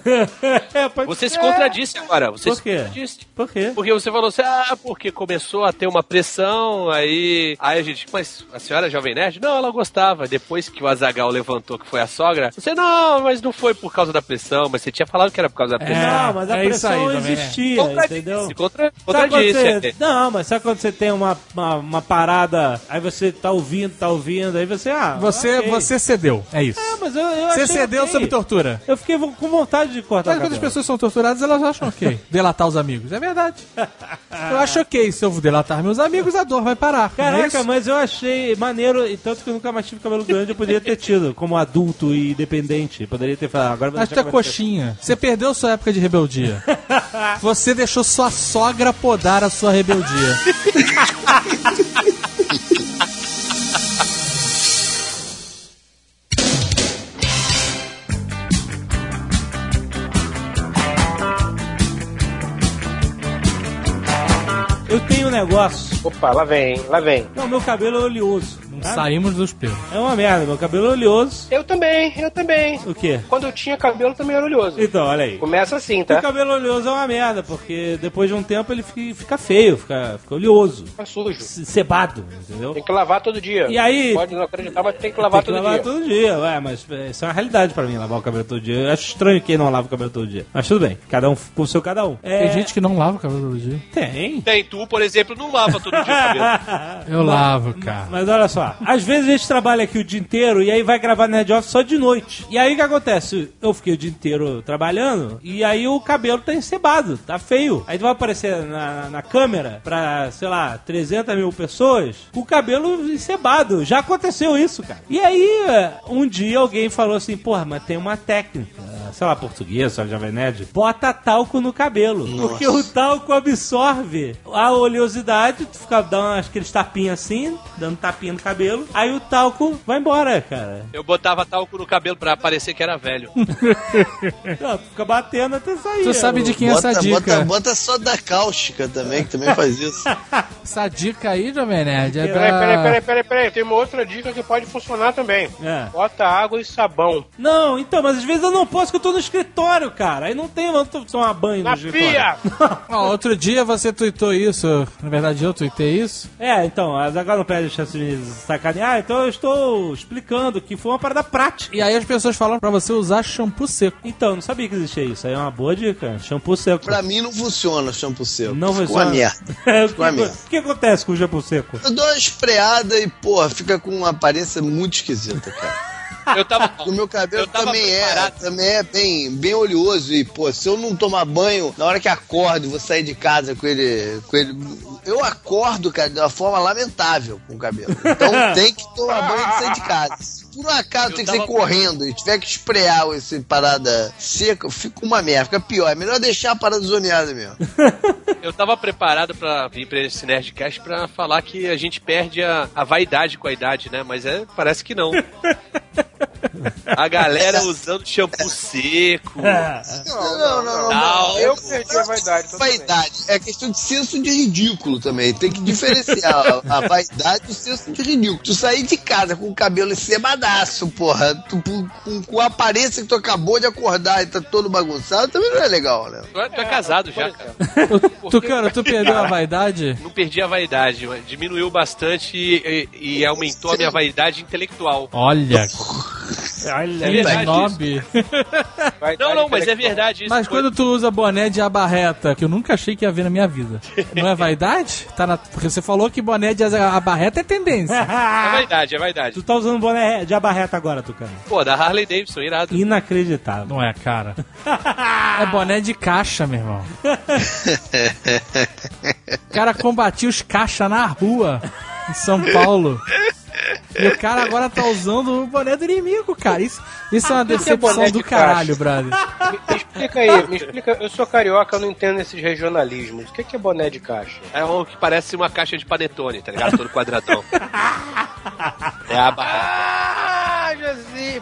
É, 0.73 0.89
pode 0.89 1.09
Você 1.09 1.29
se 1.29 1.39
contradisse 1.39 1.99
agora. 1.99 2.31
Você 2.31 2.49
Por 2.51 2.57
se 2.57 2.63
quê? 2.63 2.77
contradisse. 2.77 3.19
Por 3.35 3.51
quê? 3.51 3.73
Porque 3.75 3.93
você 3.93 4.11
falou 4.11 4.29
assim, 4.29 4.43
ah, 4.43 4.77
porque 4.83 5.11
começou 5.11 5.65
a 5.65 5.73
ter 5.73 5.87
uma 5.87 6.03
pressão, 6.03 6.91
aí. 6.91 7.57
Aí 7.59 7.79
a 7.79 7.83
gente, 7.83 8.07
mas 8.13 8.45
a 8.53 8.59
senhora 8.59 8.87
é 8.87 8.91
Jovem 8.91 9.15
Nerd? 9.15 9.40
Não, 9.41 9.57
ela 9.57 9.71
gostava. 9.71 10.27
Depois 10.29 10.69
que 10.69 10.83
o 10.83 10.87
Azagal 10.87 11.31
levantou 11.31 11.79
que 11.79 11.87
foi 11.87 12.01
a 12.01 12.07
sogra, 12.07 12.51
você, 12.55 12.75
não, 12.75 13.21
mas 13.23 13.41
não 13.41 13.53
foi 13.53 13.73
por 13.75 13.93
causa 13.93 14.13
da 14.13 14.21
pressão, 14.21 14.69
mas 14.71 14.83
você 14.83 14.93
tinha 14.93 15.07
falado 15.07 15.31
que 15.33 15.41
era 15.41 15.49
por 15.49 15.57
causa 15.57 15.79
da 15.79 15.85
pressão. 15.85 16.03
Não, 16.03 16.33
mas 16.35 16.51
a 16.51 16.59
é 16.59 16.61
isso 16.67 16.69
pressão 16.87 16.91
aí 17.09 17.15
também, 17.17 17.21
né? 17.23 17.33
existia, 17.33 17.83
entendeu? 18.05 18.47
Se 18.47 18.55
contra, 18.55 18.85
Sabe 18.85 18.95
quando 19.05 19.15
contradisse. 19.31 19.53
você- 19.81 19.89
é. 19.89 19.95
Não, 19.99 20.31
mas 20.31 20.47
sabe 20.47 20.63
quando 20.63 20.79
você 20.79 20.93
tem 20.93 21.11
uma, 21.11 21.39
uma, 21.55 21.75
uma 21.77 22.03
parada, 22.03 22.81
aí 22.89 23.01
você 23.01 23.33
tá 23.33 23.51
ouvindo, 23.51 23.93
tá 23.99 24.09
ouvindo, 24.09 24.57
aí 24.59 24.67
você, 24.67 24.91
ah, 24.91 25.17
Você, 25.21 25.59
ok. 25.59 25.71
você 25.71 25.99
cedeu, 25.99 26.45
é 26.53 26.63
isso. 26.63 26.79
É, 26.81 26.97
mas 27.01 27.17
eu, 27.17 27.23
eu 27.23 27.49
Você 27.49 27.63
achei 27.63 27.67
cedeu 27.67 28.03
ok. 28.03 28.13
sob 28.13 28.27
tortura. 28.27 28.83
Eu 28.87 28.97
fiquei 28.97 29.19
com 29.19 29.49
vontade 29.49 29.93
de 29.93 30.03
cortar 30.03 30.33
Mas 30.33 30.41
quando 30.41 30.53
as 30.53 30.59
pessoas 30.59 30.85
são 30.87 30.99
torturadas, 30.99 31.43
elas 31.43 31.63
acham 31.63 31.89
ok. 31.89 32.19
Delatar 32.31 32.67
os 32.69 32.77
amigos. 32.77 33.11
É 33.13 33.19
verdade. 33.19 33.63
Eu 34.51 34.59
acho 34.59 34.81
ok. 34.81 35.11
Se 35.13 35.25
eu 35.25 35.31
delatar 35.41 35.83
meus 35.83 35.99
amigos, 35.99 36.35
a 36.35 36.45
dor 36.45 36.63
vai 36.63 36.77
parar. 36.77 37.11
é 37.17 37.23
Caraca, 37.23 37.65
mas 37.65 37.87
eu 37.87 37.95
achei 37.97 38.55
maneiro, 38.57 39.07
e 39.07 39.17
tanto 39.31 39.45
que 39.45 39.51
eu 39.51 39.55
nunca 39.55 39.71
mais 39.71 39.87
tive 39.87 40.01
cabelo 40.01 40.25
grande, 40.25 40.51
eu 40.51 40.57
poderia 40.57 40.81
ter 40.81 40.97
tido, 40.97 41.33
como 41.35 41.57
adulto 41.57 42.13
e 42.13 42.33
independente. 42.33 43.07
Poderia 43.07 43.37
ter 43.37 43.49
falado, 43.49 43.75
agora 43.75 43.91
eu 43.93 44.07
vou 44.07 44.19
é 44.19 44.31
coxinha. 44.31 44.99
Você 45.01 45.15
perdeu 45.15 45.55
sua 45.55 45.73
época 45.73 45.93
de 45.93 46.01
rebeldia. 46.01 46.63
Você 47.41 47.73
deixou 47.73 48.03
sua 48.03 48.31
sogra 48.31 48.93
podar 48.93 49.45
a 49.45 49.51
sua 49.51 49.71
rebeldia. 49.71 50.37
Eu 64.89 64.99
tenho 65.07 65.29
um 65.29 65.31
negócio. 65.31 66.01
Opa, 66.03 66.33
lá 66.33 66.45
vem, 66.45 66.77
lá 66.89 66.99
vem. 66.99 67.29
Não, 67.37 67.47
meu 67.47 67.61
cabelo 67.61 67.99
é 67.99 68.01
oleoso. 68.01 68.59
Tá? 68.79 68.95
Saímos 68.95 69.35
dos 69.35 69.53
pelos. 69.53 69.77
É 69.93 69.99
uma 69.99 70.15
merda, 70.15 70.45
meu 70.47 70.57
cabelo 70.59 70.87
é 70.87 70.91
oleoso. 70.91 71.47
Eu 71.51 71.65
também, 71.65 72.13
eu 72.19 72.31
também. 72.31 72.79
O 72.87 72.95
quê? 72.95 73.21
Quando 73.29 73.45
eu 73.47 73.53
tinha 73.53 73.77
cabelo 73.77 74.15
também 74.15 74.37
era 74.37 74.45
oleoso. 74.45 74.81
Então, 74.81 75.07
olha 75.07 75.25
aí. 75.25 75.39
Começa 75.39 75.77
assim, 75.77 76.03
O 76.03 76.05
tá? 76.05 76.21
cabelo 76.21 76.53
oleoso 76.53 76.89
é 76.89 76.93
uma 76.93 77.07
merda, 77.07 77.43
porque 77.43 77.99
depois 78.01 78.29
de 78.29 78.35
um 78.35 78.43
tempo 78.43 78.73
ele 78.73 78.83
fica, 78.83 79.15
fica 79.15 79.39
feio, 79.39 79.77
fica, 79.77 80.19
fica 80.23 80.35
oleoso. 80.35 80.87
Fica 80.87 81.07
sujo. 81.07 81.41
ce- 81.41 81.65
Cebado, 81.65 82.25
entendeu? 82.49 82.75
Tem 82.75 82.83
que 82.83 82.93
lavar 82.93 83.21
todo 83.21 83.41
dia. 83.41 83.67
E 83.69 83.79
aí- 83.79 84.15
Pode 84.15 84.35
não 84.35 84.43
acreditar, 84.43 84.83
mas 84.83 84.95
tem 84.97 85.13
que 85.13 85.21
lavar 85.21 85.43
Tem 85.43 85.53
que 85.55 85.59
todo 85.59 85.65
lavar 85.65 85.81
dia. 85.83 85.93
todo 85.93 86.05
dia, 86.09 86.39
ué, 86.39 86.61
mas 86.61 86.87
é, 86.91 87.07
isso 87.11 87.25
é 87.25 87.29
uma 87.29 87.35
realidade 87.35 87.73
pra 87.75 87.85
mim, 87.85 87.97
lavar 87.97 88.19
o 88.19 88.23
cabelo 88.23 88.45
todo 88.45 88.61
dia. 88.61 88.75
Eu 88.77 88.93
acho 88.93 89.05
estranho 89.09 89.41
quem 89.41 89.57
não 89.57 89.71
lava 89.71 89.87
o 89.87 89.91
cabelo 89.91 90.11
todo 90.11 90.27
dia. 90.27 90.45
Mas 90.53 90.67
tudo 90.69 90.87
bem, 90.87 90.99
cada 91.09 91.29
um 91.31 91.37
com 91.55 91.63
o 91.63 91.67
seu 91.67 91.81
cada 91.81 92.07
um. 92.07 92.17
É, 92.23 92.41
Tem 92.45 92.53
gente 92.53 92.75
que 92.75 92.81
não 92.81 92.97
lava 92.99 93.17
o 93.17 93.21
cabelo 93.21 93.41
todo 93.43 93.59
dia. 93.59 93.79
Tem. 93.93 94.41
Tem, 94.41 94.65
tu, 94.65 94.87
por 94.87 95.01
exemplo, 95.03 95.35
não 95.37 95.51
lava 95.53 95.81
todo 95.81 95.91
dia 95.93 96.01
o 96.03 96.07
cabelo. 96.07 96.45
Eu 97.09 97.23
lavo, 97.23 97.75
cara. 97.75 98.07
Mas 98.11 98.29
olha 98.29 98.49
só, 98.49 98.60
às 98.81 99.03
vezes 99.03 99.29
a 99.29 99.33
gente 99.33 99.49
trabalha 99.49 99.85
aqui 99.85 99.99
o 99.99 100.05
dia 100.05 100.21
inteiro 100.21 100.63
e 100.63 100.71
aí 100.71 100.83
vai 100.83 100.99
gravar 100.99 101.29
Nerd 101.29 101.53
Office 101.53 101.71
só 101.71 101.83
de 101.83 101.99
noite. 101.99 102.47
E 102.51 102.59
aí 102.59 102.73
o 102.73 102.77
que 102.77 102.83
acontece? 102.83 103.51
Eu 103.61 103.73
fiquei 103.73 103.95
o 103.95 103.97
dia 103.97 104.11
inteiro 104.11 104.63
trabalhando 104.63 105.41
e 105.43 105.65
aí 105.65 105.87
o 105.87 106.01
cabelo 106.01 106.41
tá 106.41 106.55
encebado, 106.55 107.19
tá 107.19 107.39
feio. 107.39 107.85
Aí 107.87 107.99
tu 107.99 108.03
vai 108.03 108.13
aparecer 108.13 108.65
na, 108.65 109.09
na 109.11 109.23
câmera 109.23 109.81
pra, 109.83 110.31
sei 110.31 110.49
lá, 110.49 110.79
300 110.79 111.37
mil 111.37 111.53
pessoas 111.53 112.17
com 112.33 112.41
o 112.41 112.47
cabelo 112.47 113.11
encebado. 113.11 113.85
Já 113.85 113.99
aconteceu 113.99 114.57
isso, 114.57 114.83
cara. 114.83 115.03
E 115.09 115.21
aí, 115.21 115.67
um 116.09 116.27
dia 116.27 116.59
alguém 116.59 116.89
falou 116.89 117.17
assim, 117.17 117.37
porra, 117.37 117.65
mas 117.65 117.85
tem 117.85 117.97
uma 117.97 118.17
técnica. 118.17 119.00
Sei 119.13 119.27
lá, 119.27 119.35
português, 119.37 119.93
só 119.93 120.07
Jovem 120.07 120.33
Nerd, 120.33 120.69
bota 120.73 121.13
talco 121.13 121.61
no 121.61 121.73
cabelo. 121.73 122.27
Porque 122.49 122.67
o 122.67 122.83
talco 122.83 123.33
absorve 123.33 124.37
a 124.53 124.73
oleosidade, 124.73 125.67
tu 125.67 125.79
fica 125.79 126.01
dando 126.03 126.41
aqueles 126.41 126.71
tapinhos 126.71 127.15
assim, 127.15 127.59
dando 127.77 127.97
tapinha 127.97 128.33
no 128.33 128.39
cabelo, 128.39 128.87
aí 128.95 129.13
o 129.13 129.21
talco 129.21 129.79
vai 129.87 129.99
embora, 129.99 130.41
cara. 130.41 130.87
Eu 130.93 131.03
botava 131.03 131.45
talco 131.45 131.77
no 131.79 131.87
cabelo 131.87 132.17
pra 132.17 132.37
parecer 132.37 132.75
que 132.75 132.83
era 132.83 132.97
velho. 132.97 133.31
Não, 134.61 134.79
tu 134.79 134.85
fica 134.91 135.05
batendo 135.05 135.57
até 135.57 135.77
sair. 135.77 136.05
Tu 136.05 136.15
sabe 136.15 136.43
de 136.43 136.55
quem 136.55 136.69
é 136.69 136.75
Bota, 136.75 136.91
essa 136.91 137.01
dica? 137.01 137.21
bota, 137.21 137.45
bota 137.45 137.75
só 137.75 137.99
da 137.99 138.17
cáustica 138.17 138.89
também, 138.89 139.25
que 139.25 139.31
também 139.31 139.55
faz 139.55 139.79
isso. 139.79 140.05
Essa 140.63 140.87
dica 140.89 141.31
aí, 141.31 141.53
Jovem 141.53 141.85
Nerd, 141.85 142.19
é 142.19 142.27
da... 142.29 142.33
Peraí, 142.33 142.53
peraí, 142.53 142.77
peraí, 142.83 143.01
peraí, 143.01 143.25
peraí. 143.25 143.51
Tem 143.51 143.63
uma 143.63 143.75
outra 143.75 144.07
dica 144.07 144.33
que 144.33 144.43
pode 144.43 144.67
funcionar 144.67 145.13
também. 145.13 145.49
É. 145.63 145.87
Bota 145.91 146.25
água 146.25 146.61
e 146.61 146.65
sabão. 146.65 147.25
Não, 147.37 147.79
então, 147.79 148.03
mas 148.03 148.19
às 148.19 148.25
vezes 148.25 148.43
eu 148.43 148.51
não 148.51 148.65
posso, 148.67 148.93
tô 149.01 149.13
no 149.13 149.19
escritório, 149.19 149.91
cara. 149.91 150.27
Aí 150.27 150.35
não 150.35 150.49
tem, 150.49 150.71
tô 150.87 151.01
tomar 151.05 151.33
banho 151.35 151.65
Na 151.65 151.71
no 151.71 151.77
escritório. 151.77 152.11
pia! 152.11 152.37
Ó, 152.89 153.09
outro 153.11 153.37
dia 153.37 153.65
você 153.65 153.93
tweetou 153.93 154.33
isso. 154.33 154.87
Na 155.03 155.09
verdade, 155.09 155.43
eu 155.43 155.53
tuitei 155.55 156.01
isso. 156.01 156.31
É, 156.39 156.65
então, 156.65 156.93
mas 156.93 157.17
agora 157.17 157.39
não 157.39 157.45
perde 157.45 157.71
chance 157.71 157.97
de 157.99 158.17
sacanear, 158.47 158.99
então 158.99 159.23
eu 159.23 159.29
estou 159.29 159.93
explicando 159.95 160.61
que 160.61 160.77
foi 160.77 160.93
uma 160.93 160.99
parada 160.99 161.23
prática. 161.25 161.75
E 161.75 161.83
aí 161.83 161.97
as 161.97 162.05
pessoas 162.05 162.37
falam 162.37 162.59
pra 162.61 162.71
você 162.71 162.93
usar 162.93 163.23
shampoo 163.23 163.67
seco. 163.67 163.99
Então, 164.05 164.35
não 164.35 164.43
sabia 164.43 164.69
que 164.69 164.75
existia 164.75 165.05
isso. 165.05 165.27
Aí 165.27 165.33
é 165.33 165.37
uma 165.39 165.51
boa 165.51 165.75
dica. 165.75 166.19
Shampoo 166.19 166.57
seco. 166.57 166.85
Pra 166.85 167.03
mim 167.03 167.21
não 167.21 167.33
funciona 167.33 167.93
shampoo 167.93 168.25
seco. 168.25 168.55
Não 168.55 168.73
funciona. 168.75 169.05
uma 169.05 169.11
merda. 169.11 169.41
É, 169.67 169.85
uma 169.87 170.11
que, 170.11 170.17
merda. 170.17 170.35
o 170.47 170.49
que 170.51 170.57
acontece 170.57 171.07
com 171.07 171.13
o 171.13 171.17
shampoo 171.17 171.43
seco? 171.43 171.79
Eu 171.83 171.91
dou 171.95 172.05
uma 172.05 172.17
espreada 172.17 172.99
e, 172.99 173.07
porra, 173.09 173.49
fica 173.51 173.79
com 173.79 173.91
uma 173.91 174.11
aparência 174.11 174.61
muito 174.63 174.95
esquisita, 174.95 175.51
cara. 175.51 176.00
Eu 176.37 176.45
tava. 176.45 176.71
O 176.91 176.93
meu 176.93 177.07
cabelo 177.07 177.47
também 177.47 177.91
é, 177.91 178.31
também 178.31 178.67
é 178.67 178.83
bem, 178.83 179.31
bem 179.31 179.55
oleoso 179.55 180.13
e, 180.15 180.25
pô, 180.25 180.51
se 180.53 180.69
eu 180.69 180.77
não 180.77 180.97
tomar 180.97 181.25
banho, 181.25 181.75
na 181.77 181.85
hora 181.85 182.01
que 182.01 182.09
acordo, 182.09 182.71
vou 182.71 182.81
sair 182.81 183.03
de 183.03 183.15
casa 183.15 183.55
com 183.55 183.67
ele, 183.67 184.21
com 184.27 184.37
ele, 184.37 184.57
eu 185.05 185.23
acordo, 185.25 185.93
cara, 185.93 186.09
de 186.09 186.19
uma 186.19 186.31
forma 186.31 186.59
lamentável 186.59 187.41
com 187.47 187.55
o 187.55 187.59
cabelo. 187.59 187.95
Então 188.05 188.31
tem 188.55 188.73
que 188.73 188.83
tomar 188.95 189.23
banho 189.23 189.41
e 189.41 189.59
sair 189.59 189.75
de 189.75 189.81
casa. 189.83 190.17
Se 190.51 190.57
por 190.57 190.67
um 190.67 190.69
acaso 190.69 191.13
Eu 191.13 191.17
tem 191.17 191.25
que 191.25 191.31
sair 191.31 191.41
tava- 191.41 191.53
correndo 191.53 192.07
e 192.07 192.13
tiver 192.15 192.39
que 192.39 192.47
esprear 192.47 193.07
esse 193.15 193.41
parada 193.41 194.13
seca, 194.19 194.71
fica 194.71 195.05
uma 195.05 195.23
merda, 195.23 195.45
fica 195.47 195.61
pior. 195.61 195.89
É 195.89 195.95
melhor 195.95 196.19
deixar 196.19 196.53
a 196.53 196.57
parada 196.57 196.83
zoneada 196.83 197.33
mesmo. 197.33 197.57
Eu 198.43 198.53
tava 198.53 198.77
preparado 198.77 199.35
pra 199.35 199.69
vir 199.69 199.87
pra 199.87 199.99
esse 200.01 200.25
Nerdcast 200.25 200.81
pra 200.81 201.07
falar 201.07 201.43
que 201.43 201.67
a 201.69 201.77
gente 201.77 202.01
perde 202.01 202.43
a, 202.43 202.69
a 202.75 202.85
vaidade 202.85 203.37
com 203.37 203.47
a 203.49 203.53
idade, 203.53 203.91
né? 203.93 204.03
Mas 204.03 204.25
é, 204.25 204.47
parece 204.57 204.83
que 204.83 204.95
não. 204.95 205.13
A 206.87 207.09
galera 207.09 207.63
usando 207.63 208.07
shampoo 208.07 208.49
seco. 208.49 209.41
Não, 209.41 210.39
não, 210.39 210.65
não. 210.65 210.89
Não. 210.91 211.39
Eu 211.39 211.57
perdi 211.57 211.97
a 211.97 212.03
vaidade. 212.05 212.51
totalmente. 212.51 212.79
Vaidade. 212.79 213.13
É 213.29 213.39
questão 213.39 213.71
de 213.71 213.79
senso 213.79 214.21
de 214.23 214.31
ridículo 214.31 215.01
também. 215.01 215.33
Tem 215.35 215.51
que 215.51 215.61
diferenciar 215.61 216.63
a, 216.69 216.77
a 216.77 216.89
vaidade 216.89 217.47
do 217.47 217.55
senso 217.55 217.91
de 217.93 218.03
ridículo. 218.03 218.41
Tu 218.43 218.55
sair 218.55 218.83
de 218.83 218.97
casa 218.97 219.37
com 219.37 219.49
o 219.49 219.55
cabelo 219.55 219.93
encebadaço, 219.93 220.89
porra, 220.89 221.35
tu, 221.49 221.63
com, 221.63 222.23
com 222.23 222.41
a 222.41 222.47
aparência 222.47 223.03
que 223.03 223.09
tu 223.09 223.15
acabou 223.15 223.59
de 223.61 223.67
acordar 223.67 224.23
e 224.23 224.27
tá 224.27 224.41
todo 224.41 224.69
bagunçado, 224.69 225.33
também 225.33 225.51
não 225.51 225.63
é 225.63 225.69
legal, 225.69 226.11
né? 226.11 226.23
Tu 226.33 226.41
é, 226.41 226.49
tu 226.49 226.61
é 226.61 226.65
casado 226.65 227.11
já, 227.13 227.31
cara. 227.31 227.55
Tucano, 228.31 228.71
tu 228.71 228.83
perdeu 228.83 229.17
a 229.17 229.27
vaidade? 229.27 229.99
Não 230.03 230.11
perdi 230.11 230.41
a 230.41 230.47
vaidade, 230.47 231.07
mas 231.07 231.27
diminuiu 231.27 231.71
bastante 231.71 232.37
e, 232.37 232.89
e 233.01 233.25
aumentou 233.27 233.73
a 233.73 233.77
minha 233.77 233.91
vaidade 233.91 234.43
intelectual. 234.43 235.09
Olha, 235.13 235.67
Olha, 236.67 237.07
É 237.07 237.11
verdade 237.11 237.47
Não, 239.19 239.35
não, 239.35 239.49
mas 239.49 239.67
é 239.69 239.75
verdade 239.75 240.25
isso. 240.25 240.35
Mas 240.35 240.47
Foi- 240.47 240.57
quando 240.63 240.75
tu 240.75 240.85
usa 240.85 241.11
boné 241.11 241.49
de 241.49 241.61
abarreta, 241.61 242.35
que 242.35 242.45
eu 242.45 242.49
nunca 242.49 242.75
achei 242.75 242.95
que 242.97 243.05
ia 243.05 243.13
ver 243.13 243.25
na 243.25 243.31
minha 243.31 243.47
vida, 243.49 243.81
não 244.15 244.29
é 244.29 244.35
vaidade? 244.35 245.07
Tá 245.17 245.27
na... 245.27 245.37
Porque 245.37 245.69
você 245.71 245.81
falou 245.83 246.11
que 246.11 246.21
boné 246.21 246.55
de 246.55 246.65
abarreta 246.65 247.41
é 247.41 247.45
tendência. 247.45 247.97
É 248.11 248.53
vaidade, 248.53 248.95
é 248.95 248.99
vaidade. 248.99 249.35
Tu 249.35 249.43
tá 249.43 249.55
usando 249.55 249.79
boné 249.79 250.25
de 250.25 250.35
abarreta 250.35 250.77
agora, 250.77 251.03
Tucano. 251.03 251.31
Pô, 251.49 251.63
da 251.65 251.75
Harley 251.75 252.05
Davidson, 252.07 252.41
irado. 252.41 252.75
Inacreditável. 252.77 253.67
Não 253.67 253.83
é, 253.83 253.93
cara. 253.93 254.35
É 255.41 255.47
boné 255.47 255.81
de 255.81 255.95
caixa, 255.95 256.47
meu 256.47 256.61
irmão. 256.61 256.85
O 259.49 259.53
cara 259.53 259.73
combatia 259.75 260.29
os 260.29 260.43
caixa 260.43 260.89
na 260.89 261.07
rua 261.07 261.63
em 262.09 262.15
São 262.15 262.43
Paulo. 262.53 263.01
E 263.99 264.07
o 264.09 264.19
cara 264.19 264.43
agora 264.45 264.71
tá 264.71 264.85
usando 264.87 265.43
o 265.43 265.47
boné 265.47 265.77
do 265.77 265.85
inimigo, 265.85 266.35
cara. 266.35 266.63
Isso, 266.63 266.83
isso 267.13 267.33
é 267.33 267.37
uma 267.37 267.43
é 267.43 267.45
decepção 267.45 267.95
boné 267.95 268.11
do 268.11 268.19
de 268.19 268.25
caralho, 268.25 268.77
brother. 268.77 269.05
Me, 269.05 269.61
me 269.69 269.77
explica 269.77 270.21
aí, 270.21 270.49
me 270.49 270.57
explica. 270.57 270.99
Eu 271.01 271.09
sou 271.09 271.27
carioca, 271.27 271.77
eu 271.77 271.81
não 271.81 271.91
entendo 271.91 272.21
esses 272.21 272.41
regionalismos. 272.41 273.29
O 273.31 273.33
que 273.33 273.41
é, 273.41 273.45
que 273.45 273.57
é 273.57 273.59
boné 273.59 273.91
de 273.91 274.01
caixa? 274.01 274.41
É 274.53 274.65
um 274.65 274.85
que 274.85 274.97
parece 274.97 275.37
uma 275.37 275.51
caixa 275.51 275.77
de 275.77 275.85
panetone, 275.85 276.43
tá 276.43 276.53
ligado? 276.53 276.77
Todo 276.77 276.89
quadradão. 276.91 277.45
É 279.09 279.19
a 279.19 279.31
barraca. 279.33 279.67
Ah, 279.67 280.73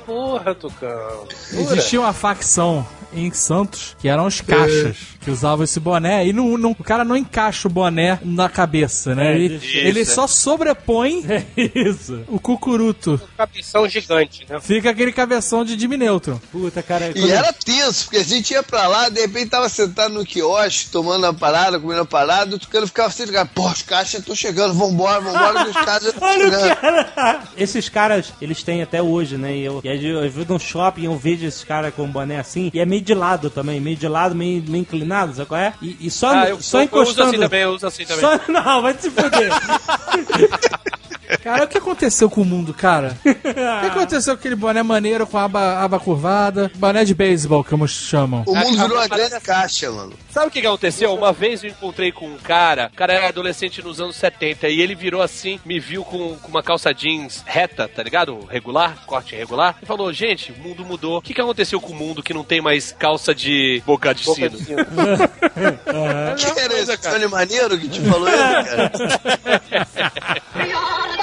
Porra, 0.04 0.54
Tucão. 0.54 1.26
Jura? 1.50 1.62
Existia 1.76 2.00
uma 2.00 2.12
facção 2.12 2.86
em 3.12 3.32
Santos 3.32 3.96
que 3.98 4.06
eram 4.06 4.26
os 4.26 4.40
caixas, 4.42 4.98
que 5.22 5.30
usavam 5.30 5.64
esse 5.64 5.80
boné 5.80 6.26
e 6.26 6.32
não, 6.32 6.58
não- 6.58 6.72
o 6.78 6.84
cara 6.84 7.04
não 7.06 7.16
encaixa 7.16 7.66
o 7.66 7.70
boné 7.70 8.18
na 8.22 8.50
cabeça, 8.50 9.14
né? 9.14 9.32
É, 9.32 9.34
ele, 9.34 9.54
isso. 9.56 9.76
ele 9.78 10.04
só 10.04 10.26
sobrepõe 10.26 11.24
Isso. 11.56 12.22
o 12.28 12.38
cucuruto. 12.38 13.18
Cabeção 13.36 13.88
gigante, 13.88 14.46
né? 14.48 14.60
Fica 14.60 14.90
aquele 14.90 15.10
cabeção 15.12 15.64
de 15.64 15.78
Jimmy 15.78 15.96
Neutron. 15.96 16.38
Puta, 16.52 16.82
cara. 16.82 17.10
E 17.16 17.30
era 17.30 17.50
tenso, 17.52 18.04
porque 18.04 18.18
a 18.18 18.22
gente 18.24 18.50
ia 18.52 18.62
pra 18.62 18.86
lá, 18.86 19.08
de 19.08 19.20
repente 19.22 19.50
tava 19.50 19.68
sentado 19.70 20.12
no 20.12 20.24
quiosque, 20.24 20.90
tomando 20.90 21.24
a 21.26 21.32
parada, 21.32 21.80
comendo 21.80 22.02
a 22.02 22.06
parada, 22.06 22.56
o 22.56 22.58
Tucano 22.58 22.86
ficava 22.86 23.08
assim, 23.08 23.24
ligado, 23.24 23.48
pô, 23.54 23.68
os 23.70 23.84
já 23.88 24.02
estão 24.18 24.34
chegando, 24.34 24.74
vambora, 24.74 25.20
vambora, 25.20 25.66
os 25.68 25.72
caras 25.74 26.02
já 26.04 26.10
estão 26.10 26.28
Olha 26.28 26.46
o 26.46 26.50
chegando. 26.50 26.74
cara! 27.14 27.42
Esses 27.56 27.88
caras, 27.88 28.32
eles 28.40 28.62
têm 28.62 28.82
até 28.82 29.02
hoje, 29.02 29.38
né? 29.38 29.56
E 29.56 29.67
eu, 29.68 29.80
e 29.84 30.06
eu, 30.06 30.30
vou 30.30 30.44
num 30.48 30.58
shopping, 30.58 31.04
eu 31.04 31.16
vejo 31.16 31.46
esses 31.46 31.64
caras 31.64 31.94
com 31.94 32.06
boné 32.06 32.38
assim, 32.38 32.70
e 32.72 32.80
é 32.80 32.86
meio 32.86 33.02
de 33.02 33.14
lado 33.14 33.50
também, 33.50 33.80
meio 33.80 33.96
de 33.96 34.08
lado, 34.08 34.34
meio, 34.34 34.62
meio 34.68 34.82
inclinado, 34.82 35.34
sabe 35.34 35.48
qual 35.48 35.60
é? 35.60 35.74
E, 35.80 35.96
e 36.00 36.10
só, 36.10 36.30
Ah, 36.30 36.48
eu, 36.48 36.60
só 36.60 36.78
eu, 36.78 36.82
eu 36.82 37.02
uso 37.02 37.02
encostando. 37.02 37.28
assim 37.30 37.38
também, 37.38 37.60
eu 37.62 37.70
uso 37.70 37.86
assim 37.86 38.04
também. 38.04 38.20
Só, 38.20 38.40
não, 38.52 38.82
vai 38.82 38.94
se 38.98 39.10
fuder. 39.10 39.50
Cara, 41.42 41.64
o 41.64 41.68
que 41.68 41.78
aconteceu 41.78 42.28
com 42.30 42.42
o 42.42 42.44
mundo, 42.44 42.72
cara? 42.74 43.16
O 43.28 43.80
que 43.80 43.86
aconteceu 43.86 44.34
com 44.34 44.40
aquele 44.40 44.54
boné 44.56 44.82
maneiro 44.82 45.26
com 45.26 45.38
a 45.38 45.44
aba, 45.44 45.78
aba 45.82 45.98
curvada? 46.00 46.70
Boné 46.74 47.04
de 47.04 47.14
beisebol, 47.14 47.62
como 47.64 47.86
chamam. 47.88 48.42
O 48.46 48.54
mundo 48.54 48.76
virou 48.82 48.96
uma 48.96 49.04
a- 49.04 49.08
grande 49.08 49.40
caixa, 49.40 49.90
mano. 49.90 50.12
Sabe 50.30 50.48
o 50.48 50.50
que, 50.50 50.60
que 50.60 50.66
aconteceu? 50.66 51.14
Uma 51.14 51.32
vez 51.32 51.62
eu 51.64 51.70
encontrei 51.70 52.12
com 52.12 52.26
um 52.26 52.36
cara, 52.36 52.90
o 52.92 52.96
cara 52.96 53.12
era 53.12 53.28
adolescente 53.28 53.82
nos 53.82 54.00
anos 54.00 54.16
70, 54.16 54.68
e 54.68 54.80
ele 54.80 54.94
virou 54.94 55.22
assim, 55.22 55.58
me 55.64 55.78
viu 55.80 56.04
com, 56.04 56.36
com 56.36 56.48
uma 56.48 56.62
calça 56.62 56.92
jeans 56.92 57.42
reta, 57.46 57.88
tá 57.88 58.02
ligado? 58.02 58.38
Regular, 58.50 58.96
corte 59.06 59.34
regular, 59.34 59.76
e 59.82 59.86
falou: 59.86 60.12
gente, 60.12 60.52
o 60.52 60.58
mundo 60.58 60.84
mudou. 60.84 61.18
O 61.18 61.22
que, 61.22 61.34
que 61.34 61.40
aconteceu 61.40 61.80
com 61.80 61.92
o 61.92 61.96
mundo 61.96 62.22
que 62.22 62.34
não 62.34 62.44
tem 62.44 62.60
mais 62.60 62.92
calça 62.98 63.34
de 63.34 63.82
boca 63.86 64.14
de 64.14 64.24
Boca 64.24 64.48
sino? 64.50 64.58
de 64.58 64.64
sino. 64.64 64.78
Quem 66.38 66.62
era 66.62 66.78
esse 66.78 67.28
Maneiro 67.28 67.78
que 67.78 67.88
te 67.88 68.00
falou 68.00 68.28
isso, 68.28 68.38
cara? 68.38 68.92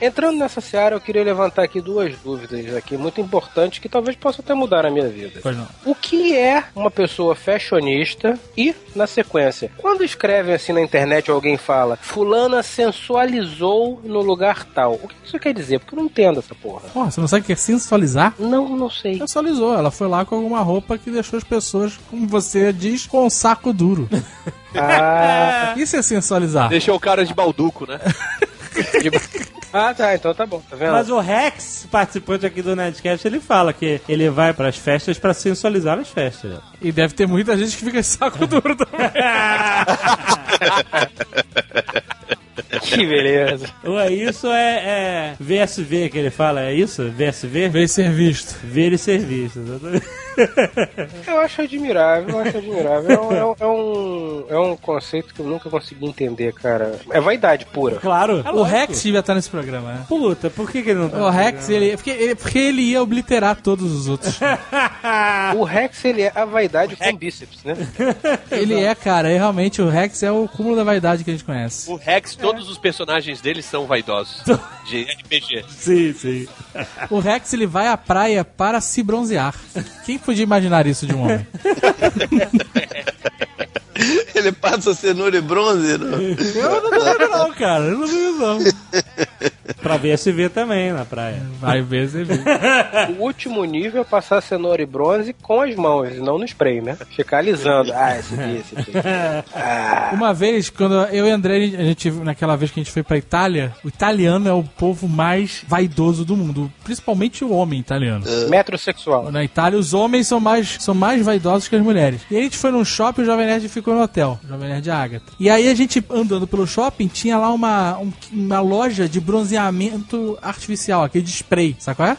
Entrando 0.00 0.38
nessa 0.38 0.60
seara, 0.60 0.94
eu 0.94 1.00
queria 1.00 1.24
levantar 1.24 1.62
aqui 1.62 1.80
duas 1.80 2.16
dúvidas 2.18 2.74
aqui 2.76 2.96
muito 2.96 3.20
importantes 3.20 3.78
que 3.78 3.88
talvez 3.88 4.16
possam 4.16 4.42
até 4.44 4.54
mudar 4.54 4.86
a 4.86 4.90
minha 4.90 5.08
vida. 5.08 5.40
Pois 5.42 5.56
não. 5.56 5.66
O 5.84 5.94
que 5.94 6.36
é 6.36 6.64
uma 6.74 6.90
pessoa 6.90 7.34
fashionista? 7.34 8.38
E, 8.56 8.74
na 8.94 9.06
sequência, 9.06 9.70
quando 9.76 10.04
escrevem 10.04 10.54
assim 10.54 10.72
na 10.72 10.80
internet 10.80 11.30
ou 11.30 11.34
alguém 11.34 11.56
fala 11.56 11.96
fulana 12.00 12.62
sensualizou 12.62 14.00
no 14.04 14.20
lugar 14.20 14.64
tal, 14.64 14.94
o 14.94 15.08
que 15.08 15.14
isso 15.24 15.38
quer 15.38 15.52
dizer? 15.52 15.80
Porque 15.80 15.94
eu 15.94 15.98
não 15.98 16.06
entendo 16.06 16.38
essa 16.38 16.54
porra. 16.54 16.88
Porra, 16.90 17.10
você 17.10 17.20
não 17.20 17.28
sabe 17.28 17.42
o 17.42 17.44
que 17.44 17.52
é 17.52 17.56
sensualizar? 17.56 18.34
Não, 18.38 18.68
não 18.76 18.90
sei. 18.90 19.18
Sensualizou. 19.18 19.74
Ela 19.74 19.90
foi 19.90 20.08
lá 20.08 20.24
com 20.24 20.36
alguma 20.36 20.60
roupa 20.60 20.96
que 20.96 21.10
deixou 21.10 21.36
as 21.36 21.44
pessoas, 21.44 21.98
como 22.08 22.26
você 22.26 22.72
diz, 22.72 23.06
com 23.06 23.26
um 23.26 23.30
saco 23.30 23.72
duro. 23.72 24.08
Ah, 24.74 25.74
Isso 25.78 25.96
é 25.96 26.02
sensualizar. 26.02 26.68
Deixou 26.68 26.94
o 26.94 27.00
cara 27.00 27.24
de 27.24 27.34
balduco, 27.34 27.86
né? 27.86 27.98
ah, 29.72 29.94
tá, 29.94 30.14
então 30.14 30.34
tá 30.34 30.46
bom, 30.46 30.62
tá 30.68 30.76
vendo? 30.76 30.92
Mas 30.92 31.10
o 31.10 31.20
Rex, 31.20 31.86
participante 31.90 32.46
aqui 32.46 32.62
do 32.62 32.74
Nerdcast, 32.74 33.26
ele 33.26 33.40
fala 33.40 33.72
que 33.72 34.00
ele 34.08 34.30
vai 34.30 34.52
pras 34.52 34.76
festas 34.76 35.18
pra 35.18 35.34
sensualizar 35.34 35.98
as 35.98 36.08
festas. 36.08 36.58
E 36.80 36.92
deve 36.92 37.14
ter 37.14 37.26
muita 37.26 37.56
gente 37.56 37.76
que 37.76 37.84
fica 37.84 38.00
de 38.00 38.06
saco 38.06 38.46
duro 38.46 38.76
também. 38.76 39.10
Que 42.80 43.06
beleza. 43.06 43.66
Ué, 43.84 44.12
isso 44.12 44.46
é, 44.48 44.74
é 44.76 45.34
VSV 45.40 46.08
que 46.10 46.18
ele 46.18 46.30
fala, 46.30 46.62
é 46.62 46.74
isso? 46.74 47.10
VSV? 47.10 47.68
Veio 47.68 47.88
ser 47.88 48.10
visto. 48.10 48.56
Ver 48.62 48.92
e 48.92 48.98
ser 48.98 49.18
visto. 49.20 49.58
exatamente. 49.58 50.06
Eu 51.26 51.40
acho 51.40 51.62
admirável, 51.62 52.28
eu 52.28 52.38
acho 52.40 52.58
admirável. 52.58 53.10
É 53.10 53.20
um, 53.20 53.32
é 53.32 53.44
um- 53.44 53.54
é 53.58 53.66
um, 53.66 54.44
é 54.50 54.58
um 54.58 54.76
conceito 54.76 55.34
que 55.34 55.40
eu 55.40 55.46
nunca 55.46 55.68
consegui 55.68 56.06
entender, 56.06 56.52
cara. 56.52 56.96
É 57.10 57.20
vaidade 57.20 57.64
pura. 57.66 57.96
Claro. 57.96 58.44
O 58.54 58.62
Rex 58.62 59.02
devia 59.02 59.20
estar 59.20 59.34
nesse 59.34 59.50
programa, 59.50 59.92
né? 59.92 60.04
Puta, 60.08 60.48
por 60.50 60.70
que, 60.70 60.82
que 60.82 60.90
ele 60.90 61.00
não 61.00 61.08
tá 61.08 61.18
O 61.26 61.30
Rex, 61.30 61.68
ele, 61.68 61.96
porque, 61.96 62.10
ele, 62.10 62.34
porque 62.36 62.58
ele 62.58 62.82
ia 62.82 63.02
obliterar 63.02 63.56
todos 63.60 63.90
os 63.92 64.08
outros. 64.08 64.38
O 65.56 65.64
Rex, 65.64 66.04
ele 66.04 66.22
é 66.22 66.32
a 66.34 66.44
vaidade 66.44 66.94
com 66.96 67.16
bíceps, 67.16 67.64
né? 67.64 67.74
ele 68.50 68.74
é, 68.78 68.94
cara, 68.94 69.30
é, 69.30 69.36
realmente 69.36 69.80
o 69.80 69.88
Rex 69.88 70.22
é 70.22 70.30
o 70.30 70.46
cúmulo 70.46 70.76
da 70.76 70.84
vaidade 70.84 71.24
que 71.24 71.30
a 71.30 71.32
gente 71.32 71.44
conhece. 71.44 71.90
O 71.90 71.96
Rex, 71.96 72.36
todos 72.58 72.68
os 72.68 72.78
personagens 72.78 73.40
dele 73.40 73.62
são 73.62 73.86
vaidosos. 73.86 74.42
De 74.84 75.02
RPG. 75.04 75.64
Sim, 75.68 76.12
sim. 76.12 76.48
O 77.08 77.20
Rex, 77.20 77.52
ele 77.52 77.66
vai 77.66 77.86
à 77.86 77.96
praia 77.96 78.44
para 78.44 78.80
se 78.80 79.00
bronzear. 79.02 79.54
Quem 80.04 80.18
podia 80.18 80.42
imaginar 80.42 80.84
isso 80.86 81.06
de 81.06 81.14
um 81.14 81.22
homem? 81.22 81.46
Ele 84.34 84.52
passa 84.52 84.94
cenoura 84.94 85.36
e 85.36 85.40
bronze, 85.40 85.98
não? 85.98 86.20
Eu 86.20 86.82
não 86.82 86.90
duvido 86.90 87.28
não, 87.28 87.52
cara. 87.52 87.84
Eu 87.84 87.98
não 87.98 88.00
duvido 88.00 88.38
não. 88.38 88.58
Pra 89.82 89.96
VSV 89.96 90.48
também 90.48 90.92
na 90.92 91.04
praia. 91.04 91.42
Vai 91.60 91.82
ver, 91.82 92.08
você 92.08 92.24
vê. 92.24 92.34
O 93.18 93.22
último 93.22 93.64
nível 93.64 94.02
é 94.02 94.04
passar 94.04 94.40
cenoura 94.40 94.82
e 94.82 94.86
bronze 94.86 95.34
com 95.42 95.60
as 95.60 95.74
mãos, 95.74 96.14
e 96.16 96.20
não 96.20 96.38
no 96.38 96.44
spray, 96.44 96.80
né? 96.80 96.96
Ficar 97.14 97.38
alisando. 97.38 97.92
Ah, 97.92 98.18
esse 98.18 98.34
aqui, 98.34 98.56
esse 98.56 98.78
aqui. 98.78 98.92
Uma 100.14 100.32
vez, 100.32 100.70
quando 100.70 100.94
eu 101.06 101.26
e 101.26 101.30
André, 101.30 101.56
a 101.56 101.84
gente, 101.84 102.10
naquela 102.10 102.56
vez 102.56 102.70
que 102.70 102.80
a 102.80 102.82
gente 102.82 102.92
foi 102.92 103.02
pra 103.02 103.16
Itália, 103.16 103.72
o 103.84 103.88
italiano 103.88 104.48
é 104.48 104.52
o 104.52 104.62
povo 104.62 105.08
mais 105.08 105.62
vaidoso 105.66 106.24
do 106.24 106.36
mundo. 106.36 106.72
Principalmente 106.84 107.44
o 107.44 107.50
homem 107.52 107.80
italiano. 107.80 108.24
Metrosexual. 108.48 109.30
Na 109.30 109.44
Itália, 109.44 109.78
os 109.78 109.94
homens 109.94 110.26
são 110.26 110.40
mais, 110.40 110.76
são 110.80 110.94
mais 110.94 111.24
vaidosos 111.24 111.68
que 111.68 111.76
as 111.76 111.82
mulheres. 111.82 112.22
E 112.30 112.36
a 112.36 112.40
gente 112.40 112.56
foi 112.56 112.70
num 112.70 112.84
shopping 112.84 113.22
e 113.22 113.24
o 113.24 113.26
Jovem 113.26 113.46
Nerd 113.46 113.68
ficou 113.68 113.87
no 113.94 114.02
hotel. 114.02 114.38
Jovem 114.48 114.68
Nerd 114.68 114.90
Agatha. 114.90 115.32
E 115.38 115.48
aí 115.50 115.68
a 115.68 115.74
gente, 115.74 116.04
andando 116.10 116.46
pelo 116.46 116.66
shopping, 116.66 117.06
tinha 117.08 117.36
lá 117.38 117.52
uma, 117.52 117.98
um- 117.98 118.12
uma 118.32 118.60
loja 118.60 119.08
de 119.08 119.20
bronzeamento 119.20 120.38
artificial, 120.42 121.04
aquele 121.04 121.24
de 121.24 121.30
spray, 121.30 121.76
sabe 121.78 121.96
qual 121.96 122.08
é? 122.08 122.16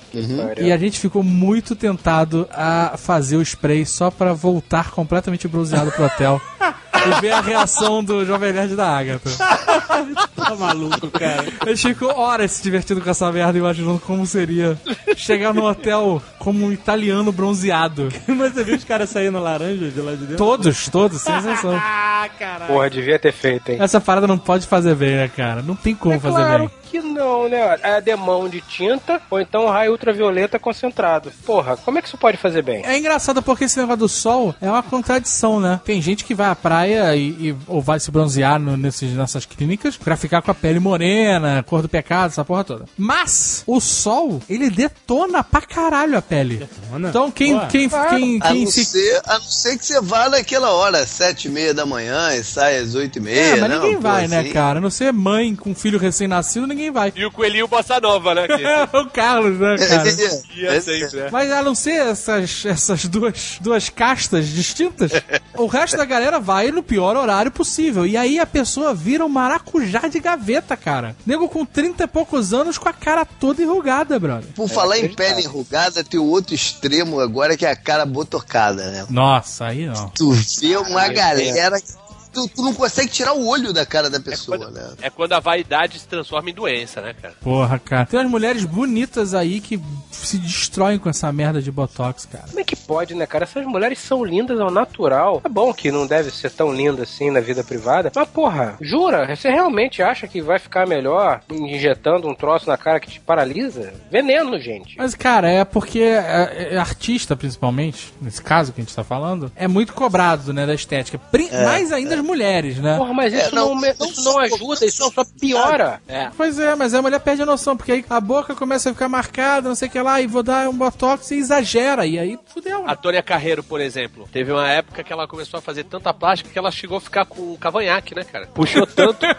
E 0.63 0.72
a 0.72 0.78
gente 0.78 0.99
ficou 0.99 1.24
muito 1.24 1.76
tentado 1.76 2.47
a 2.51 2.95
fazer 2.97 3.38
o 3.38 3.41
spray 3.41 3.86
só 3.86 4.09
pra 4.11 4.34
voltar 4.34 4.91
completamente 4.91 5.47
bronzeado 5.47 5.91
pro 5.91 6.05
hotel. 6.05 6.41
e 6.93 7.21
ver 7.21 7.31
a 7.31 7.41
reação 7.41 8.03
do 8.03 8.25
Jovem 8.25 8.53
Nerd 8.53 8.75
da 8.75 8.97
Agatha. 8.97 9.29
Tá 10.35 10.55
maluco, 10.55 11.11
cara. 11.11 11.45
A 11.59 11.69
gente 11.69 11.89
ficou 11.89 12.17
horas 12.17 12.51
se 12.53 12.63
divertindo 12.63 13.01
com 13.01 13.09
essa 13.09 13.29
merda, 13.31 13.57
imaginando 13.57 13.99
como 13.99 14.25
seria 14.25 14.79
chegar 15.15 15.53
no 15.53 15.65
hotel 15.65 16.21
como 16.39 16.65
um 16.65 16.71
italiano 16.71 17.31
bronzeado. 17.31 18.07
Mas 18.25 18.53
você 18.53 18.63
viu 18.63 18.75
os 18.77 18.83
caras 18.85 19.09
saindo 19.09 19.37
laranja 19.39 19.89
de 19.89 19.99
lá 19.99 20.11
de 20.13 20.19
dentro? 20.19 20.37
Todos, 20.37 20.87
todos, 20.87 21.21
sem 21.21 21.35
exceção. 21.37 21.77
Ah, 22.21 22.27
caralho. 22.37 22.73
Porra, 22.73 22.89
devia 22.89 23.17
ter 23.17 23.31
feito, 23.31 23.71
hein? 23.71 23.77
Essa 23.79 24.01
parada 24.01 24.27
não 24.27 24.37
pode 24.37 24.67
fazer 24.67 24.93
bem, 24.93 25.15
né, 25.15 25.29
cara? 25.29 25.61
Não 25.61 25.73
tem 25.73 25.95
como 25.95 26.15
É 26.15 26.19
fazer 26.19 26.35
claro 26.35 26.67
bem. 26.67 26.71
Que 26.89 26.99
não, 27.01 27.47
né? 27.49 27.77
É 27.83 28.01
demão 28.01 28.47
de 28.49 28.61
tinta 28.61 29.21
ou 29.29 29.39
então 29.39 29.67
raio 29.67 29.91
ultravioleta 29.91 30.57
concentrado. 30.59 31.31
Porra, 31.45 31.77
como 31.77 31.97
é 31.97 32.01
que 32.01 32.07
isso 32.07 32.17
pode 32.17 32.37
fazer 32.37 32.61
bem? 32.61 32.83
É 32.85 32.97
engraçado 32.97 33.41
porque 33.41 33.65
esse 33.65 33.77
negócio 33.77 33.99
do 33.99 34.09
sol 34.09 34.55
é 34.61 34.69
uma 34.69 34.83
contradição, 34.83 35.59
né? 35.59 35.79
Tem 35.85 36.01
gente 36.01 36.23
que 36.23 36.33
vai 36.35 36.47
à 36.49 36.55
praia 36.55 37.15
e, 37.15 37.29
e- 37.49 37.55
ou 37.67 37.81
vai 37.81 37.99
se 37.99 38.09
bronzear 38.11 38.59
no- 38.59 38.77
nesses, 38.77 39.11
nessas 39.13 39.45
clínicas 39.45 39.97
pra 39.97 40.15
ficar 40.17 40.41
com 40.41 40.51
a 40.51 40.55
pele 40.55 40.79
morena, 40.79 41.63
cor 41.63 41.81
do 41.81 41.89
pecado, 41.89 42.29
essa 42.31 42.45
porra 42.45 42.63
toda. 42.63 42.85
Mas 42.97 43.63
o 43.67 43.79
sol, 43.79 44.41
ele 44.49 44.69
detona 44.69 45.43
pra 45.43 45.61
caralho 45.61 46.17
a 46.17 46.21
pele. 46.21 46.57
Detona? 46.57 47.09
Então 47.09 47.31
quem, 47.31 47.55
Ué. 47.55 47.67
quem, 47.69 47.89
quem, 47.89 48.39
A 48.41 48.47
quem 48.49 48.63
não, 48.65 48.71
se 48.71 48.85
ser, 48.85 49.21
a 49.25 49.33
não 49.33 49.41
ser 49.41 49.77
que 49.77 49.85
você 49.85 49.99
vá 50.01 50.29
naquela 50.29 50.71
hora, 50.71 51.05
sete 51.05 51.47
e 51.47 51.51
meia 51.51 51.73
da 51.73 51.85
manhã 51.85 52.33
e 52.35 52.43
sai 52.43 52.77
às 52.77 52.95
oito 52.95 53.17
e 53.17 53.21
meia. 53.21 53.39
É, 53.39 53.55
mas 53.59 53.69
né? 53.69 53.75
ninguém 53.79 53.97
vai, 53.97 54.27
né, 54.27 54.39
assim. 54.39 54.51
cara? 54.51 54.79
A 54.79 54.81
não 54.81 54.89
ser 54.89 55.11
mãe 55.11 55.55
com 55.55 55.73
filho 55.75 55.99
recém-nascido, 55.99 56.65
ninguém 56.67 56.78
vai. 56.91 57.11
E 57.15 57.25
o 57.25 57.32
coelhinho 57.32 57.67
bossa 57.67 57.99
nova, 57.99 58.36
né? 58.36 58.47
É 58.47 58.84
o 58.97 59.09
Carlos, 59.09 59.59
né, 59.59 59.75
cara? 59.77 60.09
ia 60.55 60.82
sempre, 60.82 61.19
né? 61.19 61.30
Mas 61.32 61.51
a 61.51 61.63
não 61.63 61.73
ser 61.73 62.07
essas, 62.07 62.65
essas 62.65 63.05
duas, 63.05 63.57
duas 63.59 63.89
castas 63.89 64.47
distintas, 64.47 65.11
o 65.57 65.65
resto 65.65 65.97
da 65.97 66.05
galera 66.05 66.39
vai 66.39 66.71
no 66.71 66.84
pior 66.84 67.15
horário 67.15 67.51
possível. 67.51 68.05
E 68.05 68.15
aí 68.15 68.39
a 68.39 68.45
pessoa 68.45 68.93
vira 68.93 69.25
um 69.25 69.30
maracujá 69.30 70.07
de 70.07 70.19
gaveta, 70.19 70.77
cara. 70.77 71.15
Nego 71.25 71.49
com 71.49 71.65
30 71.65 72.03
e 72.03 72.07
poucos 72.07 72.53
anos 72.53 72.77
com 72.77 72.88
a 72.88 72.93
cara 72.93 73.25
toda 73.25 73.61
enrugada, 73.61 74.19
brother. 74.19 74.49
Por 74.55 74.69
falar 74.69 74.99
em 74.99 75.09
pele 75.09 75.41
enrugada, 75.41 76.03
tem 76.03 76.19
o 76.19 76.25
outro 76.25 76.53
extremo 76.53 77.19
agora 77.19 77.57
que 77.57 77.65
é 77.65 77.71
a 77.71 77.75
cara 77.75 78.05
botocada, 78.05 78.91
né? 78.91 79.05
Nossa, 79.09 79.65
aí 79.65 79.86
não. 79.86 80.09
Tu 80.09 80.32
vê 80.32 80.77
uma 80.77 81.07
galera 81.07 81.80
que 81.82 82.09
tu, 82.34 82.47
tu 82.47 82.61
não 82.63 82.73
consegue 82.73 83.09
tirar 83.09 83.34
o 83.34 83.47
olho 83.47 83.71
da 83.73 83.86
cara 83.86 84.09
da 84.09 84.19
pessoa, 84.19 84.69
né? 84.69 84.91
É 85.01 85.09
quando 85.09 85.34
a 85.34 85.39
vaidade 85.39 85.99
se 85.99 86.07
transforma 86.07 86.49
em 86.49 86.53
doença, 86.53 87.01
né, 87.01 87.13
cara? 87.19 87.34
Porra, 87.41 87.80
cara. 87.80 88.05
Tem 88.05 88.19
umas 88.19 88.30
mulheres 88.32 88.65
bonitas 88.65 89.34
aí 89.34 89.59
que 89.59 89.80
se 90.11 90.38
destroem 90.38 90.97
com 90.99 91.09
essa 91.09 91.32
merda 91.32 91.61
de 91.61 91.71
botox, 91.71 92.25
cara. 92.25 92.45
Como 92.47 92.59
é 92.59 92.63
que 92.63 92.75
pode, 92.75 93.13
né, 93.15 93.25
cara? 93.25 93.43
Essas 93.43 93.65
mulheres 93.65 93.99
são 93.99 94.23
lindas 94.23 94.59
ao 94.59 94.69
natural. 94.71 95.41
É 95.43 95.49
bom 95.49 95.73
que 95.73 95.91
não 95.91 96.05
deve 96.07 96.32
ser 96.32 96.51
tão 96.51 96.73
linda 96.73 97.03
assim 97.03 97.30
na 97.32 97.39
vida 97.39 97.63
privada. 97.63 98.11
Mas, 98.13 98.27
porra, 98.30 98.77
jura? 98.82 99.34
Você 99.36 99.49
realmente 99.49 100.01
acha 100.01 100.27
que 100.27 100.41
vai 100.41 100.59
ficar 100.59 100.88
melhor 100.88 101.41
injetando 101.51 102.27
um 102.27 102.36
troço 102.36 102.67
na 102.67 102.77
cara 102.77 102.99
que 102.99 103.09
te 103.09 103.19
paralisa? 103.19 103.93
Veneno, 104.11 104.59
gente. 104.59 104.95
Mas, 104.97 105.15
cara, 105.15 105.49
é 105.49 105.63
porque 105.63 105.99
é, 105.99 106.69
é 106.73 106.77
artista, 106.77 107.36
principalmente, 107.36 108.13
nesse 108.21 108.41
caso 108.41 108.71
que 108.73 108.82
a 108.82 108.84
gente 108.84 108.95
tá 108.95 109.03
falando, 109.03 109.51
é 109.55 109.67
muito 109.67 109.93
cobrado, 109.93 110.53
né, 110.53 110.65
da 110.65 110.73
estética. 110.73 111.18
Pri- 111.31 111.49
mais 111.51 111.91
ainda 111.91 112.18
as 112.19 112.25
mulheres, 112.25 112.77
né? 112.77 112.97
Porra, 112.97 113.13
mas 113.13 113.33
isso 113.33 113.49
É, 113.49 113.51
não, 113.55 113.75
não, 113.75 113.81
não 113.81 113.87
isso 114.07 114.23
não 114.23 114.33
só- 114.33 114.39
ajuda, 114.39 114.85
isso 114.85 115.11
só 115.11 115.23
piora. 115.39 116.01
É. 116.07 116.29
Pois 116.35 116.59
é, 116.59 116.75
mas 116.75 116.93
a 116.93 117.01
mulher 117.01 117.19
perde 117.19 117.41
a 117.41 117.45
noção, 117.45 117.75
porque 117.77 117.91
aí 117.91 118.05
a 118.09 118.19
boca 118.19 118.53
começa 118.55 118.89
a 118.89 118.93
ficar 118.93 119.09
marcada, 119.09 119.67
não 119.69 119.75
sei 119.75 119.87
o 119.87 119.91
que 119.91 119.99
lá, 120.01 120.21
e 120.21 120.27
vou 120.27 120.43
dar 120.43 120.69
um 120.69 120.73
botox 120.73 121.31
e 121.31 121.35
exagera, 121.35 122.05
e 122.05 122.17
aí 122.19 122.37
fudeu. 122.47 122.83
A 122.87 122.95
Tônia 122.95 123.21
Carreiro, 123.23 123.63
por 123.63 123.81
exemplo, 123.81 124.27
teve 124.31 124.51
uma 124.51 124.67
época 124.69 125.03
que 125.03 125.11
ela 125.13 125.27
começou 125.27 125.57
a 125.57 125.61
fazer 125.61 125.83
tanta 125.85 126.13
plástica 126.13 126.49
que 126.49 126.57
ela 126.59 126.71
chegou 126.71 126.97
a 126.97 127.01
ficar 127.01 127.25
com 127.25 127.55
cavanhaque, 127.57 128.13
né, 128.15 128.23
cara? 128.23 128.47
Puxou 128.47 128.85
tanto. 128.85 129.25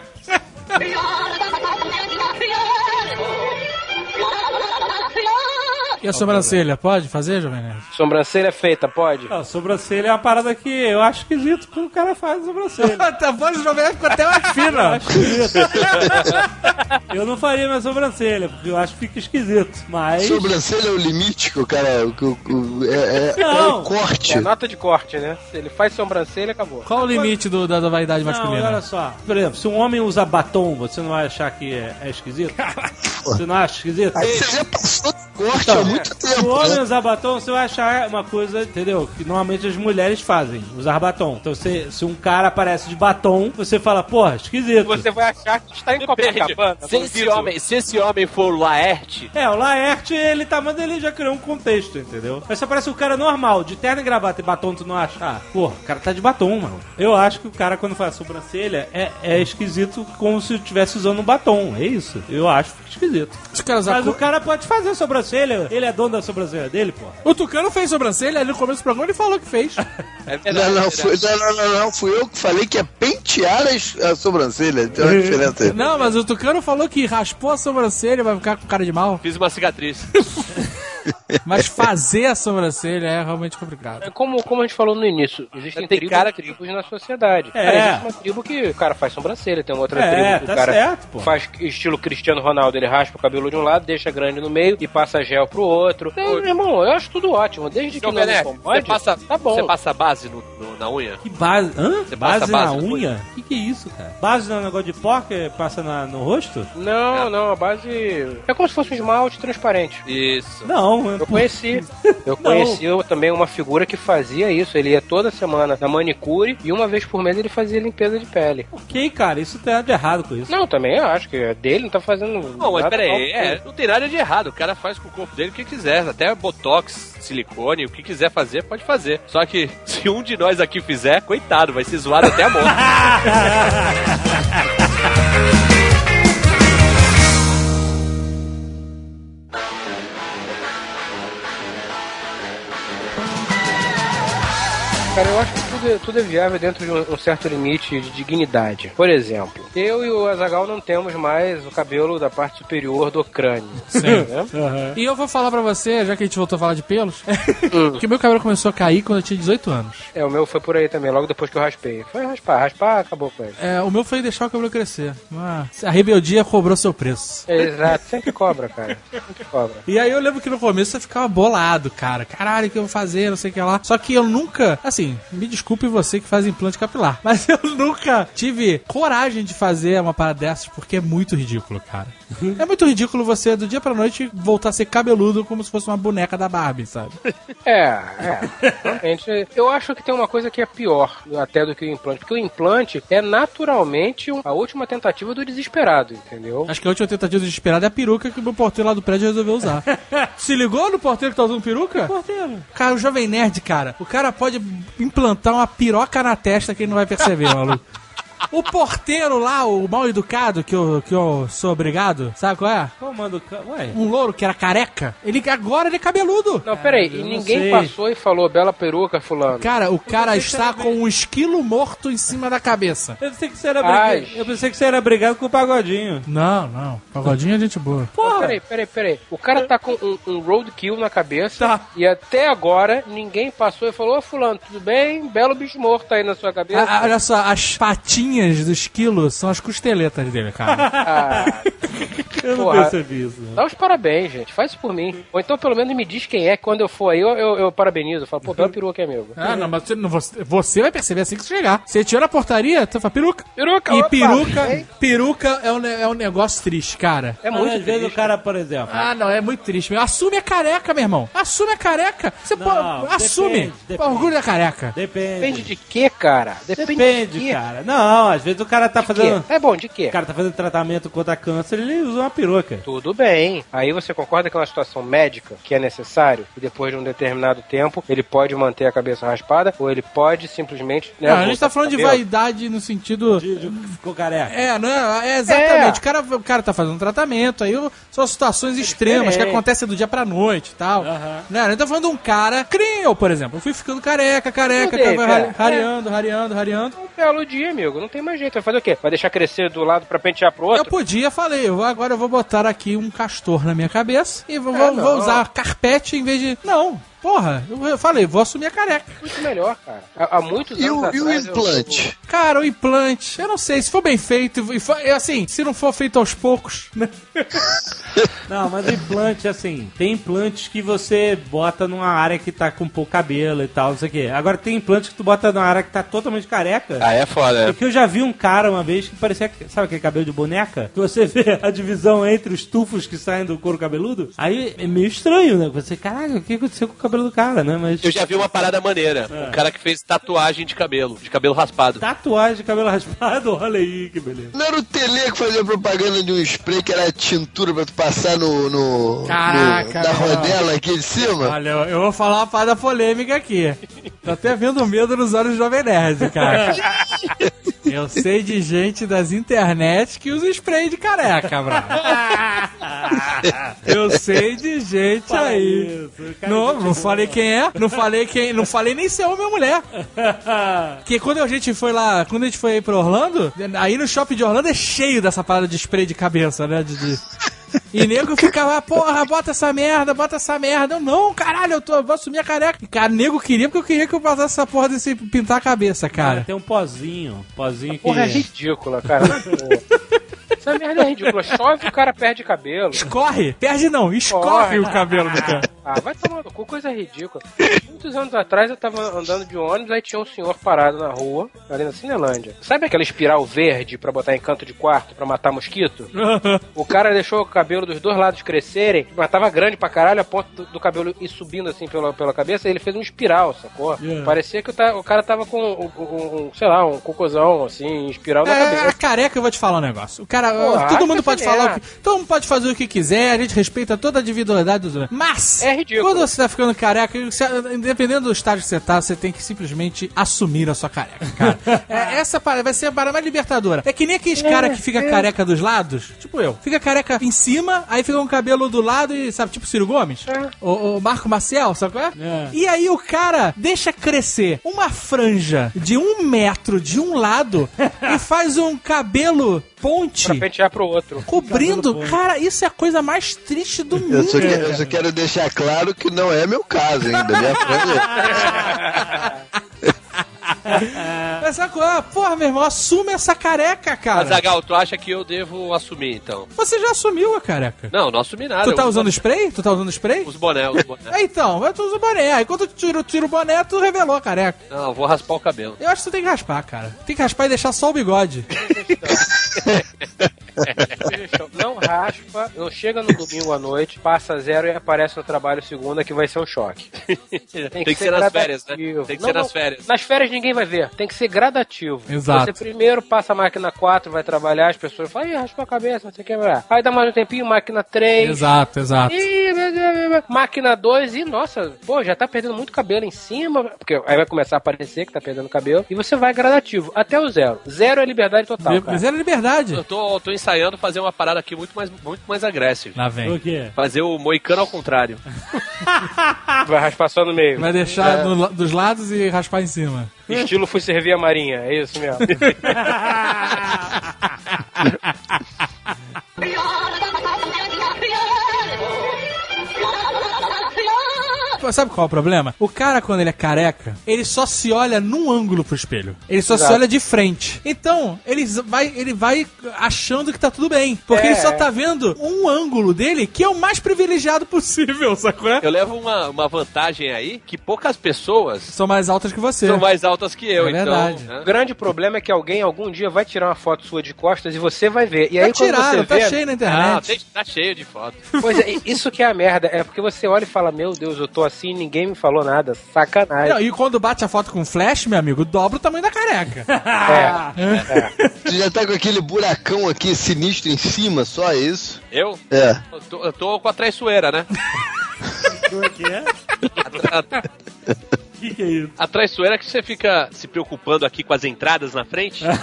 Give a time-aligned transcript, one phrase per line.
[6.03, 7.77] E a sobrancelha, pode fazer, Jovem Nerd?
[7.95, 9.31] Sobrancelha feita, pode?
[9.31, 12.97] A sobrancelha é uma parada que eu acho esquisito quando o cara faz a sobrancelha.
[12.99, 14.89] A voz do Jovem Nerd ficou até mais Eu fina.
[14.95, 15.59] acho esquisito.
[17.13, 19.83] eu não faria minha sobrancelha, porque eu acho que fica esquisito.
[19.89, 20.23] Mas.
[20.27, 22.05] Sobrancelha é o limite que o cara.
[22.07, 23.81] o- o- o- é, é- é Não.
[23.81, 24.33] o corte.
[24.37, 25.37] É nota de corte, né?
[25.51, 26.81] Se ele faz sobrancelha, acabou.
[26.81, 28.67] Qual o limite do- da, da vaidade Não, masculina?
[28.67, 29.13] olha só.
[29.25, 32.53] Por exemplo, se um homem usa batom, você não vai achar que é, é esquisito?
[33.23, 34.17] Você não acha esquisito?
[34.17, 36.49] Aí você já passou do corte Então, muito Se o tempo.
[36.49, 36.81] homem Né?
[36.81, 39.09] usar batom, você vai achar uma coisa, entendeu?
[39.17, 41.37] Que normalmente as mulheres fazem, usar batom.
[41.39, 44.85] Então, se, se um cara aparece de batom, você fala, porra, esquisito.
[44.87, 46.05] Você vai achar que está em.
[46.05, 46.77] Copacabana.
[46.87, 50.77] Se esse, homem, se esse homem for o Laerte, É, o Laerte, ele tá, mas
[50.79, 52.41] ele já criou um contexto, entendeu?
[52.47, 55.15] Mas se aparece um cara normal, de terno e gravata e batom, tu não acha?
[55.21, 56.79] Ah, porra, o cara tá de batom, mano.
[56.97, 61.19] Eu acho que o cara, quando faz sobrancelha, é, é esquisito como se estivesse usando
[61.19, 61.75] um batom.
[61.77, 62.21] É isso.
[62.29, 63.37] Eu acho que fica esquisito.
[63.85, 67.05] Mas o cara pode fazer sobrancelha, ele é dono da sobrancelha dele, pô.
[67.29, 69.75] O Tucano fez sobrancelha, ali no começo do programa ele falou que fez.
[70.27, 70.67] é verdade.
[70.69, 73.67] Não, não, é fui, não, não, não, não, fui eu que falei que é pentear
[73.67, 74.87] as- a sobrancelha.
[74.87, 75.73] Tem uma diferença aí.
[75.73, 78.91] Não, mas o Tucano falou que raspou a sobrancelha e vai ficar com cara de
[78.91, 79.19] mal.
[79.21, 79.99] Fiz uma cicatriz.
[81.45, 84.03] Mas fazer a sobrancelha é realmente complicado.
[84.03, 86.83] É Como, como a gente falou no início, existem Tem tribos, cara que- tribos na
[86.83, 87.49] sociedade.
[87.53, 87.63] É.
[87.65, 90.45] Cara, existe uma tribo que o cara faz sobrancelha, tem uma outra É, tribo que
[90.47, 91.19] tá o cara certo, pô.
[91.19, 94.77] faz estilo Cristiano Ronaldo, ele raspa o cabelo de um lado, deixa grande no meio
[94.79, 96.09] e passa gel pro outro.
[96.11, 99.37] Então, irmão, eu acho tudo ótimo, desde que não me Bené, você incomode, passa, tá
[99.37, 99.55] bom.
[99.55, 101.17] você passa base no- no- na unha?
[101.17, 101.71] Que base.
[101.77, 102.03] Hã?
[102.03, 103.21] Você base, passa na base no unha?
[103.31, 104.13] O que, que é isso, cara?
[104.21, 106.65] Base no negócio de pó que passa na- no rosto?
[106.75, 107.89] Não, não, a base
[108.47, 110.01] é como se fosse um esmalte transparente.
[110.07, 110.65] Isso.
[110.67, 111.83] Não, Eu conheci.
[112.25, 112.35] Eu Não.
[112.37, 114.77] conheci eu, também uma figura que fazia isso.
[114.77, 118.25] Ele ia toda semana na manicure e uma vez por mês ele fazia limpeza de
[118.25, 118.67] pele.
[118.71, 120.51] ok, cara, isso tem nada de errado com isso.
[120.51, 122.57] Não, também acho que é dele, não tá fazendo.
[122.57, 124.47] Não, mas peraí, é, não tem nada de errado.
[124.47, 126.07] O cara faz com o corpo dele o que quiser.
[126.07, 129.21] Até botox, silicone, o que quiser fazer, pode fazer.
[129.27, 132.69] Só que se um de nós aqui fizer, coitado, vai ser zoado até a morte.
[145.13, 147.99] Cara, eu acho que tudo é, tudo é viável dentro de um, um certo limite
[147.99, 148.91] de dignidade.
[148.95, 153.23] Por exemplo, eu e o Azagal não temos mais o cabelo da parte superior do
[153.23, 153.69] crânio.
[153.87, 154.01] Sim.
[154.01, 154.93] Né?
[154.95, 157.23] E eu vou falar pra você, já que a gente voltou a falar de pelos,
[157.99, 159.97] que o meu cabelo começou a cair quando eu tinha 18 anos.
[160.13, 162.05] É, o meu foi por aí também, logo depois que eu raspei.
[162.11, 163.55] Foi raspar, raspar, acabou com ele.
[163.59, 165.15] É, o meu foi deixar o cabelo crescer.
[165.33, 167.45] Ah, a rebeldia cobrou seu preço.
[167.47, 168.97] É, exato, sempre cobra, cara.
[169.09, 169.77] Sempre cobra.
[169.87, 172.25] E aí eu lembro que no começo eu ficava bolado, cara.
[172.25, 173.79] Caralho, o que eu vou fazer, não sei o que lá.
[173.83, 178.27] Só que eu nunca, assim, me desculpe você que faz implante capilar, mas eu nunca
[178.35, 182.07] tive coragem de fazer uma parada dessas porque é muito ridículo, cara.
[182.59, 185.87] É muito ridículo você, do dia pra noite, voltar a ser cabeludo como se fosse
[185.87, 187.11] uma boneca da Barbie, sabe?
[187.65, 188.49] É, é.
[188.83, 192.19] Realmente, eu acho que tem uma coisa que é pior até do que o implante.
[192.19, 196.65] Porque o implante é naturalmente a última tentativa do desesperado, entendeu?
[196.67, 199.01] Acho que a última tentativa desesperada é a peruca que o meu porteiro lá do
[199.01, 199.83] prédio resolveu usar.
[200.37, 202.05] Se ligou no porteiro que tá usando peruca?
[202.07, 202.63] Porteiro.
[202.73, 204.61] Cara, o Jovem Nerd, cara, o cara pode
[204.99, 207.83] implantar uma piroca na testa que ele não vai perceber, maluco.
[208.51, 212.91] O porteiro lá, o mal educado, que eu, que eu sou obrigado, sabe qual é?
[212.99, 213.89] Qual manda o ca- Ué.
[213.95, 215.15] Um louro que era careca.
[215.23, 216.61] Ele agora ele é cabeludo.
[216.65, 217.71] Não, peraí, eu e ninguém sei.
[217.71, 219.59] passou e falou bela peruca, fulano.
[219.59, 223.17] Cara, o cara está com um esquilo morto em cima da cabeça.
[223.21, 224.27] Eu pensei que você era brigado.
[224.35, 226.21] Eu pensei que você era brigado com o pagodinho.
[226.27, 227.01] Não, não.
[227.13, 227.99] Pagodinho é gente boa.
[228.01, 228.39] Não, Porra!
[228.41, 229.19] peraí, peraí, peraí.
[229.29, 231.81] O cara tá com um, um roadkill na cabeça Tá.
[231.95, 235.27] e até agora ninguém passou e falou: Ô fulano, tudo bem?
[235.27, 236.85] Belo bicho morto aí na sua cabeça.
[236.89, 238.30] Ah, olha só, as patinhas
[238.65, 240.91] do esquilo são as costeletas dele, cara.
[240.93, 241.63] Ah,
[242.43, 242.81] Eu não Porra.
[242.81, 243.41] percebi isso.
[243.41, 243.55] não.
[243.55, 244.53] Dá os parabéns, gente.
[244.53, 245.23] Faz isso por mim.
[245.31, 246.57] Ou então, pelo menos, me diz quem é.
[246.57, 248.23] que Quando eu for aí, eu, eu, eu parabenizo.
[248.23, 249.27] Eu falo, pô, bela peruca, amigo.
[249.35, 251.81] Ah, não, mas você, não, você, você vai perceber assim que você chegar.
[251.85, 253.45] Você tira a portaria, tu fala peruca.
[253.55, 254.87] Peruca, E opa, peruca, hein?
[254.99, 257.37] peruca é um, é um negócio triste, cara.
[257.43, 258.15] É muito às vezes o triste.
[258.15, 258.89] cara, por exemplo.
[258.93, 259.91] Ah, não, é muito triste.
[259.91, 260.01] meu.
[260.01, 261.29] Assume a careca, meu irmão.
[261.33, 262.33] Assume a careca.
[262.43, 263.73] Você Não, pô, assume.
[263.87, 264.09] depende.
[264.09, 264.93] Orgulho da careca.
[264.95, 265.31] Depende.
[265.39, 266.57] Depende de quê, cara?
[266.67, 267.51] Depende, Depende, de quê?
[267.53, 267.83] cara.
[267.85, 269.13] Não, às vezes o cara tá De quê?
[269.13, 269.45] fazendo.
[269.49, 270.07] É bom, de quê?
[270.07, 272.79] O cara tá fazendo tratamento contra câncer, ele usa uma peruca.
[272.83, 273.63] Tudo bem.
[273.71, 277.03] Aí você concorda que é uma situação médica que é necessário e depois de um
[277.03, 281.13] determinado tempo ele pode manter a cabeça raspada ou ele pode simplesmente.
[281.19, 283.39] Né, Não, a gente tá falando de vaidade no sentido.
[283.39, 284.53] De, de, ficou careca.
[284.53, 285.97] É, não é, é exatamente.
[285.97, 285.99] É.
[285.99, 287.73] O, cara, o cara tá fazendo um tratamento, aí
[288.11, 291.03] são situações extremas que acontecem do dia pra noite e tal.
[291.03, 291.43] Aham.
[291.49, 291.75] Né?
[291.75, 292.67] Tá falando de um cara,
[293.01, 293.57] eu, por exemplo.
[293.57, 295.55] Eu fui ficando careca, careca, Mudei, cara, cara.
[295.57, 296.97] rareando, rareando, rareando.
[296.99, 297.99] Um belo dia, amigo.
[297.99, 298.53] Não tem mais jeito.
[298.53, 298.97] Vai fazer o quê?
[299.01, 300.89] Vai deixar crescer do lado pra pentear pro Eu outro?
[300.89, 304.75] podia, falei, eu agora eu vou botar aqui um castor na minha cabeça e vou,
[304.75, 305.03] É, vou- não.
[305.03, 306.57] vou usar carpete em vez de.
[306.63, 309.05] Não, porra, eu, falei, vou assumir a careca.
[309.21, 310.03] Muito melhor, cara.
[310.15, 312.17] Há, há muitos E anos o, e o atrás, eu- implante?
[312.27, 315.63] Cara, o implante, eu não sei, se for bem feito, e for- é assim, se
[315.63, 317.09] não for feito aos poucos, né?
[318.49, 322.85] Não, mas o implante, assim, tem implantes que você bota numa área que tá com
[322.87, 324.29] pouco cabelo e tal, não sei o quê.
[324.33, 326.99] Agora tem implantes que tu bota numa área que tá totalmente careca.
[327.01, 330.01] Ah, é foda, Porque eu já vi um cara uma vez que parecia, sabe aquele
[330.01, 330.91] cabelo de boneca?
[330.93, 334.31] Que você vê a divisão entre os tufos que saem do couro cabeludo.
[334.37, 335.69] Aí é meio estranho, né?
[335.73, 337.77] Você, caralho, o que aconteceu com o cabelo do cara, né?
[337.77, 339.27] Mas Eu já vi uma parada maneira.
[339.49, 341.99] Um cara que fez tatuagem de cabelo, de cabelo raspado.
[341.99, 344.49] tatuagem de cabelo raspado, olha aí que beleza.
[344.53, 347.93] Não era o Tele que fazia propaganda de um spray que era tintura pra tu
[347.93, 348.69] passar no.
[348.69, 350.27] no, Caraca, no da meu.
[350.35, 351.49] rodela aqui de cima?
[351.49, 353.73] Olha, eu, vou falar uma parada polêmica aqui.
[354.23, 356.75] Tô até vendo medo nos olhos do Jovem Nerd, cara.
[357.91, 361.87] Eu sei de gente das internet que usa spray de careca, bravo.
[363.85, 366.09] Eu sei de gente Fala aí.
[366.13, 369.45] isso, Não, não falei quem é, não falei quem, não falei nem se é homem
[369.45, 369.81] ou mulher.
[371.05, 374.07] Que quando a gente foi lá, quando a gente foi aí pra Orlando, aí no
[374.07, 376.83] shopping de Orlando é cheio dessa parada de spray de cabeça, né?
[376.83, 377.19] De, de-
[377.93, 380.95] E nego ficava, porra, bota essa merda, bota essa merda.
[380.95, 382.79] Eu, não, caralho, eu tô, eu vou assumir a careca.
[382.81, 385.61] E, cara, nego queria porque eu queria que eu passasse essa porra desse pintar a
[385.61, 386.43] cabeça, Cara, cara.
[386.45, 387.99] tem um pozinho, pozinho que...
[387.99, 389.25] Porra, é ridícula, cara.
[390.57, 391.41] Essa merda é ridícula.
[391.41, 392.91] Chove o cara perde cabelo.
[392.91, 394.79] Escorre, perde não, escorre Corre.
[394.79, 395.61] o cabelo do cara.
[395.83, 397.43] Ah, vai tomar no cu, coisa ridícula.
[397.89, 401.49] Muitos anos atrás eu tava andando de ônibus, aí tinha um senhor parado na rua,
[401.69, 402.55] ali na Cinelândia.
[402.61, 406.09] Sabe aquela espiral verde pra botar em canto de quarto pra matar mosquito?
[406.75, 410.23] O cara deixou o cabelo dos dois lados crescerem, mas tava grande pra caralho, a
[410.23, 413.53] ponto do, do cabelo ir subindo assim pela, pela cabeça, e ele fez um espiral,
[413.53, 413.97] sacou?
[414.01, 414.25] Yeah.
[414.25, 417.65] Parecia que o, ta- o cara tava com, um, um- um, sei lá, um cocôzão,
[417.65, 418.97] assim, espiral na É, a cabeça.
[418.97, 420.23] careca, eu vou te falar um negócio.
[420.23, 421.71] O cara, Porra, todo mundo pode falar é.
[421.71, 421.87] o que.
[421.99, 425.17] Todo mundo pode fazer o que quiser, a gente respeita toda a individualidade dos outros.
[425.17, 426.07] Mas, É ridículo.
[426.09, 429.41] quando você tá ficando careca, você- independendo do estágio que você tá, você tem que
[429.43, 431.59] simplesmente assumir a sua careca, cara.
[431.89, 433.81] É, essa parada vai ser a parada mais libertadora.
[433.85, 436.57] É que nem aqueles caras que fica careca dos lados, tipo eu.
[436.61, 440.25] Fica careca em cima, aí fica um cabelo do lado e, sabe, tipo Ciro Gomes?
[440.59, 442.11] O, o Marco Maciel, sabe qual é?
[442.19, 442.49] É.
[442.53, 447.69] E aí o cara deixa crescer uma franja de um metro de um lado
[448.15, 451.23] e faz um cabelo ponte Pra pentear pro outro.
[451.25, 451.95] cobrindo.
[452.09, 454.23] Cara, isso é a coisa mais triste do Eu mundo.
[454.29, 457.23] só, quero, eu só quero deixar claro que não é meu caso ainda.
[457.39, 458.01] Minha franja.
[461.41, 462.01] Mas qual é?
[462.01, 464.21] Porra, meu irmão, assume essa careca, cara.
[464.21, 466.47] Azagal, tu acha que eu devo assumir, então?
[466.55, 467.89] Você já assumiu a careca.
[467.91, 468.63] Não, não assumi nada.
[468.63, 469.51] Tu tá eu usando uso spray?
[469.51, 470.23] Tu tá usando spray?
[470.25, 471.01] Os boné, os boné.
[471.11, 472.33] É, então, tu usa o boné.
[472.33, 474.59] Aí quando tu tira, tira o boné, tu revelou a careca.
[474.69, 475.75] Não, eu vou raspar o cabelo.
[475.79, 476.95] Eu acho que tu tem que raspar, cara.
[477.05, 478.45] Tem que raspar e deixar só o bigode.
[481.53, 486.03] Não raspa, não chega no domingo à noite, passa zero e aparece no trabalho segunda
[486.03, 486.89] que vai ser um choque.
[487.71, 488.75] Tem que ser nas férias, né?
[488.75, 489.87] Tem que Não, ser nas férias.
[489.87, 492.01] Nas férias ninguém vai ver, tem que ser gradativo.
[492.09, 492.45] Exato.
[492.45, 496.07] Você primeiro passa a máquina 4, vai trabalhar, as pessoas falam, ih, raspou a cabeça,
[496.07, 496.37] não sei o que.
[496.37, 496.63] blá.
[496.69, 498.29] Aí dá mais um tempinho, máquina 3.
[498.29, 499.13] Exato, exato.
[499.13, 499.51] Ih.
[500.27, 504.25] Máquina 2 e, nossa, pô, já tá perdendo muito cabelo em cima, porque aí vai
[504.25, 507.59] começar a aparecer que tá perdendo cabelo, e você vai gradativo, até o zero.
[507.69, 508.83] Zero é liberdade total, cara.
[508.93, 509.73] Mas era liberdade.
[509.73, 512.95] Eu tô, tô ensaiando fazer uma parada aqui muito mais, muito mais agressiva.
[513.01, 513.39] Lá O vem.
[513.39, 513.69] quê?
[513.75, 515.17] Fazer o moicano ao contrário.
[516.67, 517.59] Vai raspar só no meio.
[517.59, 520.09] Vai deixar do la- dos lados e raspar em cima.
[520.39, 522.19] Estilo fui servir a marinha, é isso mesmo.
[531.71, 532.55] sabe qual é o problema?
[532.59, 536.15] O cara, quando ele é careca, ele só se olha num ângulo pro espelho.
[536.29, 536.73] Ele só se Exato.
[536.75, 537.59] olha de frente.
[537.65, 539.45] Então, ele vai, ele vai
[539.77, 540.95] achando que tá tudo bem.
[541.07, 545.15] Porque É, ele só tá vendo um ângulo dele que é o mais privilegiado possível,
[545.15, 545.49] sacou?
[545.49, 549.67] Eu levo uma, uma vantagem aí que poucas pessoas São mais altas que você.
[549.67, 550.83] são mais altas que eu, É então.
[550.85, 551.23] verdade.
[551.23, 551.39] né?
[551.41, 554.55] O grande problema é que alguém algum dia vai tirar uma foto sua de costas
[554.55, 555.29] e você vai ver.
[555.31, 557.07] E Já aí quando tiraram, você tá vê, cheio na Ah, internet.
[557.07, 558.15] tem- tá cheio de foto.
[558.39, 559.69] Pois é, isso que é a merda.
[559.71, 562.73] É porque você olha e fala, meu Deus, eu tô assim ninguém me falou nada.
[562.93, 563.49] Sacanagem.
[563.49, 566.65] Não, e quando bate a foto com flash, meu amigo, dobra o tamanho da careca.
[567.57, 568.29] É.
[568.43, 572.01] Tu já tá com aquele buracão aqui sinistro em cima, só isso?
[572.11, 572.37] Eu?
[572.49, 572.77] É.
[572.91, 574.45] Eu tô, eu tô com a traiçoeira, né?
[575.69, 576.23] Como é que é?
[578.41, 578.89] A, a- O que, que é isso?
[578.97, 582.43] a traiçoeira que você fica se preocupando aqui com as entradas na frente.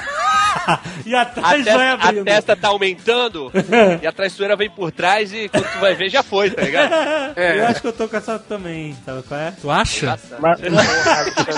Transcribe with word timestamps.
E 1.06 1.14
A 1.14 1.22
atrás 1.22 1.64
vai 1.64 1.64
testa, 1.64 1.82
a 1.82 1.92
abrindo. 2.08 2.24
testa 2.24 2.56
tá 2.56 2.68
aumentando 2.68 3.50
e 4.02 4.06
a 4.06 4.12
traiçoeira 4.12 4.56
vem 4.56 4.68
por 4.68 4.90
trás 4.90 5.32
e 5.32 5.48
quando 5.48 5.64
tu 5.70 5.78
vai 5.78 5.94
ver 5.94 6.08
já 6.10 6.22
foi, 6.22 6.50
tá 6.50 6.62
ligado? 6.62 6.92
Eu 7.38 7.66
acho 7.66 7.80
que 7.80 7.86
eu 7.86 7.92
tô 7.92 8.08
com 8.08 8.16
essa 8.16 8.38
também, 8.38 8.96
sabe 9.04 9.22
qual 9.22 9.38
é? 9.40 9.52
Tu 9.52 9.70
acha? 9.70 10.18
Mas, 10.40 10.60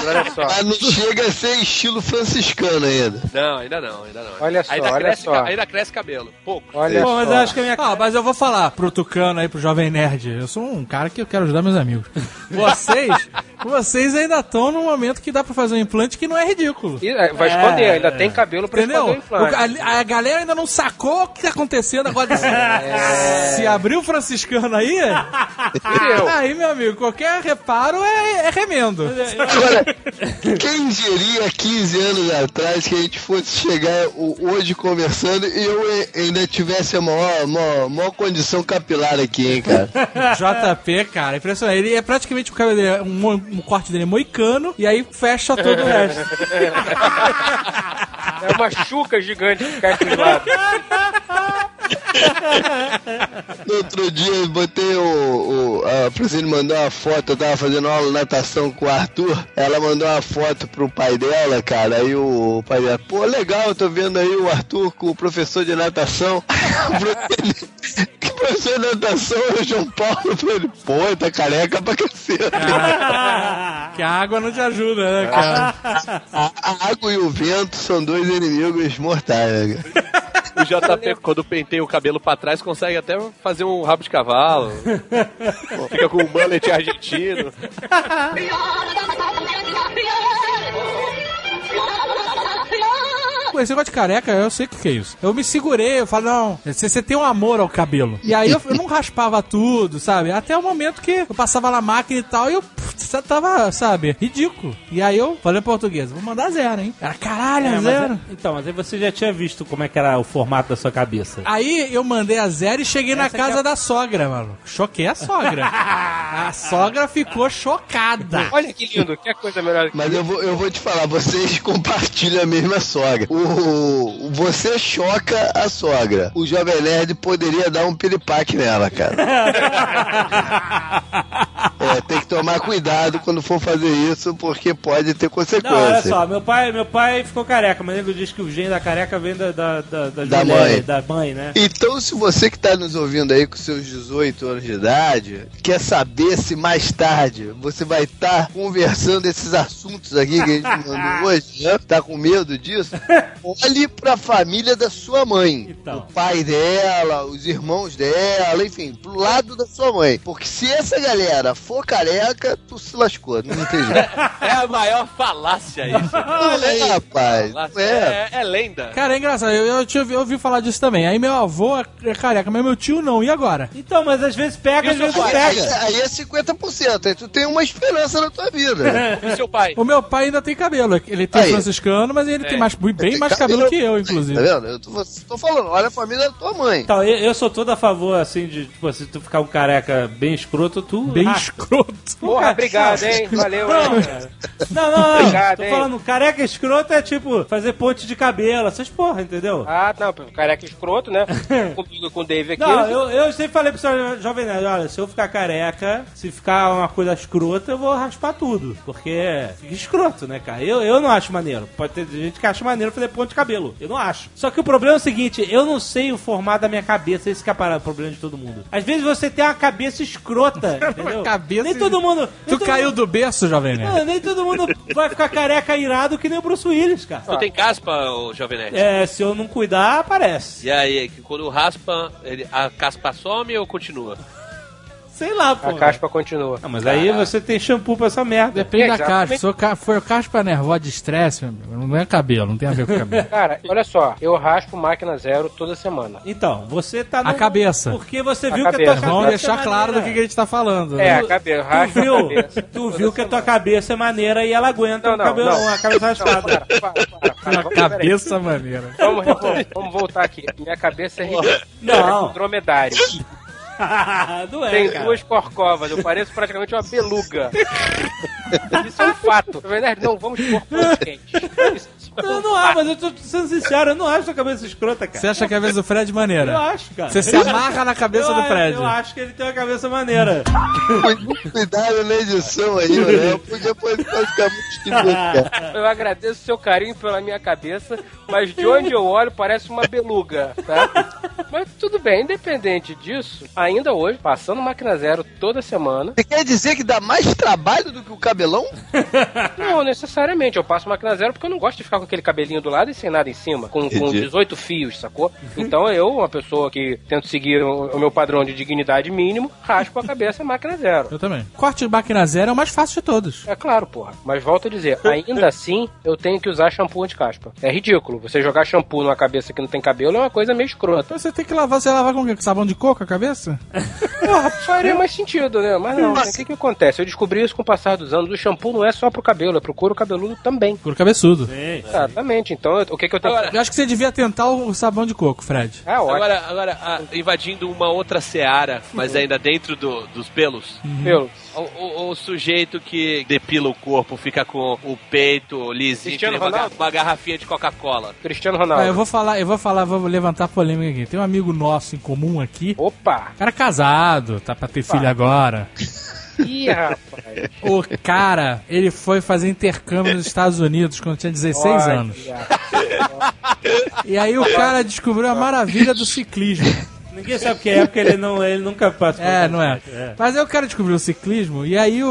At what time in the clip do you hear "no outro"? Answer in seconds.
53.66-54.10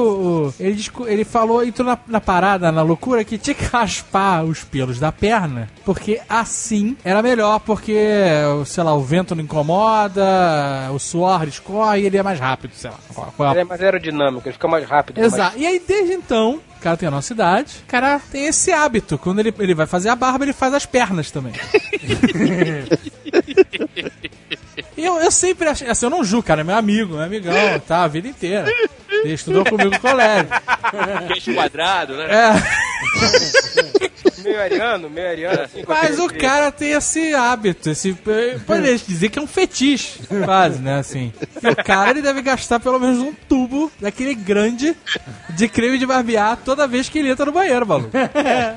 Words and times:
o- 0.49 0.53
ele, 0.59 0.81
ele 1.07 1.23
falou, 1.23 1.63
entrou 1.63 1.87
na, 1.87 1.97
na 2.07 2.19
parada, 2.21 2.71
na 2.71 2.81
loucura, 2.81 3.23
que 3.23 3.37
tinha 3.37 3.53
que 3.53 3.63
raspar 3.65 4.43
os 4.43 4.63
pelos 4.63 4.99
da 4.99 5.11
perna, 5.11 5.69
porque 5.85 6.19
assim 6.27 6.97
era 7.03 7.21
melhor, 7.21 7.59
porque, 7.61 7.95
sei 8.65 8.83
lá, 8.83 8.93
o 8.93 9.01
vento 9.01 9.33
não 9.35 9.43
incomoda, 9.43 10.21
o 10.93 10.99
suor 10.99 11.47
escorre 11.47 12.01
e 12.01 12.05
ele 12.05 12.17
é 12.17 12.23
mais 12.23 12.39
rápido, 12.39 12.71
sei 12.75 12.89
lá. 12.89 12.97
Qual- 13.13 13.33
qual 13.35 13.49
é 13.49 13.51
Ele 13.53 13.61
é 13.61 13.63
mais 13.65 13.81
aerodinâmico, 13.81 14.47
ele 14.47 14.53
fica 14.53 14.67
mais 14.67 14.85
rápido. 14.87 15.19
Exato. 15.21 15.57
E 15.57 15.65
aí, 15.65 15.81
desde 15.85 16.13
então, 16.13 16.59
o 16.77 16.81
cara 16.81 16.97
tem 16.97 17.07
a 17.07 17.11
nossa 17.11 17.33
idade, 17.33 17.75
o 17.87 17.89
cara 17.89 18.19
tem 18.31 18.45
esse 18.45 18.71
hábito. 18.71 19.17
Quando 19.17 19.39
ele, 19.39 19.53
ele 19.59 19.73
vai 19.73 19.85
fazer 19.87 20.09
a 20.09 20.15
barba, 20.15 20.45
ele 20.45 20.53
faz 20.53 20.73
as 20.73 20.85
pernas 20.85 21.31
também. 21.31 21.53
E 24.99 25.05
eu, 25.05 25.17
eu 25.17 25.31
sempre 25.31 25.69
achei, 25.69 25.87
assim, 25.87 26.05
eu 26.05 26.09
não 26.09 26.25
julgo, 26.25 26.45
cara, 26.45 26.59
é 26.59 26.63
meu 26.65 26.75
amigo, 26.75 27.13
meu 27.13 27.23
amigão, 27.23 27.53
tá, 27.87 28.03
a 28.03 28.07
vida 28.09 28.27
inteira. 28.27 28.67
Ele 29.09 29.33
estudou 29.33 29.63
comigo 29.63 29.89
no 29.89 29.99
colégio. 29.99 30.49
Queixo 31.27 31.53
quadrado, 31.53 32.17
né? 32.17 32.25
É, 32.25 32.88
Meio 34.43 34.61
ariano, 34.61 35.09
meio 35.09 35.27
ariano, 35.27 35.61
assim. 35.63 35.83
mas 35.85 36.17
o 36.17 36.27
cara 36.29 36.71
tem 36.71 36.91
esse 36.91 37.33
hábito, 37.35 37.89
esse. 37.89 38.13
Pode 38.65 38.97
dizer 38.99 39.29
que 39.29 39.37
é 39.37 39.41
um 39.41 39.47
fetiche, 39.47 40.19
quase, 40.45 40.79
né? 40.79 40.97
Assim. 40.99 41.33
E 41.61 41.67
o 41.67 41.75
cara 41.75 42.11
ele 42.11 42.21
deve 42.21 42.41
gastar 42.41 42.79
pelo 42.79 42.99
menos 42.99 43.19
um 43.19 43.33
tubo 43.49 43.91
daquele 43.99 44.33
grande 44.33 44.95
de 45.49 45.67
creme 45.67 45.97
de 45.97 46.05
barbear 46.05 46.57
toda 46.63 46.87
vez 46.87 47.09
que 47.09 47.19
ele 47.19 47.29
entra 47.29 47.45
no 47.45 47.51
banheiro, 47.51 47.85
maluco. 47.85 48.09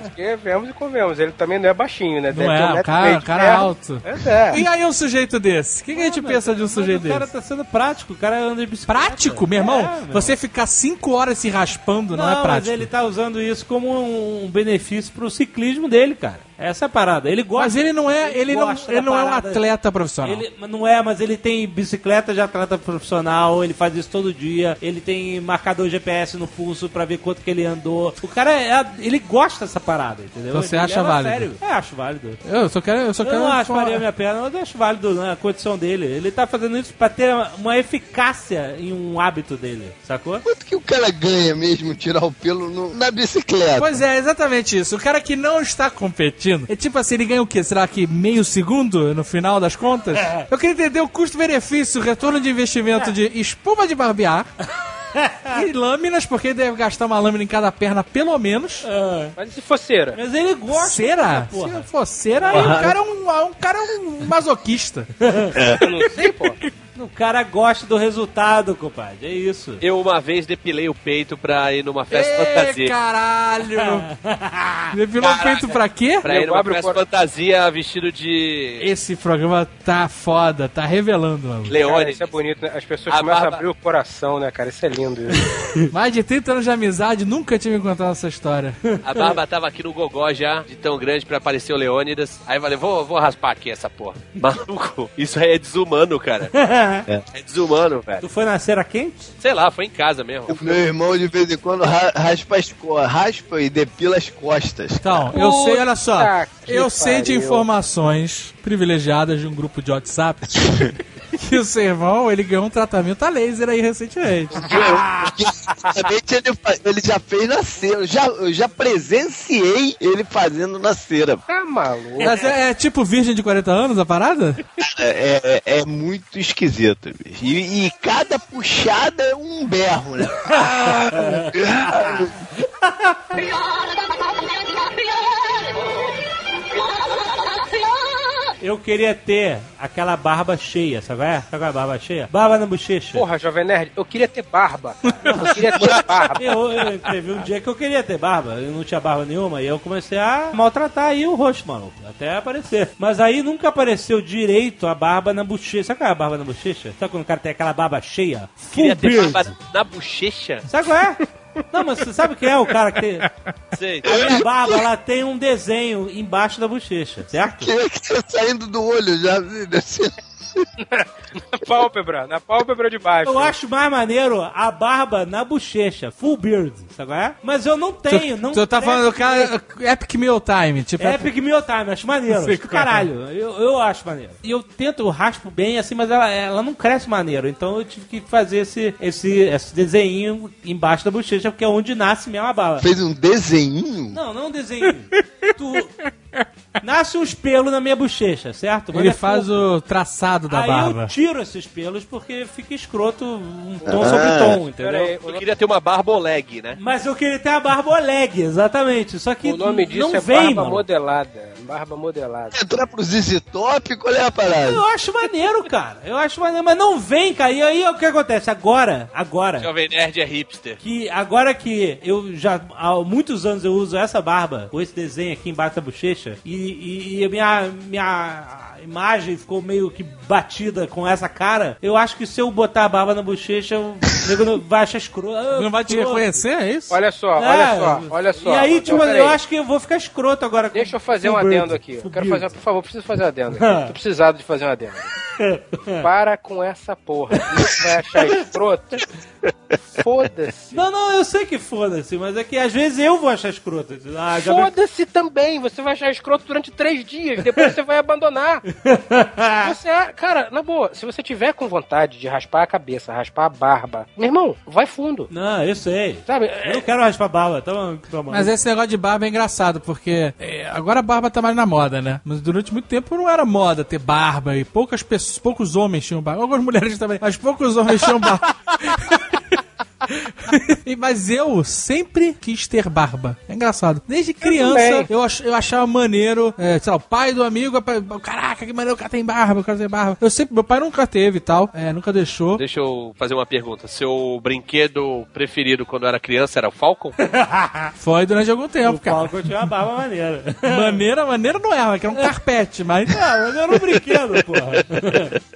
Porque 0.02 0.36
vemos 0.43 0.69
e 0.69 0.73
comemos. 0.73 1.19
Ele 1.20 1.32
também 1.32 1.59
não 1.60 1.69
é 1.69 1.74
baixinho, 1.74 2.20
né? 2.20 2.28
Não 2.36 2.44
Deve 2.44 2.48
um 2.48 2.52
é, 2.52 2.81
e 2.81 2.82
cara, 2.82 3.20
cara 3.20 3.43
perna. 3.44 3.59
alto. 3.59 4.02
É, 4.05 4.31
é. 4.31 4.59
E 4.59 4.66
aí 4.66 4.85
um 4.85 4.93
sujeito 4.93 5.39
desse? 5.39 5.82
O 5.82 5.85
que, 5.85 5.94
que 5.94 6.01
a 6.01 6.05
gente 6.05 6.23
pensa 6.23 6.55
de 6.55 6.60
um 6.60 6.64
Mas 6.64 6.73
sujeito 6.73 7.05
o 7.06 7.09
cara 7.09 7.20
desse? 7.20 7.32
tá 7.32 7.40
sendo 7.40 7.64
prático, 7.64 8.12
o 8.14 8.16
cara 8.16 8.36
anda 8.39 8.56
de 8.64 8.66
bicicleta. 8.66 9.01
Prático, 9.01 9.47
meu 9.47 9.60
irmão? 9.60 9.81
É, 9.81 10.01
meu. 10.02 10.12
Você 10.12 10.36
ficar 10.36 10.66
5 10.66 11.12
horas 11.12 11.39
se 11.39 11.48
raspando 11.48 12.16
não, 12.16 12.24
Não, 12.24 12.32
é 12.32 12.35
mas 12.35 12.43
prático. 12.43 12.73
ele 12.73 12.86
tá 12.86 13.05
usando 13.05 13.40
isso 13.40 13.64
como 13.64 13.89
um 13.89 14.31
benefício 14.48 15.12
pro 15.12 15.30
ciclismo 15.30 15.88
dele, 15.88 16.14
cara. 16.14 16.40
Essa 16.62 16.84
é 16.84 16.86
a 16.86 16.89
parada. 16.89 17.30
Ele 17.30 17.43
gosta. 17.43 17.64
Mas 17.64 17.76
ele 17.76 17.93
não 17.93 18.10
é, 18.10 18.36
ele 18.36 18.55
não, 18.55 18.70
ele 18.89 19.01
não 19.01 19.18
é 19.18 19.24
um 19.24 19.32
atleta 19.34 19.90
profissional. 19.93 20.32
Ele 20.32 20.52
não 20.68 20.86
é, 20.86 21.02
mas 21.02 21.20
ele 21.20 21.36
tem 21.36 21.66
bicicleta 21.66 22.32
de 22.34 22.40
atleta 22.40 22.76
profissional, 22.78 23.62
ele 23.64 23.74
faz 23.74 23.94
isso 23.97 24.09
todo 24.10 24.32
dia, 24.32 24.76
ele 24.80 25.01
tem 25.01 25.40
marcador 25.40 25.89
GPS 25.89 26.36
no 26.36 26.47
pulso 26.47 26.89
pra 26.89 27.05
ver 27.05 27.18
quanto 27.18 27.43
que 27.43 27.51
ele 27.51 27.64
andou. 27.64 28.14
O 28.22 28.28
cara, 28.28 28.52
é, 28.52 28.86
ele 28.98 29.18
gosta 29.18 29.64
dessa 29.66 29.80
parada, 29.80 30.22
entendeu? 30.22 30.51
Então 30.51 30.62
você 30.62 30.76
Ele 30.76 30.84
acha 30.84 31.02
válido? 31.02 31.28
Sério. 31.30 31.55
É, 31.60 31.66
acho 31.72 31.94
válido. 31.97 32.39
Eu 32.47 32.68
só 32.68 32.80
quero, 32.80 32.98
eu 33.01 33.14
só 33.14 33.22
Eu 33.22 33.26
quero 33.30 33.39
não 33.40 33.52
acho 33.52 33.66
falar- 33.68 33.82
Maria 33.82 33.98
minha 33.98 34.12
perna, 34.12 34.40
mas 34.43 34.55
eu 34.55 34.60
acho 34.60 34.78
válido 34.78 35.14
né, 35.14 35.32
a 35.32 35.36
condição 35.36 35.76
dele. 35.78 36.06
Ele 36.06 36.30
tá 36.30 36.47
fazendo 36.47 36.76
isso 36.78 36.93
pra 36.94 37.09
ter 37.09 37.34
uma 37.59 37.76
eficácia 37.78 38.76
em 38.78 38.93
um 38.93 39.20
hábito 39.20 39.56
dele, 39.56 39.90
sacou? 40.06 40.39
Quanto 40.40 40.64
que 40.66 40.76
o 40.76 40.80
cara 40.80 41.10
ganha 41.10 41.55
mesmo 41.55 41.94
tirar 41.94 42.24
o 42.24 42.32
pelo 42.32 42.68
no- 42.68 42.94
na 42.94 43.10
bicicleta? 43.10 43.78
Pois 43.78 44.01
é, 44.01 44.18
exatamente 44.18 44.78
isso. 44.78 44.97
O 44.97 44.98
cara 45.01 45.20
que 45.20 45.36
não 45.36 45.60
está 45.60 45.90
competindo, 45.90 46.51
é 46.68 46.76
tipo 46.76 46.98
assim, 46.98 47.14
ele 47.14 47.24
ganha 47.24 47.42
o 47.42 47.46
quê? 47.46 47.62
Será 47.62 47.86
que 47.86 48.06
meio 48.06 48.44
segundo 48.44 49.14
no 49.14 49.24
final 49.24 49.60
das 49.60 49.76
contas? 49.76 50.18
Eu 50.50 50.58
queria 50.58 50.72
entender 50.72 51.00
o 51.00 51.08
custo-benefício, 51.08 52.00
o 52.00 52.04
retorno 52.04 52.40
de 52.40 52.48
investimento 52.50 53.12
de 53.12 53.30
espuma 53.38 53.86
de 53.86 53.94
barbear 53.94 54.46
e 55.66 55.72
lâminas, 55.72 56.24
porque 56.26 56.48
ele 56.48 56.54
deve 56.54 56.76
gastar 56.76 57.06
uma 57.06 57.18
lâmina 57.18 57.44
em 57.44 57.46
cada 57.46 57.70
perna 57.70 58.02
pelo 58.02 58.36
menos. 58.38 58.84
Mas 59.36 59.50
e 59.50 59.52
se 59.52 59.60
for 59.60 59.78
cera? 59.78 60.14
Mas 60.16 60.34
ele 60.34 60.54
gosta. 60.54 60.88
Cera? 60.90 61.48
Se 61.50 61.82
for 61.84 62.06
cera, 62.06 62.48
aí 62.50 62.60
o 62.60 62.82
cara 62.82 62.98
é 62.98 63.02
um, 63.02 63.48
um 63.48 63.54
cara 63.54 63.78
é 63.78 63.98
um 64.00 64.24
masoquista. 64.26 65.06
Eu 65.80 65.90
não 65.90 66.10
sei, 66.10 66.32
pô. 66.32 66.46
O 67.02 67.08
cara 67.08 67.42
gosta 67.42 67.84
do 67.86 67.96
resultado, 67.96 68.74
compadre. 68.74 69.16
É 69.22 69.28
isso. 69.28 69.76
Eu 69.82 70.00
uma 70.00 70.20
vez 70.20 70.46
depilei 70.46 70.88
o 70.88 70.94
peito 70.94 71.36
pra 71.36 71.72
ir 71.72 71.84
numa 71.84 72.04
festa 72.04 72.30
Ê, 72.32 72.46
fantasia. 72.46 72.88
caralho! 72.88 73.78
Depilou 74.94 75.30
o 75.30 75.38
peito 75.38 75.68
pra 75.68 75.88
quê? 75.88 76.18
Pra 76.20 76.38
ir 76.40 76.46
numa 76.46 76.62
festa 76.62 76.92
fantasia 76.94 77.70
vestido 77.70 78.12
de 78.12 78.78
Esse 78.82 79.16
programa 79.16 79.66
tá 79.84 80.08
foda, 80.08 80.68
tá 80.68 80.84
revelando, 80.84 81.48
mano. 81.48 81.62
Cara, 81.62 81.72
Leone. 81.72 82.10
isso 82.10 82.22
é 82.22 82.26
bonito, 82.26 82.62
né? 82.62 82.72
As 82.74 82.84
pessoas 82.84 83.14
A 83.14 83.18
começam 83.18 83.40
barba- 83.42 83.56
a 83.56 83.58
abrir 83.58 83.68
o 83.68 83.74
coração, 83.74 84.38
né, 84.38 84.50
cara? 84.50 84.68
Isso 84.68 84.84
é 84.84 84.88
lindo. 84.88 85.20
Isso. 85.30 85.90
Mais 85.92 86.12
de 86.12 86.22
30 86.22 86.52
anos 86.52 86.64
de 86.64 86.70
amizade, 86.70 87.24
nunca 87.24 87.58
tinha 87.58 87.74
me 87.76 87.82
contado 87.82 88.12
essa 88.12 88.28
história. 88.28 88.74
A 89.04 89.14
barba 89.14 89.46
tava 89.46 89.66
aqui 89.66 89.82
no 89.82 89.92
gogó 89.92 90.32
já, 90.32 90.62
de 90.62 90.76
tão 90.76 90.98
grande 90.98 91.24
pra 91.26 91.38
aparecer 91.38 91.72
o 91.72 91.76
Leônidas. 91.76 92.38
Aí 92.46 92.58
eu 92.58 92.62
falei, 92.62 92.76
vou, 92.76 93.04
vou 93.04 93.18
raspar 93.18 93.52
aqui 93.52 93.70
essa 93.70 93.88
porra. 93.88 94.16
Maluco, 94.34 95.10
isso 95.16 95.38
aí 95.38 95.52
é 95.54 95.58
desumano, 95.58 96.18
cara. 96.20 96.50
É 97.06 97.43
desumano, 97.43 98.01
velho. 98.01 98.20
Tu 98.20 98.28
foi 98.28 98.44
na 98.44 98.59
cera 98.59 98.85
quente? 98.85 99.31
Sei 99.40 99.52
lá, 99.55 99.70
foi 99.70 99.86
em 99.86 99.90
casa 99.90 100.23
mesmo. 100.24 100.47
O 100.48 100.64
meu 100.64 100.74
irmão 100.74 101.16
de 101.16 101.27
vez 101.28 101.51
em 101.51 101.56
quando 101.56 101.85
ra- 101.85 102.12
raspa, 102.14 102.56
as 102.56 102.73
co- 102.73 103.01
raspa 103.01 103.60
e 103.60 103.69
depila 103.70 104.16
as 104.16 104.28
costas. 104.31 104.93
Então, 104.93 105.32
eu 105.35 105.51
sei, 105.64 105.78
olha 105.78 105.97
só. 105.97 106.19
Puta 106.47 106.73
Eu 106.73 106.90
sei 106.90 107.23
de 107.23 107.32
pariu. 107.35 107.44
informações 107.44 108.55
privilegiadas 108.62 109.40
de 109.40 109.47
um 109.47 109.55
grupo 109.55 109.81
de 109.82 109.90
WhatsApp 109.90 110.40
que 111.38 111.56
o 111.59 111.64
seu 111.64 111.82
irmão, 111.82 112.30
ele 112.30 112.42
ganhou 112.42 112.64
um 112.66 112.70
tratamento 112.70 113.22
a 113.24 113.28
laser 113.28 113.68
aí 113.68 113.80
recentemente. 113.80 114.54
Exatamente, 115.38 116.34
ele, 116.34 116.59
ele 116.84 117.00
já 117.02 117.18
fez 117.18 117.48
na 117.48 117.62
cera. 117.62 117.94
Eu 118.00 118.06
já, 118.06 118.26
eu 118.26 118.52
já 118.52 118.68
presenciei 118.68 119.96
ele 120.00 120.24
fazendo 120.24 120.78
na 120.78 120.94
cera. 120.94 121.36
Tá 121.36 121.64
maluco. 121.64 122.18
Mas 122.24 122.42
é, 122.44 122.70
é 122.70 122.74
tipo 122.74 123.04
virgem 123.04 123.34
de 123.34 123.42
40 123.42 123.70
anos 123.70 123.98
a 123.98 124.06
parada? 124.06 124.56
É, 124.98 125.62
é- 125.66 125.78
é 125.80 125.84
muito 125.84 126.38
esquisito, 126.38 127.10
bicho. 127.24 127.44
E, 127.44 127.86
e 127.86 127.90
cada 128.02 128.38
puxada 128.38 129.22
é 129.22 129.34
um 129.34 129.66
berro, 129.66 130.16
né? 130.16 130.28
Eu 138.62 138.78
queria 138.78 139.12
ter 139.14 139.59
aquela 139.78 140.16
barba 140.16 140.56
cheia, 140.56 141.02
sabe 141.02 141.18
qual 141.20 141.28
é? 141.28 141.40
Sabe 141.40 141.51
qual 141.59 141.62
é 141.64 141.68
a 141.68 141.72
barba 141.72 141.98
cheia? 141.98 142.28
Barba 142.30 142.59
na 142.59 142.66
bochecha. 142.66 143.18
Porra, 143.18 143.36
Jovem 143.39 143.64
Nerd, 143.64 143.90
eu 143.97 144.05
queria 144.05 144.28
ter 144.28 144.43
barba. 144.43 144.94
cara. 145.02 145.12
Eu 145.48 145.55
queria 145.55 145.78
ter 145.78 146.02
barba. 146.05 146.43
Eu, 146.43 146.70
eu- 146.72 146.98
teve 146.98 147.32
um 147.32 147.40
dia 147.43 147.60
que 147.60 147.66
eu 147.68 147.74
queria 147.74 148.02
ter 148.02 148.18
barba, 148.18 148.52
eu 148.55 148.70
não 148.70 148.84
tinha 148.84 149.01
barba 149.01 149.24
nenhuma, 149.24 149.60
e 149.62 149.66
eu 149.66 149.78
comecei 149.78 150.18
a 150.18 150.51
maltratar 150.52 151.06
aí 151.06 151.26
o 151.26 151.34
rosto, 151.34 151.66
maluco, 151.66 151.93
até 152.09 152.36
aparecer. 152.36 152.90
Mas 152.98 153.18
aí 153.18 153.43
nunca 153.43 153.68
apareceu 153.68 154.20
direito 154.20 154.86
a 154.86 154.94
barba 154.94 155.32
na 155.34 155.43
bochecha. 155.43 155.84
Sabe 155.84 155.98
qual 155.98 156.09
é 156.09 156.12
a 156.12 156.14
barba 156.14 156.39
na 156.39 156.44
bochecha? 156.44 156.93
Sabe 156.98 157.10
quando 157.10 157.22
o 157.22 157.26
cara 157.26 157.40
tem 157.40 157.52
aquela 157.52 157.72
barba 157.72 158.01
cheia? 158.01 158.48
Queria 158.72 158.94
Full 158.97 159.01
ter 159.10 159.16
beard. 159.16 159.32
barba 159.32 159.56
na 159.74 159.84
bochecha? 159.84 160.60
Sabe 160.68 160.86
qual 160.89 160.98
é? 160.98 161.16
Não, 161.72 161.84
mas 161.84 161.98
você 161.98 162.12
sabe 162.12 162.36
quem 162.36 162.48
é 162.48 162.58
o 162.58 162.66
cara 162.66 162.92
que 162.92 163.00
tem... 163.00 163.18
Sei. 163.78 164.02
A 164.04 164.28
minha 164.28 164.44
barba, 164.44 164.76
ela 164.76 164.96
tem 164.96 165.24
um 165.24 165.36
desenho 165.36 166.10
embaixo 166.10 166.60
da 166.60 166.68
bochecha, 166.68 167.24
certo? 167.28 167.64
Que, 167.64 167.90
que 167.90 168.00
tá 168.00 168.22
saindo 168.26 168.66
do 168.66 168.82
olho 168.82 169.18
já. 169.18 169.38
assim. 169.76 170.10
Na 171.50 171.58
pálpebra, 171.66 172.26
na 172.26 172.40
pálpebra 172.40 172.90
de 172.90 172.98
baixo. 172.98 173.30
Eu 173.30 173.38
acho 173.38 173.68
mais 173.68 173.90
maneiro 173.90 174.42
a 174.42 174.70
barba 174.70 175.24
na 175.24 175.44
bochecha, 175.44 176.10
full 176.10 176.36
beard, 176.36 176.72
sabe 176.96 177.10
qual 177.10 177.20
é? 177.20 177.34
Mas 177.42 177.66
eu 177.66 177.76
não 177.76 177.92
tenho, 177.92 178.36
não 178.36 178.52
tu 178.52 178.66
tá 178.66 178.78
cresce 178.78 178.92
falando 178.92 179.10
do 179.10 179.16
cara 179.16 179.62
Epic 179.80 180.14
Meal 180.14 180.40
Time, 180.40 180.82
tipo. 180.82 181.04
Epic 181.04 181.36
Meal 181.38 181.62
Time, 181.62 181.90
acho 181.90 182.06
maneiro. 182.06 182.52
É. 182.52 182.56
caralho, 182.56 183.30
eu, 183.30 183.52
eu 183.60 183.80
acho 183.80 184.06
maneiro. 184.06 184.32
E 184.42 184.50
eu 184.50 184.62
tento, 184.62 185.00
eu 185.00 185.08
raspo 185.10 185.50
bem 185.50 185.78
assim, 185.78 185.94
mas 185.94 186.10
ela, 186.10 186.28
ela 186.28 186.62
não 186.62 186.74
cresce 186.74 187.08
maneiro. 187.08 187.48
Então 187.48 187.78
eu 187.78 187.84
tive 187.84 188.06
que 188.06 188.20
fazer 188.20 188.58
esse, 188.58 188.94
esse, 189.00 189.30
esse 189.40 189.74
desenho 189.74 190.52
embaixo 190.64 191.04
da 191.04 191.10
bochecha, 191.10 191.50
porque 191.50 191.64
é 191.64 191.68
onde 191.68 191.94
nasce 191.94 192.28
mesmo 192.30 192.46
a 192.46 192.52
barba. 192.52 192.80
Fez 192.80 193.00
um 193.00 193.12
desenhinho? 193.12 194.10
Não, 194.10 194.32
não 194.32 194.46
um 194.48 194.50
desenho. 194.50 194.94
tu. 195.56 195.72
Nasce 196.82 197.18
uns 197.18 197.34
pelos 197.34 197.70
na 197.70 197.80
minha 197.80 197.94
bochecha, 197.96 198.52
certo? 198.52 198.92
Mas 198.92 199.00
Ele 199.00 199.08
é 199.10 199.12
faz 199.12 199.48
o 199.50 199.80
traçado 199.80 200.48
da 200.48 200.60
Aí 200.60 200.66
barba. 200.66 201.02
eu 201.02 201.06
tiro 201.08 201.42
esses 201.42 201.66
pelos 201.66 202.04
porque 202.04 202.46
fica 202.46 202.74
escroto 202.74 203.24
um 203.24 203.78
tom 203.78 204.02
Ah. 204.02 204.08
sobre 204.08 204.28
tom, 204.38 204.68
entendeu? 204.68 205.00
Aí, 205.00 205.18
Eu 205.22 205.32
queria 205.34 205.56
ter 205.56 205.64
uma 205.64 205.80
barba 205.80 206.12
Oleg, 206.12 206.62
né? 206.62 206.76
Mas 206.80 207.04
eu 207.04 207.14
queria 207.14 207.38
ter 207.38 207.50
a 207.50 207.60
barba 207.60 207.90
Oleg, 207.90 208.40
exatamente. 208.42 209.18
Só 209.18 209.34
que 209.34 209.52
O 209.52 209.56
nome 209.56 209.84
disso 209.86 210.08
não 210.08 210.16
é 210.16 210.20
vem, 210.20 210.36
barba 210.36 210.54
mano. 210.62 210.70
modelada. 210.70 211.52
Barba 211.60 211.96
modelada. 211.96 212.50
Entrar 212.60 212.86
pro 212.86 213.02
ZZ 213.02 213.40
Top, 213.52 213.96
qual 213.96 214.14
é 214.14 214.24
a 214.24 214.30
parada? 214.32 214.70
Eu 214.72 214.84
acho 214.86 215.12
maneiro, 215.12 215.62
cara. 215.64 215.98
Eu 216.04 216.16
acho 216.16 216.40
maneiro, 216.40 216.64
mas 216.64 216.76
não 216.76 216.98
vem, 216.98 217.32
cara. 217.34 217.52
E 217.52 217.62
aí 217.62 217.84
o 217.86 217.94
que 217.98 218.06
acontece? 218.06 218.50
Agora, 218.50 219.10
agora, 219.14 219.60
Jovem 219.60 219.88
Nerd 219.88 220.20
é 220.20 220.24
hipster. 220.24 220.76
que 220.78 221.08
agora 221.10 221.52
que 221.54 221.98
eu 222.02 222.34
já 222.34 222.60
há 222.76 222.94
muitos 223.04 223.44
anos 223.46 223.64
eu 223.64 223.72
uso 223.72 223.96
essa 223.96 224.20
barba, 224.22 224.68
com 224.70 224.80
esse 224.80 224.94
desenho 224.94 225.32
aqui 225.34 225.50
embaixo 225.50 225.76
da 225.76 225.82
bochecha, 225.82 226.36
e, 226.44 226.61
e, 226.70 227.18
e 227.20 227.24
a 227.24 227.28
minha, 227.28 227.72
minha 227.89 228.71
imagem 228.82 229.36
ficou 229.36 229.60
meio 229.62 229.90
que 229.90 230.02
batida 230.28 230.86
com 230.86 231.06
essa 231.06 231.28
cara, 231.28 231.76
eu 231.82 231.96
acho 231.96 232.16
que 232.16 232.26
se 232.26 232.40
eu 232.40 232.50
botar 232.50 232.84
a 232.84 232.88
barba 232.88 233.14
na 233.14 233.22
bochecha, 233.22 233.78
o 233.78 233.96
nego 234.28 234.44
não 234.44 234.59
vai 234.60 234.82
achar 234.82 234.98
escroto. 234.98 235.36
Ah, 235.36 235.60
Não 235.60 235.70
vai 235.70 235.84
te 235.84 235.90
escroto. 235.90 236.09
reconhecer, 236.09 236.50
é 236.50 236.70
isso? 236.72 236.92
Olha 236.94 237.10
só, 237.12 237.42
É, 237.42 237.46
olha 237.48 237.76
só, 237.78 238.02
olha 238.10 238.32
só. 238.32 238.54
E 238.54 238.59
aí, 238.59 238.76
Então, 238.78 238.98
tipo, 238.98 239.09
eu 239.10 239.28
acho 239.28 239.48
que 239.48 239.56
eu 239.56 239.64
vou 239.64 239.78
ficar 239.80 239.96
escroto 239.96 240.44
agora. 240.44 240.68
com 240.68 240.74
Deixa 240.74 240.96
eu 240.96 241.00
fazer 241.00 241.30
um 241.30 241.36
adendo 241.36 241.74
aqui. 241.74 242.00
Eu 242.04 242.10
quero 242.10 242.28
fazer, 242.28 242.50
por 242.50 242.60
favor, 242.60 242.82
preciso 242.82 243.04
fazer 243.04 243.24
um 243.24 243.26
adendo 243.26 243.56
aqui. 243.56 243.86
Tô 243.86 243.92
precisado 243.92 244.38
de 244.38 244.44
fazer 244.44 244.64
um 244.64 244.68
adendo. 244.70 244.92
Para 246.02 246.36
com 246.36 246.62
essa 246.62 246.94
porra. 246.94 247.36
Você 247.56 247.82
vai 247.88 247.96
achar 247.98 248.26
escroto? 248.26 248.96
Foda-se. 250.02 250.74
Não, 250.74 250.90
não, 250.90 251.12
eu 251.12 251.24
sei 251.24 251.46
que 251.46 251.59
foda-se, 251.59 252.16
mas 252.18 252.36
é 252.36 252.44
que 252.44 252.59
às 252.59 252.72
vezes 252.72 252.98
eu 252.98 253.18
vou 253.18 253.28
achar 253.30 253.48
escroto. 253.48 253.96
Ah, 254.16 254.38
Foda-se 254.42 255.06
também. 255.06 255.59
Você 255.60 255.80
vai 255.80 255.94
achar 255.94 256.10
escroto 256.10 256.44
durante 256.46 256.70
três 256.70 257.04
dias. 257.04 257.42
Depois 257.42 257.74
você 257.74 257.82
vai 257.82 257.96
abandonar. 257.98 258.62
Você, 259.68 259.88
é- 259.88 260.12
cara, 260.12 260.48
na 260.50 260.62
boa, 260.62 260.90
se 260.94 261.04
você 261.06 261.22
tiver 261.22 261.52
com 261.54 261.68
vontade 261.68 262.18
de 262.18 262.28
raspar 262.28 262.62
a 262.62 262.66
cabeça, 262.66 263.12
raspar 263.12 263.46
a 263.46 263.48
barba, 263.48 264.06
meu 264.16 264.26
irmão, 264.26 264.56
vai 264.66 264.86
fundo. 264.86 265.28
Não, 265.30 265.62
eu 265.64 265.74
sei. 265.74 266.20
Sabe? 266.26 266.50
Eu 266.64 266.74
não 266.74 266.80
quero 266.80 267.02
raspar 267.02 267.28
barba, 267.28 267.62
tá 267.62 267.72
bom? 267.72 267.96
Tá 267.96 268.22
bom. 268.22 268.30
Mas 268.30 268.48
esse 268.48 268.66
negócio 268.68 268.88
de 268.90 268.96
barba 268.96 269.24
é 269.26 269.28
engraçado, 269.28 269.80
porque 269.80 270.32
é, 270.38 270.66
agora 270.70 271.00
a 271.00 271.02
barba 271.02 271.30
tá 271.30 271.40
mais 271.42 271.56
na 271.56 271.66
moda, 271.66 272.00
né? 272.02 272.20
Mas 272.24 272.40
durante 272.40 272.72
muito 272.72 272.86
tempo 272.88 273.16
não 273.16 273.28
era 273.28 273.44
moda 273.44 273.84
ter 273.84 273.98
barba 273.98 274.56
e 274.56 274.64
poucas 274.64 275.02
pessoas, 275.02 275.38
poucos 275.38 275.76
homens 275.76 276.06
tinham 276.06 276.22
barba. 276.22 276.42
Algumas 276.42 276.62
mulheres 276.64 276.98
também, 276.98 277.18
mas 277.20 277.36
poucos 277.36 277.76
homens 277.76 278.00
tinham 278.02 278.18
barba. 278.20 278.54
Mas 280.98 281.28
eu 281.30 281.62
sempre 281.64 282.32
quis 282.38 282.66
ter 282.66 282.88
barba. 282.88 283.36
É 283.48 283.54
engraçado. 283.54 284.02
Desde 284.06 284.32
criança, 284.32 285.06
eu, 285.08 285.22
ach- 285.22 285.40
eu 285.44 285.54
achava 285.54 285.86
maneiro, 285.86 286.54
é, 286.58 286.78
sei 286.78 286.90
lá, 286.90 286.96
o 286.96 287.00
pai 287.00 287.32
do 287.32 287.42
amigo, 287.42 287.80
caraca, 288.20 288.64
que 288.66 288.72
maneiro, 288.72 288.94
o 288.94 288.98
cara 288.98 289.10
tem 289.10 289.24
barba, 289.24 289.60
o 289.60 289.64
cara 289.64 289.78
tem 289.78 289.88
barba. 289.88 290.16
Eu 290.20 290.30
sempre, 290.30 290.54
meu 290.54 290.64
pai 290.64 290.80
nunca 290.80 291.06
teve 291.06 291.38
e 291.38 291.40
tal, 291.40 291.70
é, 291.74 291.92
nunca 291.92 292.12
deixou. 292.12 292.56
Deixa 292.58 292.80
eu 292.80 293.14
fazer 293.18 293.34
uma 293.34 293.46
pergunta. 293.46 293.86
Seu 293.88 294.40
brinquedo 294.42 295.26
preferido 295.32 295.84
quando 295.86 296.06
era 296.06 296.18
criança 296.20 296.58
era 296.58 296.68
o 296.68 296.72
Falcon? 296.72 297.12
Foi 297.96 298.26
durante 298.26 298.50
algum 298.50 298.68
tempo, 298.68 298.96
o 298.96 299.00
cara. 299.00 299.16
Falcon 299.20 299.42
tinha 299.42 299.58
uma 299.58 299.66
barba 299.66 299.96
maneira. 299.96 300.42
Maneira, 300.62 301.26
maneira 301.26 301.58
não 301.58 301.72
era, 301.72 301.98
que 301.98 302.06
era 302.06 302.14
um 302.14 302.20
carpete, 302.20 302.82
mas. 302.84 303.08
Mas 303.12 303.56
era 303.56 303.72
um 303.72 303.78
brinquedo, 303.78 304.44
porra. 304.44 304.72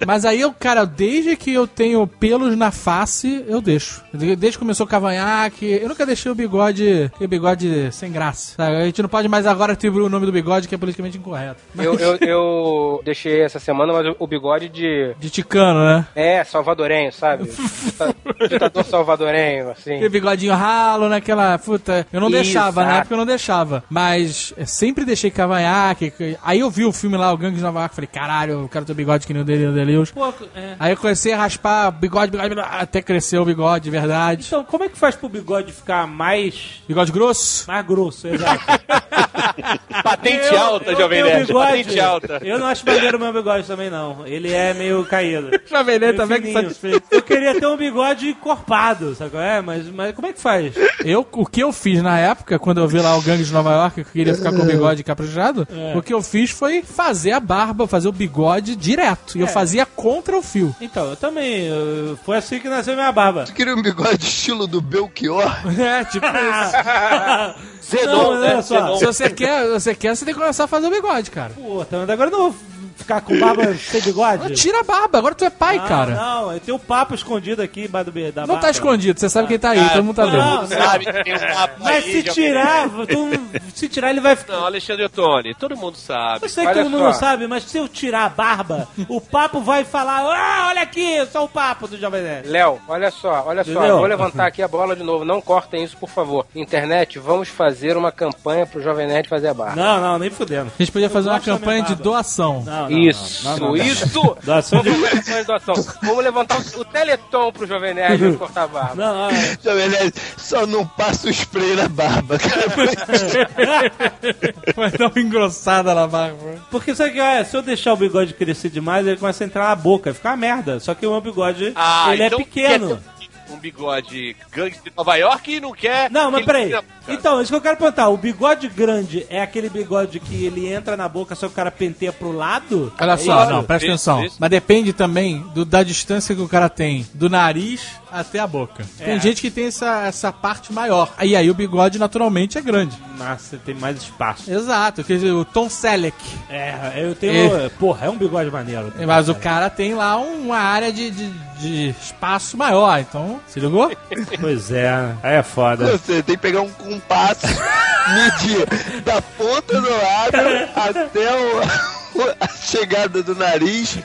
Mas 0.06 0.24
aí 0.24 0.40
eu, 0.40 0.52
cara, 0.52 0.84
desde 0.84 1.36
que 1.36 1.52
eu 1.52 1.66
tenho 1.66 2.06
pelos 2.06 2.56
na 2.56 2.70
face, 2.70 3.44
eu 3.48 3.60
deixo. 3.60 4.02
Desde 4.36 4.58
que 4.58 4.64
começou 4.64 4.86
o 4.86 4.88
cavanhaque, 4.88 5.66
eu 5.82 5.88
nunca 5.88 6.04
deixei 6.06 6.30
o 6.30 6.34
bigode, 6.34 7.10
o 7.20 7.28
bigode 7.28 7.90
sem 7.92 8.10
graça. 8.12 8.54
sabe? 8.56 8.76
A 8.76 8.84
gente 8.86 9.02
não 9.02 9.08
pode 9.08 9.28
mais 9.28 9.46
agora 9.46 9.74
ter 9.76 9.88
o 9.90 10.08
nome 10.08 10.26
do 10.26 10.32
bigode 10.32 10.68
que 10.68 10.74
é 10.74 10.78
politicamente 10.78 11.18
incorreto. 11.18 11.60
Mas- 11.74 11.86
Eu, 11.86 11.94
eu, 11.98 12.16
eu 12.20 13.02
deixei 13.04 13.40
essa 13.42 13.58
semana, 13.58 13.92
mas 13.92 14.14
o- 14.18 14.26
bigode 14.26 14.68
de. 14.68 15.14
De 15.18 15.30
ticano, 15.30 15.84
né? 15.84 16.06
É, 16.14 16.44
salvadorenho, 16.44 17.12
sabe? 17.12 17.44
Dita- 17.84 18.14
Ditador 18.48 18.84
salvadorenho, 18.84 19.70
assim. 19.70 19.94
Aquele 19.94 20.08
bigodinho 20.08 20.54
ralo 20.54 21.08
naquela. 21.08 21.58
Puta, 21.58 22.06
eu 22.12 22.20
não 22.20 22.28
Isso, 22.28 22.36
deixava, 22.36 22.84
na 22.84 22.92
ah. 22.94 22.96
época 22.98 23.14
eu 23.14 23.18
não 23.18 23.26
deixava. 23.26 23.84
Mas 23.88 24.52
sempre 24.66 25.04
deixei 25.04 25.30
cavanhaque. 25.30 26.10
que- 26.10 26.36
Aí 26.42 26.60
eu 26.60 26.70
vi 26.70 26.84
o 26.84 26.92
filme 26.92 27.16
lá, 27.16 27.32
o 27.32 27.36
Gangue 27.36 27.56
de 27.56 27.62
Nova 27.62 27.80
York, 27.80 27.94
falei, 27.94 28.08
caralho, 28.12 28.52
eu 28.52 28.68
quero 28.68 28.84
ter 28.84 28.94
bigode 28.94 29.26
que 29.26 29.32
nem 29.32 29.42
o 29.42 29.44
dele, 29.44 29.66
o 29.96 30.02
é. 30.54 30.76
Aí 30.78 30.92
eu 30.92 30.96
comecei 30.96 31.32
a 31.32 31.36
raspar 31.38 31.90
bigode, 31.90 32.30
bigode, 32.30 32.48
bigode, 32.50 32.68
até 32.70 33.00
cresceu 33.00 33.42
o 33.42 33.44
bigode, 33.44 33.84
de 33.84 33.90
verdade. 33.90 34.25
Então, 34.34 34.64
como 34.64 34.84
é 34.84 34.88
que 34.88 34.98
faz 34.98 35.14
pro 35.14 35.28
bigode 35.28 35.72
ficar 35.72 36.06
mais. 36.06 36.82
Bigode 36.88 37.12
grosso? 37.12 37.64
mais 37.66 37.84
grosso, 37.86 38.28
exato? 38.28 38.64
Patente 40.02 40.46
Eu- 40.52 40.58
alta, 40.60 40.90
eu 40.92 40.96
Jovem 40.98 41.22
Nerd. 41.22 41.46
bigode. 41.46 41.66
Patente 41.68 42.00
alta. 42.00 42.40
Eu 42.42 42.58
não 42.58 42.66
acho 42.66 42.84
maneiro 42.86 43.16
o 43.16 43.20
meu 43.20 43.32
bigode 43.32 43.66
também, 43.66 43.90
não. 43.90 44.26
Ele 44.26 44.52
é 44.52 44.74
meio 44.74 45.04
caído. 45.04 45.50
Jovem 45.68 45.98
Nerd 45.98 46.16
também 46.16 46.40
que 46.40 46.48
fininho. 46.48 46.62
satisfeito. 46.62 47.02
Eu 47.10 47.22
queria 47.22 47.58
ter 47.58 47.66
um 47.66 47.76
bigode 47.76 48.28
encorpado, 48.28 49.14
sabe 49.14 49.30
qual 49.30 49.42
é? 49.42 49.60
Mas, 49.60 49.86
mas 49.88 50.14
como 50.14 50.26
é 50.28 50.32
que 50.32 50.40
faz? 50.40 50.74
Eu, 51.04 51.26
o 51.32 51.46
que 51.46 51.62
eu 51.62 51.72
fiz 51.72 52.02
na 52.02 52.18
época, 52.18 52.58
quando 52.58 52.78
eu 52.78 52.88
vi 52.88 52.98
lá 52.98 53.16
o 53.16 53.22
Gangue 53.22 53.44
de 53.44 53.52
Nova 53.52 53.72
York, 53.72 53.94
que 53.94 54.00
eu 54.00 54.12
queria 54.12 54.34
ficar 54.34 54.50
com 54.52 54.62
o 54.62 54.66
bigode 54.66 55.02
caprichado, 55.02 55.66
É. 55.70 55.96
o 55.96 56.02
que 56.02 56.12
eu 56.12 56.22
fiz 56.22 56.50
foi 56.50 56.82
fazer 56.82 57.32
a 57.32 57.40
barba, 57.40 57.86
fazer 57.86 58.08
o 58.08 58.12
bigode 58.12 58.76
direto. 58.76 59.36
E 59.36 59.40
eu 59.40 59.46
É. 59.46 59.50
fazia 59.50 59.86
contra 59.86 60.36
o 60.36 60.42
fio. 60.42 60.74
Então, 60.80 61.10
eu 61.10 61.16
também. 61.16 61.66
eu- 61.66 62.18
foi 62.24 62.36
assim 62.36 62.58
que 62.60 62.68
nasceu 62.68 62.94
minha 62.94 63.10
barba. 63.12 63.44
Tu 63.44 63.52
queria 63.52 63.74
um 63.74 63.82
bigode 63.82 64.15
estilo 64.24 64.66
do 64.66 64.80
Belchior? 64.80 65.44
É, 65.78 66.04
tipo 66.04 66.26
isso. 66.26 67.90
Zenon, 67.98 68.34
Não, 68.34 68.40
né? 68.40 68.62
Zenon. 68.62 68.96
Se 68.96 69.06
você 69.06 69.30
quer, 69.30 69.68
você 69.68 69.94
quer, 69.94 70.16
você 70.16 70.24
tem 70.24 70.34
que 70.34 70.40
começar 70.40 70.64
a 70.64 70.68
fazer 70.68 70.86
o 70.86 70.90
bigode, 70.90 71.30
cara. 71.30 71.52
Pô, 71.54 71.82
então 71.82 72.02
agora 72.02 72.30
não 72.30 72.52
ficar 72.96 73.20
com 73.20 73.38
barba 73.38 73.74
sem 73.74 74.00
bigode? 74.00 74.54
Tira 74.54 74.80
a 74.80 74.82
barba, 74.82 75.18
agora 75.18 75.34
tu 75.34 75.44
é 75.44 75.50
pai, 75.50 75.78
Não, 75.78 75.86
cara. 75.86 76.14
Não, 76.14 76.52
eu 76.52 76.60
tenho 76.60 76.76
um 76.76 76.80
papo 76.80 77.14
escondido 77.14 77.62
aqui 77.62 77.84
embaixo 77.84 78.10
da 78.10 78.42
Não 78.42 78.46
barba. 78.48 78.62
tá 78.62 78.70
escondido, 78.70 79.18
você 79.20 79.28
sabe 79.28 79.48
quem 79.48 79.58
tá 79.58 79.70
aí, 79.70 79.88
todo 79.90 80.04
mundo 80.04 80.16
tá 80.16 80.26
não, 80.26 80.30
vendo. 80.32 80.70
não. 80.70 80.84
Sabe 80.84 81.04
que 81.06 81.24
tem 81.24 81.34
um 81.34 81.38
papo 81.38 81.74
Mas 81.84 82.04
aí, 82.04 82.12
se 82.12 82.22
tirar, 82.24 82.88
tu- 83.06 83.70
se 83.74 83.88
tirar 83.88 84.10
ele 84.10 84.20
vai 84.20 84.34
ficar. 84.36 84.54
Não, 84.54 84.66
Alexandre 84.66 85.04
Ottoni, 85.04 85.54
todo 85.54 85.76
mundo 85.76 85.96
sabe. 85.96 86.40
Eu 86.44 86.48
sei 86.48 86.66
que 86.66 86.72
todo 86.74 86.84
mundo 86.90 86.98
só. 86.98 87.04
não 87.06 87.12
sabe, 87.14 87.46
mas 87.46 87.64
se 87.64 87.78
eu 87.78 87.88
tirar 87.88 88.24
a 88.24 88.28
barba, 88.28 88.88
o 89.08 89.20
papo 89.20 89.60
vai 89.60 89.84
falar: 89.84 90.20
Ah, 90.22 90.68
olha 90.68 90.82
aqui, 90.82 91.24
só 91.30 91.44
o 91.44 91.48
papo 91.48 91.86
do 91.88 91.96
Jovem 91.98 92.22
Nerd. 92.22 92.48
Léo, 92.48 92.78
olha 92.88 93.10
só, 93.10 93.44
olha 93.46 93.64
só, 93.64 93.70
Entendeu? 93.70 93.98
vou 93.98 94.06
levantar 94.06 94.46
aqui 94.46 94.62
a 94.62 94.68
bola 94.68 94.94
de 94.96 95.02
novo. 95.02 95.24
Não 95.24 95.40
cortem 95.40 95.82
isso, 95.84 95.96
por 95.96 96.08
favor. 96.08 96.46
Internet, 96.54 97.18
vamos 97.18 97.48
fazer 97.48 97.96
uma 97.96 98.10
campanha 98.12 98.66
pro 98.66 98.82
Jovem 98.82 99.06
Nerd 99.06 99.28
fazer 99.28 99.48
a 99.48 99.54
barba. 99.54 99.76
Não, 99.76 100.00
não, 100.00 100.18
nem 100.18 100.30
fudendo. 100.30 100.70
A 100.78 100.82
gente 100.82 100.92
podia 100.92 101.10
fazer 101.10 101.28
uma 101.28 101.40
campanha 101.40 101.82
de 101.82 101.94
doação. 101.94 102.62
Não, 102.64 102.85
não. 102.88 102.98
Isso, 102.98 103.44
não, 103.44 103.58
não, 103.58 103.68
não. 103.68 103.76
isso! 103.76 104.36
Doação 104.42 104.82
de... 104.82 104.90
Vamos 104.90 105.12
levantar 105.12 105.44
doação. 105.44 105.74
Vamos 106.02 106.24
levantar 106.24 106.58
o, 106.58 106.80
o 106.80 106.84
teletom 106.84 107.52
pro 107.52 107.66
Jovem 107.66 107.94
Nerd 107.94 108.32
cortar 108.38 108.64
a 108.64 108.68
barba. 108.68 108.94
Não, 108.94 109.24
ah, 109.24 109.30
Jovem 109.62 109.88
Nerd, 109.88 110.14
só 110.36 110.66
não 110.66 110.86
passa 110.86 111.28
o 111.28 111.30
spray 111.30 111.74
na 111.74 111.88
barba, 111.88 112.38
cara. 112.38 112.66
Vai 114.76 114.90
dar 114.90 115.10
uma 115.10 115.20
engrossada 115.20 115.94
na 115.94 116.06
barba. 116.06 116.36
porque 116.70 116.94
sabe 116.94 117.12
que 117.12 117.20
é, 117.20 117.44
se 117.44 117.56
eu 117.56 117.62
deixar 117.62 117.92
o 117.92 117.96
bigode 117.96 118.34
crescer 118.34 118.70
demais, 118.70 119.06
ele 119.06 119.16
começa 119.16 119.44
a 119.44 119.46
entrar 119.46 119.68
na 119.68 119.76
boca, 119.76 120.12
fica 120.14 120.30
uma 120.30 120.36
merda. 120.36 120.80
Só 120.80 120.94
que 120.94 121.06
o 121.06 121.12
meu 121.12 121.20
bigode, 121.20 121.72
Ah, 121.74 122.12
ele 122.12 122.24
então 122.24 122.40
é 122.40 122.44
pequeno. 122.44 123.02
Um 123.50 123.56
bigode 123.58 124.34
gangue 124.50 124.76
de 124.82 124.92
Nova 124.96 125.16
York 125.16 125.54
e 125.54 125.60
não 125.60 125.72
quer. 125.72 126.10
Não, 126.10 126.30
mas 126.30 126.44
peraí. 126.44 126.72
ele- 126.72 126.82
Então, 127.08 127.40
isso 127.40 127.50
que 127.52 127.56
eu 127.56 127.60
quero 127.60 127.76
perguntar. 127.76 128.08
O 128.08 128.16
bigode 128.16 128.68
grande 128.68 129.24
é 129.30 129.40
aquele 129.40 129.68
bigode 129.68 130.18
que 130.18 130.44
ele 130.44 130.66
entra 130.72 130.96
na 130.96 131.08
boca, 131.08 131.34
só 131.34 131.46
que 131.46 131.52
o 131.52 131.56
cara 131.56 131.70
penteia 131.70 132.12
pro 132.12 132.32
lado? 132.32 132.92
Olha 133.00 133.16
só, 133.16 133.42
isso, 133.44 133.52
não, 133.52 133.62
presta 133.64 133.86
isso, 133.86 133.92
atenção. 134.10 134.24
isso. 134.24 134.36
Mas 134.40 134.50
depende 134.50 134.92
também 134.92 135.40
do- 135.54 135.64
da 135.64 135.82
distância 135.82 136.34
que 136.34 136.42
o 136.42 136.48
cara 136.48 136.68
tem 136.68 137.06
do 137.14 137.28
nariz 137.30 137.86
até 138.18 138.38
a 138.38 138.46
boca. 138.46 138.84
Tem 138.98 139.14
É. 139.16 139.20
gente 139.20 139.40
que 139.40 139.50
tem 139.50 139.66
essa, 139.66 140.02
essa 140.06 140.32
parte 140.32 140.72
maior. 140.72 141.12
Aí 141.18 141.34
aí 141.36 141.50
o 141.50 141.54
bigode 141.54 141.98
naturalmente 141.98 142.58
é 142.58 142.60
grande. 142.60 142.96
Nossa, 143.18 143.56
tem 143.58 143.74
mais 143.74 143.96
espaço. 143.98 144.50
Exato, 144.50 145.02
quer 145.04 145.14
dizer, 145.14 145.32
o 145.32 145.44
Tom 145.44 145.68
Selleck. 145.68 146.16
É, 146.50 146.92
eu 146.96 147.14
tenho. 147.14 147.70
Porra, 147.78 148.06
é 148.06 148.10
um 148.10 148.16
bigode 148.16 148.50
maneiro. 148.50 148.92
Mas 149.06 149.28
o 149.28 149.34
cara 149.34 149.68
tem 149.70 149.94
lá 149.94 150.16
uma 150.16 150.58
área 150.58 150.92
de, 150.92 151.10
de, 151.10 151.28
de 151.58 151.94
espaço 152.00 152.56
maior, 152.56 152.98
então. 153.00 153.40
Se 153.46 153.60
ligou? 153.60 153.90
Pois 154.40 154.70
é, 154.70 154.88
aí 155.22 155.34
é 155.36 155.42
foda. 155.42 155.92
Você 155.96 156.22
tem 156.22 156.36
que 156.36 156.42
pegar 156.42 156.60
um 156.60 156.70
compasso, 156.70 157.46
medir 158.14 159.02
da 159.02 159.20
ponta 159.22 159.80
do 159.80 159.88
lábio 159.90 160.68
até 160.74 161.32
o- 161.34 162.05
a 162.40 162.48
chegada 162.48 163.22
do 163.22 163.34
nariz, 163.34 163.98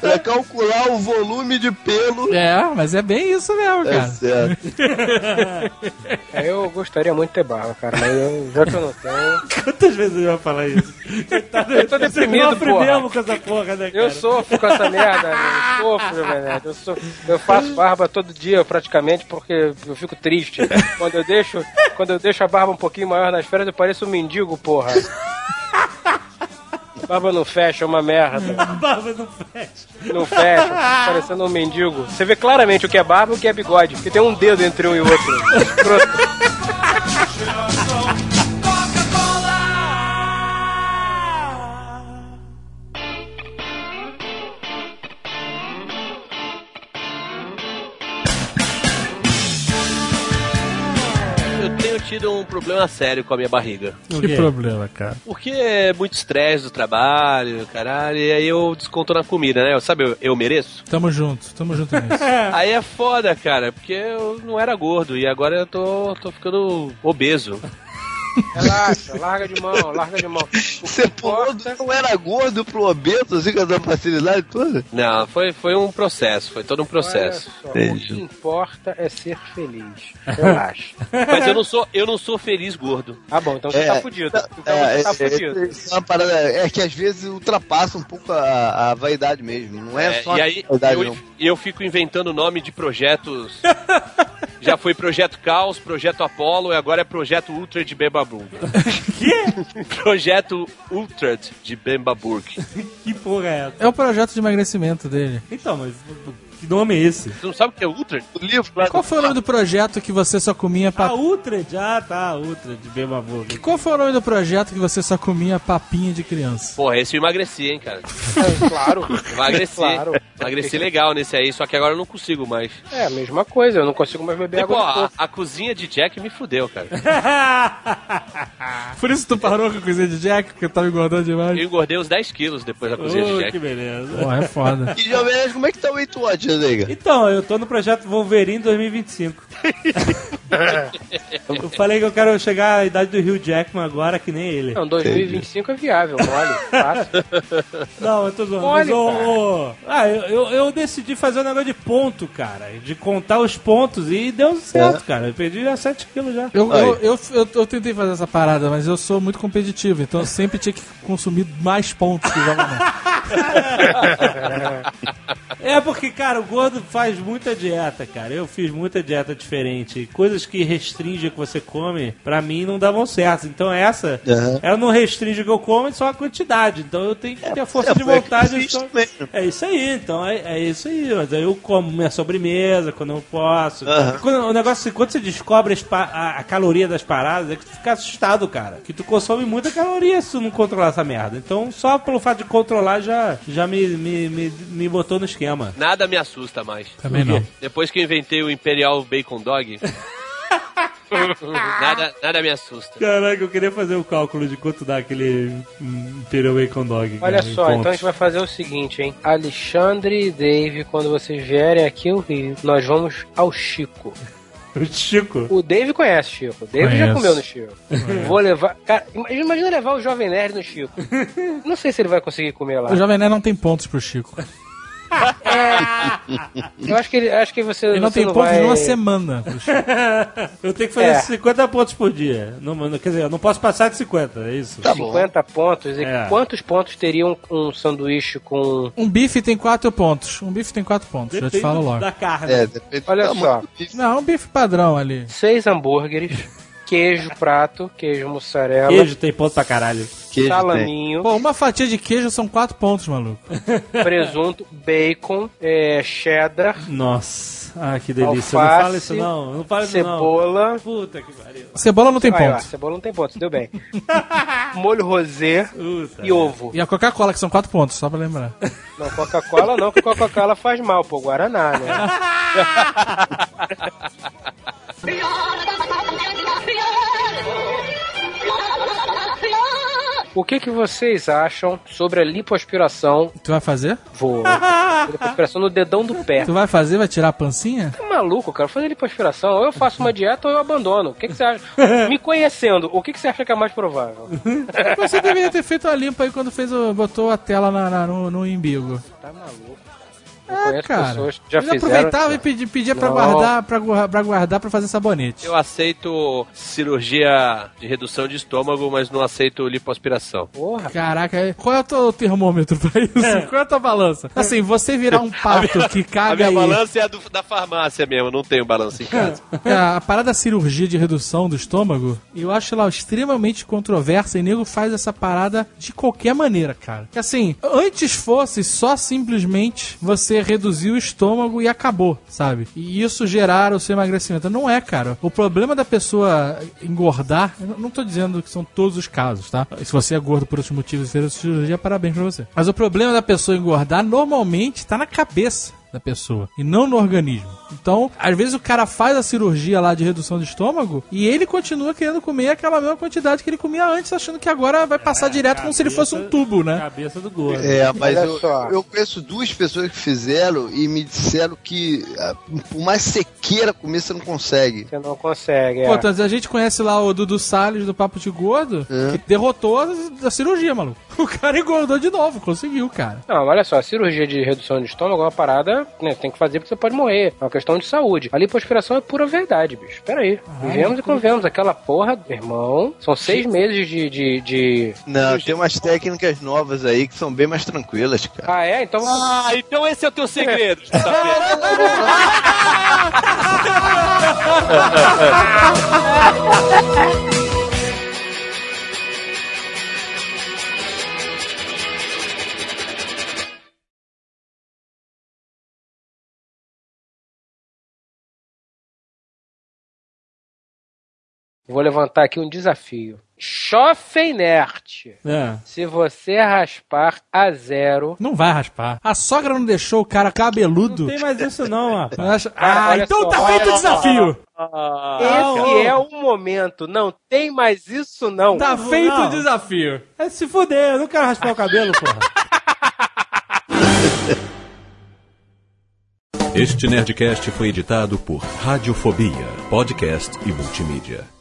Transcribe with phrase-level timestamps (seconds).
[0.00, 2.32] pra calcular o volume de pelo.
[2.34, 4.08] É, mas é bem isso mesmo, É cara.
[4.08, 4.68] certo.
[6.32, 9.64] Eu gostaria muito de ter barba, cara, mas eu, já que eu não tenho.
[9.64, 10.94] Quantas vezes eu ia falar isso?
[11.28, 12.84] Coitado, Eu tô deprimido, sofre porra.
[12.86, 14.04] mesmo com essa porra, né, cara?
[14.04, 16.66] Eu sofro com essa merda, eu sofro, Jovem Nerd.
[16.66, 20.60] Eu, sou- eu faço barba todo dia, praticamente, porque eu fico triste.
[20.98, 21.64] Quando eu deixo,
[21.96, 24.92] quando eu deixo a barba um pouquinho maior nas férias, eu pareço um mendigo, porra.
[27.08, 28.52] Barba não fecha, é uma merda.
[28.78, 29.88] Barba não fecha.
[30.12, 30.68] Não fecha,
[31.06, 32.02] parecendo um mendigo.
[32.02, 34.34] Você vê claramente o que é barba e o que é bigode, porque tem um
[34.34, 35.38] dedo entre um e o outro.
[52.08, 53.94] tido um problema sério com a minha barriga.
[54.08, 55.14] Que problema, cara.
[55.26, 59.78] Porque é muito estresse do trabalho, caralho, e aí eu desconto na comida, né?
[59.80, 60.84] Sabe, eu, eu mereço.
[60.88, 62.24] Tamo junto, tamo junto nisso.
[62.52, 66.92] Aí é foda, cara, porque eu não era gordo e agora eu tô, tô ficando
[67.02, 67.60] obeso.
[68.62, 70.48] Relaxa, larga de mão, larga de mão.
[70.82, 74.84] Você pulou do não era gordo pro obeso, assim, com essa facilidade toda?
[74.92, 77.50] Não, foi, foi um processo, foi todo um processo.
[77.64, 80.12] Olha só, o que importa é ser feliz.
[80.26, 80.94] Relaxa.
[81.12, 83.18] Mas eu não sou, eu não sou feliz gordo.
[83.30, 84.28] Ah, bom, então você tá fudido.
[84.58, 85.58] Então é, você tá é, fudido.
[85.64, 89.82] é, é uma parada, é que às vezes ultrapassa um pouco a, a vaidade mesmo.
[89.82, 91.18] Não é, É, só e a aí vaidade, eu, não.
[91.38, 93.60] eu fico inventando nome de projetos.
[94.60, 98.47] Já foi Projeto Caos, Projeto Apollo e agora é Projeto Ultra de Bembaburg.
[99.18, 99.84] Que?
[100.02, 102.44] Projeto Ultra de Bembaburg.
[103.04, 103.84] Que porra é essa?
[103.84, 105.42] É o projeto de emagrecimento dele.
[105.50, 105.94] Então, mas
[106.60, 107.30] que nome é esse?
[107.30, 108.20] Você não sabe o que é Ultra?
[108.34, 111.18] O livro lá Qual foi o nome do projeto que você só comia papinha?
[111.18, 111.76] Ah, Utrecht?
[111.76, 113.44] Ah, tá, Utrecht, bem bavô.
[113.44, 116.74] Que qual foi o nome do projeto que você só comia papinha de criança?
[116.74, 118.00] Porra, esse eu emagreci, hein, cara.
[118.68, 119.06] Claro.
[119.32, 119.76] Emagreci.
[119.76, 120.12] Claro.
[120.40, 122.70] Emagreci legal nesse aí, só que agora eu não consigo mais.
[122.92, 125.10] É, a mesma coisa, eu não consigo mais beber Depois, água.
[125.16, 126.88] A, a, cozinha de Jack me fudeu, cara.
[129.00, 131.58] Por isso tu parou com a cozinha de Jack, porque tá eu tava engordando demais.
[131.58, 133.52] Eu engordei uns 10 quilos depois da cozinha oh, de Jack.
[133.52, 134.18] que beleza.
[134.18, 134.94] Porra, é foda.
[134.96, 136.90] E, jovens, como é que tá o 8 Schwarzenegger?
[136.90, 139.42] Então, eu tô no projeto Wolverine 2025.
[141.48, 144.74] eu falei que eu quero chegar à idade do Hugh Jackman agora, que nem ele.
[144.74, 147.24] Não, 2025 é viável, mole, fácil.
[148.00, 148.64] Não, eu tô zoando.
[148.64, 148.96] Cara.
[148.96, 152.70] ô, ah, eu, eu, eu decidi fazer um negócio de ponto, cara.
[152.82, 155.28] De contar os pontos e deu certo, cara.
[155.28, 156.50] Eu perdi já 7 quilos já.
[156.52, 160.20] Eu, eu, eu, eu, eu tentei fazer essa parada, mas eu sou muito competitivo, então
[160.20, 162.42] eu sempre tinha que consumir mais pontos que o.
[165.60, 168.32] É porque, cara, o gordo faz muita dieta, cara.
[168.32, 170.08] Eu fiz muita dieta diferente.
[170.12, 173.46] Coisas que restringem o que você come, pra mim não davam certo.
[173.46, 174.60] Então essa, Aham.
[174.62, 176.80] ela não restringe o que eu como, é só a quantidade.
[176.82, 178.50] Então eu tenho que ter a força é, de foi vontade.
[178.60, 179.08] fiz só- também.
[179.32, 181.12] É isso aí, então é, é isso aí.
[181.14, 183.88] Mas aí eu como minha sobremesa quando eu posso.
[183.88, 184.18] Aham.
[184.20, 187.92] Quando- o negócio, quando você descobre a, a caloria das paradas, é que tu fica
[187.92, 188.80] assustado, cara.
[188.84, 191.36] Que tu consome muita caloria se tu não controlar essa merda.
[191.36, 195.74] Então só pelo fato de controlar já, já me, me, me, me botou no esquema.
[195.76, 196.86] Nada me assusta mais.
[197.02, 197.42] Também não.
[197.60, 199.78] Depois que eu inventei o Imperial Bacon Dog,
[201.80, 202.98] nada, nada me assusta.
[202.98, 205.48] Caraca, eu queria fazer o cálculo de quanto dá aquele
[205.80, 207.18] hum, Imperial Bacon Dog.
[207.20, 207.80] Olha cara, só, pontos.
[207.80, 209.14] então a gente vai fazer o seguinte, hein?
[209.22, 214.12] Alexandre e Dave, quando vocês vierem aqui ao Rio, nós vamos ao Chico.
[214.76, 215.46] O Chico.
[215.50, 216.64] O Dave conhece Chico.
[216.64, 217.14] O Dave já Conheço.
[217.14, 217.74] comeu no Chico.
[218.26, 218.76] Vou levar.
[218.86, 220.92] Cara, imagina levar o Jovem Nerd no Chico.
[221.64, 222.92] Não sei se ele vai conseguir comer lá.
[222.92, 224.36] O Jovem Nerd não tem pontos pro Chico.
[225.44, 227.86] É, Eu acho que, ele, acho que você.
[227.86, 228.60] Ele não você tem pontos vai...
[228.62, 229.44] numa semana.
[230.62, 231.20] Eu tenho que fazer É.
[231.20, 232.54] 50 pontos por dia.
[232.60, 234.80] Não, não- quer dizer, eu não posso passar de 50, é isso?
[234.80, 235.06] Tá bom.
[235.12, 235.98] 50 pontos.
[235.98, 236.26] E É.
[236.28, 238.92] quantos pontos teria um, um sanduíche com.
[238.96, 240.40] Um bife tem quatro pontos.
[240.42, 242.00] Um bife tem quatro pontos, já te Depende falo logo.
[242.00, 242.52] da carne.
[242.52, 243.62] É, depende Olha só.
[243.94, 245.24] Não, um bife padrão ali.
[245.28, 246.36] Seis hambúrgueres,
[246.86, 250.06] queijo prato, queijo mussarela, Queijo tem ponto pra caralho.
[250.38, 250.56] Queijo tem.
[250.58, 253.38] salaminho, Pô, uma fatia de queijo são quatro pontos, maluco.
[254.02, 258.58] presunto, bacon, é, cheddar, Nossa, ah, que delícia.
[258.58, 260.18] Alface, não fala isso não, não fala isso não.
[260.18, 260.76] cebola.
[260.82, 261.66] Puta que pariu.
[261.74, 262.62] Cebola não tem ó, ponto.
[262.64, 263.70] cebola não tem ponto, deu bem.
[264.74, 266.26] Molho rosé Puta.
[266.26, 266.70] e ovo.
[266.74, 268.52] E a Coca-Cola, que são quatro pontos, só pra lembrar.
[268.98, 271.88] Não, Coca-Cola não, que Coca-Cola faz mal, pô, Guaraná, né?
[280.38, 283.32] O que, que vocês acham sobre a lipoaspiração?
[283.42, 283.98] Tu vai fazer?
[284.14, 284.44] Vou.
[285.10, 286.44] lipoaspiração no dedão do pé.
[286.44, 287.92] Tu vai fazer, vai tirar a pancinha?
[287.98, 288.68] Tá maluco, cara?
[288.68, 291.10] Fazer lipoaspiração, ou eu faço uma dieta ou eu abandono.
[291.10, 291.64] O que, que você acha?
[292.08, 294.28] Me conhecendo, o que, que você acha que é mais provável?
[294.96, 298.06] Você deveria ter feito a limpa aí quando fez o, botou a tela na, na-
[298.06, 299.02] no, no imbigo.
[299.20, 299.87] Tá maluco.
[300.48, 301.08] Eu conheço cara.
[301.08, 301.76] pessoas que já fizeram.
[301.78, 305.44] aproveitava e pedia, pedia pra guardar, pra, pra guardar pra fazer sabonete.
[305.46, 310.46] Eu aceito cirurgia de redução de estômago, mas não aceito lipoaspiração.
[310.52, 313.46] Porra, Caraca, qual é o teu termômetro pra isso?
[313.48, 314.30] Qual é a tua balança?
[314.34, 316.54] Assim, você virar um pato que A caga minha aí.
[316.68, 319.42] balança é a do- da farmácia mesmo, não tenho balança em casa.
[319.64, 324.42] É, a parada da cirurgia de redução do estômago, eu acho ela extremamente controversa e
[324.42, 327.08] nego faz essa parada de qualquer maneira, cara.
[327.10, 332.68] Que assim, antes fosse só simplesmente você reduzir o estômago e acabou, sabe?
[332.74, 334.50] E isso gerar o seu emagrecimento.
[334.50, 335.18] Não é, cara.
[335.22, 339.66] O problema da pessoa engordar, não tô dizendo que são todos os casos, tá?
[339.84, 342.46] Se você é gordo por outros motivos e fez cirurgia, parabéns pra você.
[342.54, 346.96] Mas o problema da pessoa engordar normalmente tá na cabeça da pessoa e não no
[346.96, 347.48] organismo.
[347.72, 351.46] Então, às vezes o cara faz a cirurgia lá de redução de estômago e ele
[351.46, 355.28] continua querendo comer aquela mesma quantidade que ele comia antes, achando que agora vai passar
[355.28, 356.78] direto como se ele fosse um tubo, né?
[356.78, 357.62] Cabeça do gordo.
[357.64, 358.68] É, mas Olha eu, só.
[358.70, 362.34] eu conheço duas pessoas que fizeram e me disseram que ah,
[362.70, 364.86] por mais que você queira comer, você não consegue.
[364.88, 365.84] você não consegue.
[365.84, 365.94] Pô, É.
[365.94, 369.12] então, a gente conhece lá o Dudu Salles do Papo de Gordo, É.
[369.18, 369.88] que derrotou a,
[370.24, 370.98] a cirurgia, maluco.
[371.18, 373.20] O cara engordou de novo, conseguiu, cara.
[373.26, 376.38] Não, olha só, a cirurgia de redução de estômago é uma parada, né, tem que
[376.38, 377.34] fazer porque você pode morrer.
[377.40, 378.28] É uma questão de saúde.
[378.32, 380.02] A lipoaspiração é pura verdade, bicho.
[380.02, 380.38] Pera aí.
[380.62, 381.44] Vivemos e convemos.
[381.44, 384.94] Aquela porra, irmão, são seis meses de, de, de...
[385.06, 388.52] Não, tem umas técnicas novas aí que são bem mais tranquilas, cara.
[388.52, 388.82] Ah, é?
[388.82, 389.02] Então...
[389.06, 390.82] Ah, então esse é o teu segredo.
[390.90, 390.98] tá
[411.68, 413.20] Vou levantar aqui um desafio.
[413.38, 415.16] Chofem inerte.
[415.22, 415.58] É.
[415.64, 418.16] Se você raspar a zero...
[418.18, 418.98] Não vai raspar.
[419.04, 421.02] A sogra não deixou o cara cabeludo.
[421.02, 422.48] Não tem mais isso não, rapaz.
[422.56, 424.38] Ah, olha então só, tá feito o desafio.
[425.20, 426.88] Esse é o momento.
[426.88, 428.56] Não tem mais isso, não.
[428.56, 429.26] Tá feito não.
[429.26, 430.02] o desafio.
[430.18, 432.18] É se fuder, eu não quero raspar o cabelo, porra.
[436.54, 441.37] Este Nerdcast foi editado por Radiofobia, podcast e multimídia.